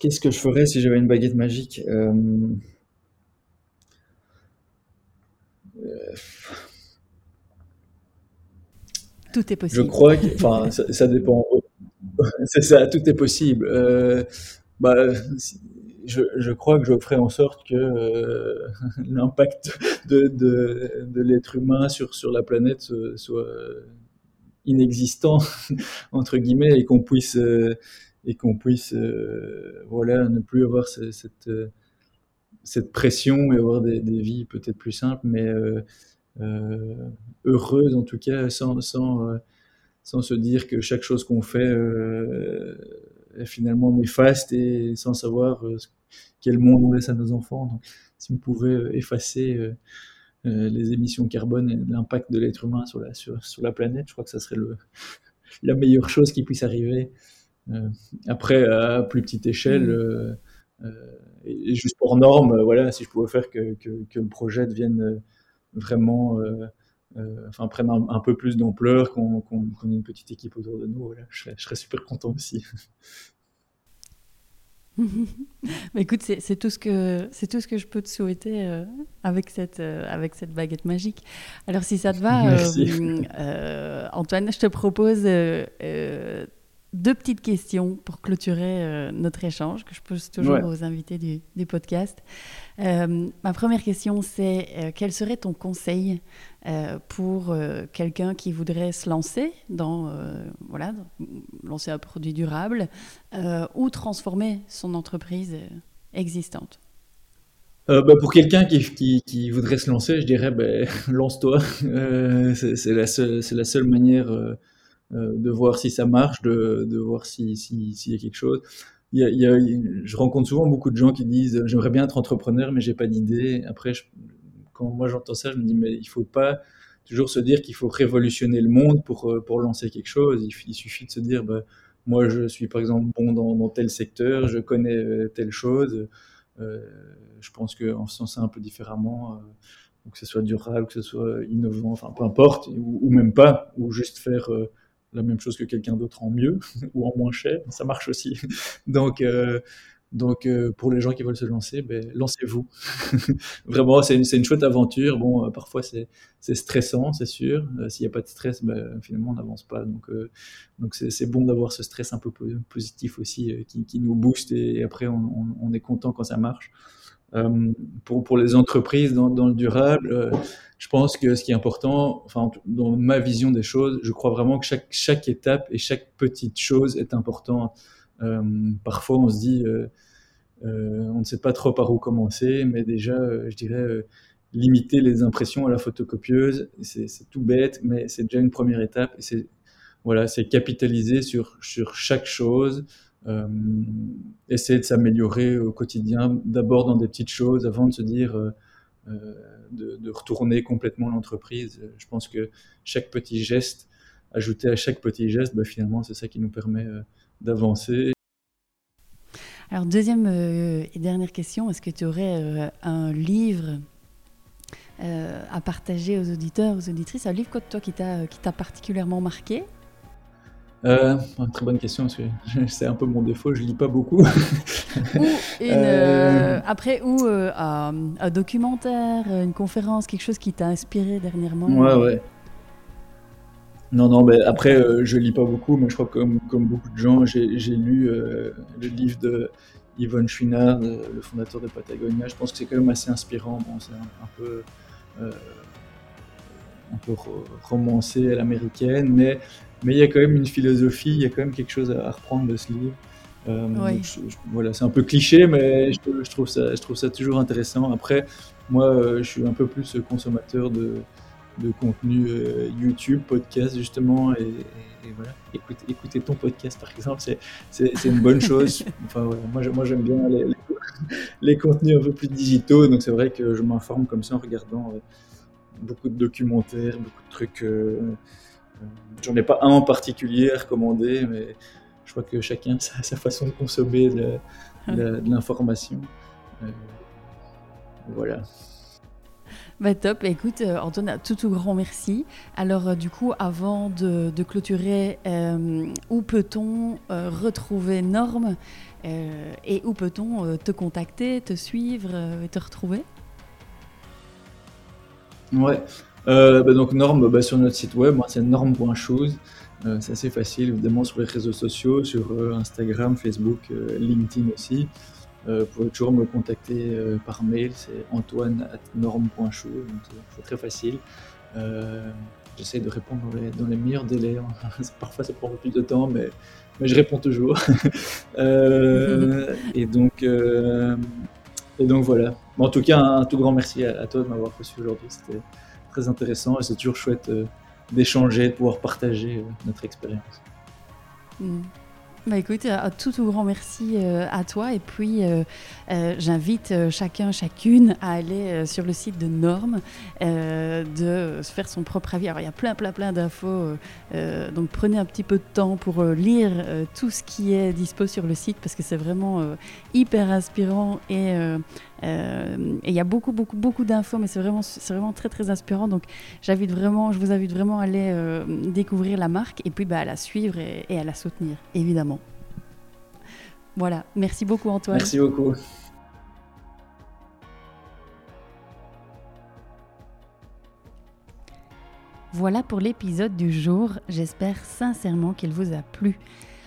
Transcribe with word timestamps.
Qu'est-ce 0.00 0.20
que 0.20 0.30
je 0.30 0.38
ferais 0.38 0.66
si 0.66 0.80
j'avais 0.80 0.98
une 0.98 1.06
baguette 1.06 1.34
magique? 1.34 1.80
Euh, 1.88 2.56
Tout 9.34 9.52
est 9.52 9.56
possible. 9.56 9.82
Je 9.82 9.86
crois 9.86 10.16
que, 10.16 10.26
enfin, 10.36 10.70
ça, 10.70 10.90
ça, 10.92 11.08
dépend. 11.08 11.44
C'est 12.44 12.62
ça, 12.62 12.86
tout 12.86 13.02
est 13.04 13.14
possible. 13.14 13.66
Euh, 13.68 14.22
bah, 14.78 14.94
je, 16.06 16.22
je, 16.36 16.52
crois 16.52 16.78
que 16.78 16.86
je 16.86 16.96
ferai 17.00 17.16
en 17.16 17.28
sorte 17.28 17.66
que 17.66 17.74
euh, 17.74 18.68
l'impact 19.08 19.76
de, 20.08 20.28
de, 20.28 21.04
de 21.04 21.20
l'être 21.20 21.56
humain 21.56 21.88
sur, 21.88 22.14
sur 22.14 22.30
la 22.30 22.44
planète 22.44 22.92
soit 23.16 23.48
inexistant 24.66 25.38
entre 26.12 26.38
guillemets 26.38 26.78
et 26.78 26.84
qu'on 26.84 27.00
puisse 27.00 27.36
euh, 27.36 27.74
et 28.24 28.34
qu'on 28.34 28.56
puisse 28.56 28.94
euh, 28.94 29.82
voilà 29.88 30.28
ne 30.28 30.40
plus 30.40 30.64
avoir 30.64 30.86
cette 30.86 31.50
cette 32.62 32.92
pression 32.92 33.52
et 33.52 33.56
avoir 33.56 33.80
des, 33.80 34.00
des 34.00 34.20
vies 34.20 34.44
peut-être 34.44 34.78
plus 34.78 34.92
simples 34.92 35.22
mais 35.24 35.52
heureuses 36.40 37.94
en 37.94 38.02
tout 38.02 38.18
cas 38.18 38.50
sans, 38.50 38.80
sans 38.80 39.38
sans 40.04 40.20
se 40.20 40.34
dire 40.34 40.68
que 40.68 40.80
chaque 40.80 41.02
chose 41.02 41.24
qu'on 41.24 41.42
fait 41.42 41.66
euh, 41.66 42.76
est 43.38 43.46
finalement 43.46 43.90
néfaste 43.90 44.52
et 44.52 44.94
sans 44.96 45.14
savoir 45.14 45.66
euh, 45.66 45.78
quel 46.40 46.58
monde 46.58 46.84
on 46.84 46.92
laisse 46.92 47.08
à 47.08 47.14
nos 47.14 47.32
enfants. 47.32 47.66
Donc, 47.66 47.84
si 48.18 48.30
on 48.32 48.36
pouvait 48.36 48.68
euh, 48.68 48.94
effacer 48.94 49.56
euh, 49.56 49.74
euh, 50.44 50.68
les 50.68 50.92
émissions 50.92 51.26
carbone 51.26 51.70
et 51.70 51.76
l'impact 51.90 52.30
de 52.30 52.38
l'être 52.38 52.64
humain 52.66 52.84
sur 52.84 53.00
la, 53.00 53.14
sur, 53.14 53.42
sur, 53.44 53.62
la 53.62 53.72
planète, 53.72 54.04
je 54.08 54.12
crois 54.12 54.24
que 54.24 54.30
ça 54.30 54.38
serait 54.38 54.56
le, 54.56 54.76
la 55.62 55.74
meilleure 55.74 56.10
chose 56.10 56.32
qui 56.32 56.44
puisse 56.44 56.62
arriver. 56.62 57.10
Euh, 57.70 57.88
après, 58.28 58.62
à 58.66 59.02
plus 59.02 59.22
petite 59.22 59.46
échelle, 59.46 59.88
mmh. 60.80 60.88
et, 61.46 61.70
et, 61.70 61.74
juste 61.74 61.96
pour 61.96 62.18
norme, 62.18 62.60
voilà, 62.60 62.92
si 62.92 63.04
je 63.04 63.08
pouvais 63.08 63.30
faire 63.30 63.48
que, 63.48 63.72
que, 63.74 64.04
que 64.04 64.20
le 64.20 64.28
projet 64.28 64.66
devienne 64.66 65.22
vraiment 65.74 66.38
euh, 67.16 67.48
enfin, 67.48 67.68
prennent 67.68 67.90
un, 67.90 68.06
un, 68.08 68.20
peu 68.20 68.36
plus 68.36 68.56
d'ampleur, 68.56 69.12
qu'on 69.12 69.40
qu 69.40 69.54
qu 69.80 69.86
ait 69.86 69.94
une 69.94 70.02
petite 70.02 70.30
équipe 70.30 70.56
autour 70.56 70.78
de 70.78 70.86
nous. 70.86 71.04
Voilà, 71.04 71.22
je, 71.28 71.42
serais, 71.42 71.54
je 71.56 71.62
serais 71.62 71.76
super 71.76 72.04
content 72.04 72.32
aussi. 72.34 72.64
bah 74.98 76.00
écoute, 76.00 76.22
c'est 76.22 76.56
tout 76.56 76.70
ce 76.70 76.78
que 76.78 77.28
c'est 77.32 77.48
tout 77.48 77.60
ce 77.60 77.66
que 77.66 77.78
je 77.78 77.86
peux 77.86 78.00
te 78.00 78.08
souhaiter 78.08 78.64
euh, 78.64 78.84
avec 79.24 79.50
cette 79.50 79.80
euh, 79.80 80.04
avec 80.08 80.34
cette 80.34 80.52
baguette 80.52 80.84
magique. 80.84 81.24
Alors 81.66 81.82
si 81.82 81.98
ça 81.98 82.12
te 82.12 82.18
va, 82.18 82.46
euh, 82.46 83.22
euh, 83.38 84.08
Antoine, 84.12 84.52
je 84.52 84.58
te 84.58 84.66
propose 84.66 85.22
euh, 85.24 86.46
deux 86.94 87.14
petites 87.14 87.42
questions 87.42 87.96
pour 87.96 88.20
clôturer 88.22 88.82
euh, 88.82 89.10
notre 89.12 89.44
échange 89.44 89.84
que 89.84 89.94
je 89.94 90.00
pose 90.00 90.30
toujours 90.30 90.54
ouais. 90.54 90.62
aux 90.62 90.82
invités 90.82 91.18
du, 91.18 91.40
du 91.56 91.66
podcast. 91.66 92.22
Euh, 92.78 93.28
ma 93.42 93.52
première 93.52 93.82
question, 93.82 94.22
c'est 94.22 94.68
euh, 94.76 94.90
quel 94.94 95.12
serait 95.12 95.36
ton 95.36 95.52
conseil 95.52 96.20
pour 97.10 97.54
quelqu'un 97.92 98.34
qui 98.34 98.50
voudrait 98.50 98.92
se 98.92 99.10
lancer 99.10 99.52
dans, 99.68 100.10
voilà, 100.66 100.94
lancer 101.62 101.90
un 101.90 101.98
produit 101.98 102.32
durable 102.32 102.88
ou 103.74 103.90
transformer 103.90 104.62
son 104.66 104.94
entreprise 104.94 105.54
existante? 106.14 106.80
Euh, 107.90 108.00
bah, 108.00 108.14
pour 108.18 108.32
quelqu'un 108.32 108.64
qui, 108.64 108.80
qui, 108.80 109.22
qui, 109.26 109.50
voudrait 109.50 109.76
se 109.76 109.90
lancer, 109.90 110.20
je 110.20 110.26
dirais 110.26 110.50
bah, 110.50 110.64
lance-toi. 111.08 111.58
Euh, 111.84 112.54
c'est 112.54 112.94
la, 112.94 113.06
seule, 113.06 113.42
la 113.50 113.64
seule 113.64 113.84
manière 113.84 114.32
euh, 114.32 114.54
de 115.10 115.50
voir 115.50 115.78
si 115.78 115.90
ça 115.90 116.06
marche, 116.06 116.42
de, 116.42 116.86
de 116.88 116.98
voir 116.98 117.26
s'il 117.26 117.56
si, 117.56 117.94
si, 117.94 118.12
y 118.12 118.14
a 118.14 118.18
quelque 118.18 118.34
chose. 118.34 118.60
Il 119.12 119.20
y 119.20 119.46
a, 119.46 119.56
je 120.04 120.16
rencontre 120.16 120.48
souvent 120.48 120.66
beaucoup 120.66 120.90
de 120.90 120.96
gens 120.96 121.12
qui 121.12 121.24
disent 121.24 121.62
j'aimerais 121.66 121.90
bien 121.90 122.04
être 122.04 122.18
entrepreneur, 122.18 122.72
mais 122.72 122.80
j'ai 122.80 122.94
pas 122.94 123.06
d'idée. 123.06 123.62
Après, 123.68 123.92
quand 124.72 124.90
moi 124.90 125.08
j'entends 125.08 125.34
ça, 125.34 125.52
je 125.52 125.56
me 125.58 125.62
dis 125.62 125.74
mais 125.74 125.92
il 125.92 126.06
faut 126.06 126.24
pas 126.24 126.60
toujours 127.04 127.28
se 127.28 127.38
dire 127.38 127.62
qu'il 127.62 127.74
faut 127.74 127.88
révolutionner 127.88 128.60
le 128.60 128.68
monde 128.68 129.04
pour 129.04 129.32
pour 129.46 129.60
lancer 129.60 129.90
quelque 129.90 130.08
chose. 130.08 130.44
Il, 130.66 130.74
suffit 130.74 131.06
de 131.06 131.12
se 131.12 131.20
dire 131.20 131.44
bah, 131.44 131.62
moi 132.06 132.28
je 132.28 132.48
suis 132.48 132.66
par 132.66 132.80
exemple 132.80 133.06
bon 133.14 133.32
dans, 133.32 133.68
tel 133.68 133.90
secteur, 133.90 134.48
je 134.48 134.58
connais 134.58 135.28
telle 135.34 135.52
chose. 135.52 136.08
Euh, 136.60 136.80
je 137.40 137.50
pense 137.50 137.74
qu'en 137.74 138.06
faisant 138.06 138.26
ça 138.26 138.40
un 138.40 138.48
peu 138.48 138.60
différemment, 138.60 139.34
euh, 139.34 140.10
que 140.10 140.18
ce 140.18 140.26
soit 140.26 140.42
durable, 140.42 140.86
que 140.86 140.92
ce 140.92 141.02
soit 141.02 141.44
innovant, 141.48 141.92
enfin 141.92 142.12
peu 142.16 142.24
importe, 142.24 142.68
ou, 142.68 143.10
même 143.10 143.32
pas, 143.32 143.72
ou 143.76 143.90
juste 143.92 144.18
faire 144.18 144.52
euh, 144.52 144.70
la 145.14 145.22
même 145.22 145.40
chose 145.40 145.56
que 145.56 145.64
quelqu'un 145.64 145.96
d'autre 145.96 146.22
en 146.22 146.30
mieux 146.30 146.58
ou 146.94 147.06
en 147.06 147.16
moins 147.16 147.32
cher, 147.32 147.60
ça 147.70 147.84
marche 147.84 148.08
aussi. 148.08 148.38
Donc, 148.86 149.20
euh, 149.20 149.60
donc 150.12 150.46
euh, 150.46 150.70
pour 150.70 150.92
les 150.92 151.00
gens 151.00 151.10
qui 151.10 151.24
veulent 151.24 151.36
se 151.36 151.44
lancer, 151.44 151.82
ben, 151.82 152.08
lancez-vous. 152.14 152.68
Vraiment, 153.66 154.00
c'est 154.00 154.14
une, 154.14 154.44
chouette 154.44 154.62
aventure. 154.62 155.18
Bon, 155.18 155.44
euh, 155.44 155.50
parfois 155.50 155.82
c'est 155.82 156.54
stressant, 156.54 157.12
c'est 157.12 157.26
sûr. 157.26 157.68
S'il 157.88 158.04
n'y 158.04 158.06
a 158.06 158.10
pas 158.10 158.20
de 158.20 158.28
stress, 158.28 158.62
ben, 158.62 159.00
finalement 159.02 159.32
on 159.32 159.34
n'avance 159.34 159.64
pas. 159.64 159.84
Donc, 159.84 160.08
donc 160.78 160.94
c'est 160.94 161.26
bon 161.26 161.44
d'avoir 161.44 161.72
ce 161.72 161.82
stress 161.82 162.12
un 162.12 162.18
peu 162.18 162.30
positif 162.68 163.18
aussi 163.18 163.64
qui, 163.66 163.84
qui, 163.86 163.98
nous 163.98 164.14
booste 164.14 164.52
et, 164.52 164.84
après 164.84 165.08
on, 165.08 165.72
est 165.72 165.80
content 165.80 166.12
quand 166.12 166.22
ça 166.22 166.36
marche. 166.36 166.70
Euh, 167.34 167.72
pour, 168.04 168.38
les 168.38 168.54
entreprises 168.54 169.12
dans, 169.12 169.48
le 169.48 169.54
durable, 169.54 170.12
euh, 170.12 170.30
je 170.78 170.88
pense 170.88 171.16
que 171.16 171.34
ce 171.34 171.42
qui 171.42 171.50
est 171.50 171.54
important, 171.54 172.22
enfin, 172.24 172.50
dans 172.64 172.96
ma 172.96 173.18
vision 173.18 173.50
des 173.50 173.62
choses, 173.62 173.98
je 174.02 174.12
crois 174.12 174.30
vraiment 174.30 174.58
que 174.60 174.66
chaque, 174.90 175.28
étape 175.28 175.66
et 175.70 175.78
chaque 175.78 176.12
petite 176.16 176.58
chose 176.58 176.96
est 176.96 177.12
importante. 177.12 177.76
Euh, 178.22 178.42
parfois, 178.84 179.18
on 179.18 179.28
se 179.28 179.40
dit, 179.40 179.64
on 180.62 181.18
ne 181.18 181.24
sait 181.24 181.40
pas 181.40 181.52
trop 181.52 181.72
par 181.72 181.90
où 181.90 181.98
commencer, 181.98 182.64
mais 182.64 182.84
déjà, 182.84 183.18
je 183.48 183.56
dirais, 183.56 184.06
limiter 184.52 185.00
les 185.00 185.24
impressions 185.24 185.66
à 185.66 185.70
la 185.70 185.78
photocopieuse, 185.78 186.70
c'est 186.82 187.28
tout 187.30 187.42
bête, 187.42 187.80
mais 187.82 188.06
c'est 188.06 188.22
déjà 188.22 188.38
une 188.38 188.50
première 188.50 188.80
étape. 188.80 189.14
C'est 189.18 189.48
voilà, 190.04 190.28
c'est 190.28 190.46
capitaliser 190.48 191.22
sur 191.22 191.56
chaque 191.60 192.26
chose, 192.26 192.84
euh, 193.26 193.48
essayer 194.48 194.78
de 194.78 194.84
s'améliorer 194.84 195.58
au 195.58 195.72
quotidien, 195.72 196.40
d'abord 196.44 196.84
dans 196.86 196.96
des 196.96 197.08
petites 197.08 197.30
choses, 197.30 197.66
avant 197.66 197.86
de 197.86 197.92
se 197.92 198.02
dire 198.02 198.36
euh, 198.36 198.50
de, 199.70 199.96
de, 199.96 200.10
retourner 200.10 200.62
complètement 200.62 201.08
l'entreprise. 201.10 201.80
Je 201.98 202.06
pense 202.06 202.28
que 202.28 202.50
chaque 202.84 203.10
petit 203.10 203.42
geste, 203.42 203.88
ajouté 204.32 204.68
à 204.68 204.76
chaque 204.76 205.00
petit 205.00 205.28
geste, 205.28 205.54
bah, 205.54 205.64
finalement, 205.64 206.02
c'est 206.02 206.14
ça 206.14 206.28
qui 206.28 206.40
nous 206.40 206.50
permet 206.50 206.84
euh, 206.84 207.02
d'avancer. 207.40 208.12
Alors, 209.70 209.86
deuxième 209.86 210.26
euh, 210.26 210.84
et 210.94 210.98
dernière 210.98 211.32
question, 211.32 211.70
est-ce 211.70 211.82
que 211.82 211.90
tu 211.90 212.04
aurais 212.04 212.42
euh, 212.42 212.68
un 212.82 213.12
livre 213.12 213.80
euh, 215.02 215.42
à 215.50 215.60
partager 215.60 216.18
aux 216.18 216.30
auditeurs, 216.30 216.76
aux 216.76 216.88
auditrices, 216.88 217.26
un 217.26 217.32
livre 217.32 217.50
toi 217.70 217.80
qui 217.80 217.92
t'a 217.92 218.52
particulièrement 218.52 219.20
marqué? 219.20 219.64
Euh, 220.84 221.16
très 221.52 221.64
bonne 221.64 221.78
question 221.78 222.04
parce 222.04 222.16
que 222.16 222.22
c'est 222.68 222.86
un 222.86 222.94
peu 222.94 223.06
mon 223.06 223.22
défaut, 223.22 223.54
je 223.54 223.62
lis 223.62 223.74
pas 223.74 223.88
beaucoup. 223.88 224.22
ou 224.22 224.24
une, 224.24 225.26
euh... 225.62 226.60
après, 226.66 227.00
ou 227.02 227.26
euh, 227.26 227.50
un, 227.56 227.94
un, 228.20 228.30
documentaire, 228.30 229.24
une 229.28 229.52
conférence, 229.52 230.06
quelque 230.06 230.22
chose 230.22 230.38
qui 230.38 230.52
t'a 230.52 230.66
inspiré 230.66 231.20
dernièrement. 231.20 231.66
Ouais, 231.66 231.94
ouais. 231.94 232.22
Non, 233.94 234.08
non, 234.08 234.24
mais 234.24 234.40
après, 234.42 234.74
euh, 234.74 235.04
je 235.04 235.18
lis 235.18 235.30
pas 235.30 235.44
beaucoup, 235.44 235.76
mais 235.76 235.88
je 235.88 235.94
crois 235.94 236.06
que 236.06 236.18
comme, 236.18 236.40
comme 236.50 236.66
beaucoup 236.66 236.88
de 236.90 236.98
gens, 236.98 237.24
j'ai 237.24 237.46
lu 237.46 238.08
euh, 238.08 238.50
le 238.80 238.88
livre 238.88 239.20
de 239.20 239.50
Yvonne 239.98 240.26
Chouinard, 240.26 240.80
le 240.80 241.20
fondateur 241.20 241.60
de 241.60 241.68
Patagonia. 241.68 242.26
Je 242.26 242.34
pense 242.34 242.50
que 242.50 242.58
c'est 242.58 242.64
quand 242.64 242.76
même 242.76 242.88
assez 242.88 243.10
inspirant. 243.10 243.58
Bon, 243.58 243.78
c'est 243.78 243.92
un, 243.92 244.24
un, 244.24 244.28
peu 244.36 244.64
euh, 245.20 245.30
un 246.92 246.96
peu 246.96 247.14
romancé 247.62 248.32
à 248.32 248.34
l'américaine, 248.34 249.08
mais 249.10 249.38
mais 249.84 249.94
il 249.94 249.98
y 249.98 250.02
a 250.02 250.08
quand 250.08 250.20
même 250.20 250.36
une 250.36 250.46
philosophie, 250.46 251.10
il 251.10 251.22
y 251.22 251.24
a 251.26 251.28
quand 251.28 251.42
même 251.42 251.52
quelque 251.52 251.70
chose 251.70 251.90
à, 251.90 252.10
reprendre 252.10 252.50
de 252.50 252.56
ce 252.56 252.72
livre. 252.72 252.94
Euh, 253.46 253.68
oui. 253.78 254.00
je, 254.02 254.20
je, 254.28 254.36
voilà, 254.52 254.72
c'est 254.72 254.84
un 254.84 254.88
peu 254.88 255.02
cliché, 255.02 255.46
mais 255.46 255.92
je, 255.92 255.98
je, 256.22 256.30
trouve 256.30 256.48
ça, 256.48 256.74
je 256.74 256.80
trouve 256.80 256.96
ça 256.96 257.10
toujours 257.10 257.38
intéressant. 257.38 257.92
Après, 257.92 258.24
moi, 258.70 258.86
euh, 258.86 259.18
je 259.18 259.28
suis 259.28 259.46
un 259.46 259.52
peu 259.52 259.66
plus 259.66 259.98
consommateur 260.08 260.70
de, 260.70 260.94
de 261.58 261.70
contenu 261.78 262.26
euh, 262.28 262.70
YouTube, 262.80 263.20
podcast 263.26 263.76
justement, 263.76 264.34
et, 264.34 264.42
et, 264.42 265.08
et 265.08 265.12
voilà. 265.14 265.34
Écoute, 265.52 265.76
écouter 265.86 266.20
ton 266.20 266.34
podcast 266.34 266.80
par 266.80 266.90
exemple, 266.96 267.22
c'est 267.70 268.04
une 268.06 268.20
bonne 268.20 268.40
chose. 268.40 268.82
Enfin, 269.04 269.24
voilà, 269.24 269.42
moi, 269.52 269.62
moi 269.74 269.84
j'aime 269.84 270.02
bien 270.02 270.26
les, 270.30 270.44
les, 270.44 270.54
les, 271.42 271.58
contenus 271.58 271.98
un 271.98 272.02
peu 272.02 272.12
plus 272.12 272.28
digitaux, 272.28 272.86
donc 272.86 273.02
c'est 273.02 273.10
vrai 273.10 273.30
que 273.30 273.54
je 273.54 273.62
m'informe 273.62 274.06
comme 274.06 274.22
ça 274.22 274.36
en 274.36 274.38
regardant 274.38 274.94
beaucoup 275.82 276.08
de 276.08 276.16
documentaires, 276.16 276.96
beaucoup 276.98 277.22
de 277.28 277.30
trucs. 277.30 277.64
J'en 279.22 279.34
ai 279.36 279.42
pas 279.42 279.58
un 279.62 279.70
en 279.70 279.82
particulier 279.82 280.50
à 280.50 280.58
recommander, 280.58 281.26
mais 281.26 281.56
je 282.04 282.10
crois 282.12 282.22
que 282.22 282.40
chacun 282.40 282.76
a 282.76 283.02
sa, 283.02 283.16
façon 283.16 283.46
de 283.46 283.52
consommer 283.52 284.10
de, 284.10 284.38
de, 284.88 285.20
de 285.20 285.30
l'information. 285.30 286.00
Euh, 286.62 286.66
voilà. 288.08 288.42
Bah 289.80 289.94
top, 289.94 290.22
écoute 290.24 290.60
euh, 290.60 290.78
Antoine, 290.78 291.18
tout 291.22 291.34
tout 291.34 291.50
grand 291.50 291.74
merci. 291.74 292.26
Alors 292.56 292.88
euh, 292.88 292.94
du 292.94 293.10
coup, 293.10 293.32
avant 293.38 293.90
de, 293.90 294.30
de 294.30 294.42
clôturer, 294.42 295.18
euh, 295.26 295.86
où 296.10 296.22
peut-on 296.22 296.98
euh, 297.10 297.30
retrouver 297.30 298.02
Norme 298.02 298.56
et 299.06 299.82
où 299.84 299.92
peut-on 299.92 300.56
te 300.56 300.72
contacter, 300.72 301.42
te 301.42 301.54
suivre 301.54 302.08
et 302.42 302.48
te 302.48 302.58
retrouver? 302.58 303.04
Ouais, 305.52 305.82
euh, 306.26 306.62
bah 306.62 306.72
donc 306.72 306.92
Norme, 306.92 307.28
bah, 307.28 307.42
sur 307.42 307.58
notre 307.58 307.74
site 307.74 307.94
web, 307.94 308.18
c'est 308.28 308.42
norme.chose. 308.42 309.36
Euh, 309.86 309.98
c'est 310.00 310.12
assez 310.12 310.30
facile, 310.30 310.70
évidemment, 310.70 311.04
sur 311.04 311.20
les 311.20 311.26
réseaux 311.26 311.52
sociaux, 311.52 312.04
sur 312.04 312.32
euh, 312.32 312.54
Instagram, 312.54 313.16
Facebook, 313.16 313.58
euh, 313.70 313.98
LinkedIn 313.98 314.48
aussi. 314.54 314.88
vous 315.46 315.66
pouvez 315.66 315.90
toujours 315.90 316.12
me 316.12 316.24
contacter 316.24 316.96
par 317.26 317.42
mail, 317.42 317.72
c'est 317.74 318.06
antoine.norme.chou, 318.10 319.68
c'est 320.34 320.42
très 320.42 320.56
facile. 320.56 320.96
J'essaie 322.56 322.80
de 322.80 322.88
répondre 322.88 323.20
dans 323.58 323.66
les, 323.66 323.76
meilleurs 323.76 324.04
délais. 324.04 324.36
Parfois, 325.00 325.24
ça 325.24 325.34
prend 325.34 325.50
plus 325.50 325.70
de 325.70 325.82
temps, 325.82 326.06
mais, 326.06 326.30
je 326.80 326.94
réponds 326.94 327.18
toujours. 327.18 327.58
et, 328.38 329.86
donc, 329.86 330.22
et 330.22 331.86
donc, 331.86 332.04
voilà. 332.04 332.34
en 332.58 332.70
tout 332.70 332.80
cas, 332.80 332.98
un, 332.98 333.24
tout 333.26 333.36
grand 333.36 333.52
merci 333.52 333.84
à, 333.84 334.06
toi 334.06 334.22
de 334.22 334.28
m'avoir 334.28 334.56
reçu 334.56 334.80
aujourd'hui. 334.80 335.08
Très 335.94 336.08
intéressant 336.08 336.58
et 336.58 336.62
c'est 336.62 336.74
toujours 336.74 336.96
chouette 336.96 337.30
d'échanger, 337.92 338.48
de 338.48 338.54
pouvoir 338.54 338.78
partager 338.78 339.44
notre 339.66 339.84
expérience. 339.84 340.42
Mm. 341.40 341.62
Bah 342.26 342.38
écoute, 342.38 342.64
un 342.64 342.88
tout, 342.88 343.12
tout 343.12 343.26
grand 343.26 343.44
merci 343.44 343.96
euh, 343.96 344.26
à 344.32 344.44
toi. 344.44 344.72
Et 344.72 344.78
puis, 344.78 345.22
euh, 345.22 345.44
euh, 345.90 346.14
j'invite 346.18 346.72
chacun, 346.88 347.32
chacune 347.32 347.96
à 348.00 348.12
aller 348.12 348.64
sur 348.64 348.82
le 348.82 348.94
site 348.94 349.18
de 349.18 349.26
Normes, 349.26 349.80
de 350.22 351.40
se 351.42 351.52
faire 351.52 351.68
son 351.68 351.82
propre 351.82 352.14
avis. 352.14 352.28
Alors, 352.28 352.40
il 352.40 352.44
y 352.44 352.48
a 352.48 352.52
plein, 352.52 352.74
plein, 352.74 352.92
plein 352.92 353.12
d'infos. 353.12 353.76
donc, 354.54 354.70
prenez 354.70 354.96
un 354.96 355.04
petit 355.04 355.22
peu 355.22 355.36
de 355.36 355.44
temps 355.52 355.76
pour 355.76 356.02
lire 356.02 356.50
tout 356.98 357.10
ce 357.10 357.22
qui 357.22 357.52
est 357.52 357.74
dispo 357.74 358.06
sur 358.06 358.26
le 358.26 358.34
site 358.34 358.56
parce 358.62 358.74
que 358.74 358.82
c'est 358.82 358.96
vraiment 358.96 359.44
hyper 359.92 360.30
inspirant 360.30 361.00
et 361.10 361.34
il 362.02 362.92
y 362.92 363.00
a 363.00 363.04
beaucoup, 363.04 363.32
beaucoup, 363.32 363.56
beaucoup 363.56 363.84
d'infos, 363.84 364.18
mais 364.18 364.26
c'est 364.26 364.40
vraiment, 364.40 364.62
c'est 364.62 364.92
vraiment 364.92 365.12
très, 365.12 365.28
très 365.28 365.50
inspirant. 365.50 365.88
Donc, 365.88 366.02
j'invite 366.42 366.70
vraiment, 366.70 367.12
je 367.12 367.18
vous 367.18 367.32
invite 367.32 367.52
vraiment 367.52 367.78
à 367.78 367.84
aller 367.84 368.14
découvrir 368.66 369.18
la 369.18 369.28
marque 369.28 369.62
et 369.64 369.70
puis 369.70 369.84
bah, 369.84 370.00
à 370.00 370.04
la 370.04 370.16
suivre 370.16 370.58
et 370.58 370.98
à 370.98 371.04
la 371.04 371.14
soutenir, 371.14 371.56
évidemment. 371.74 372.18
Voilà, 373.76 374.04
merci 374.14 374.44
beaucoup 374.44 374.68
Antoine. 374.68 374.98
Merci 374.98 375.18
beaucoup. 375.18 375.54
Voilà 382.32 382.64
pour 382.64 382.80
l'épisode 382.80 383.36
du 383.36 383.52
jour. 383.52 383.92
J'espère 384.08 384.56
sincèrement 384.64 385.34
qu'il 385.34 385.52
vous 385.52 385.72
a 385.72 385.82
plu. 385.82 386.18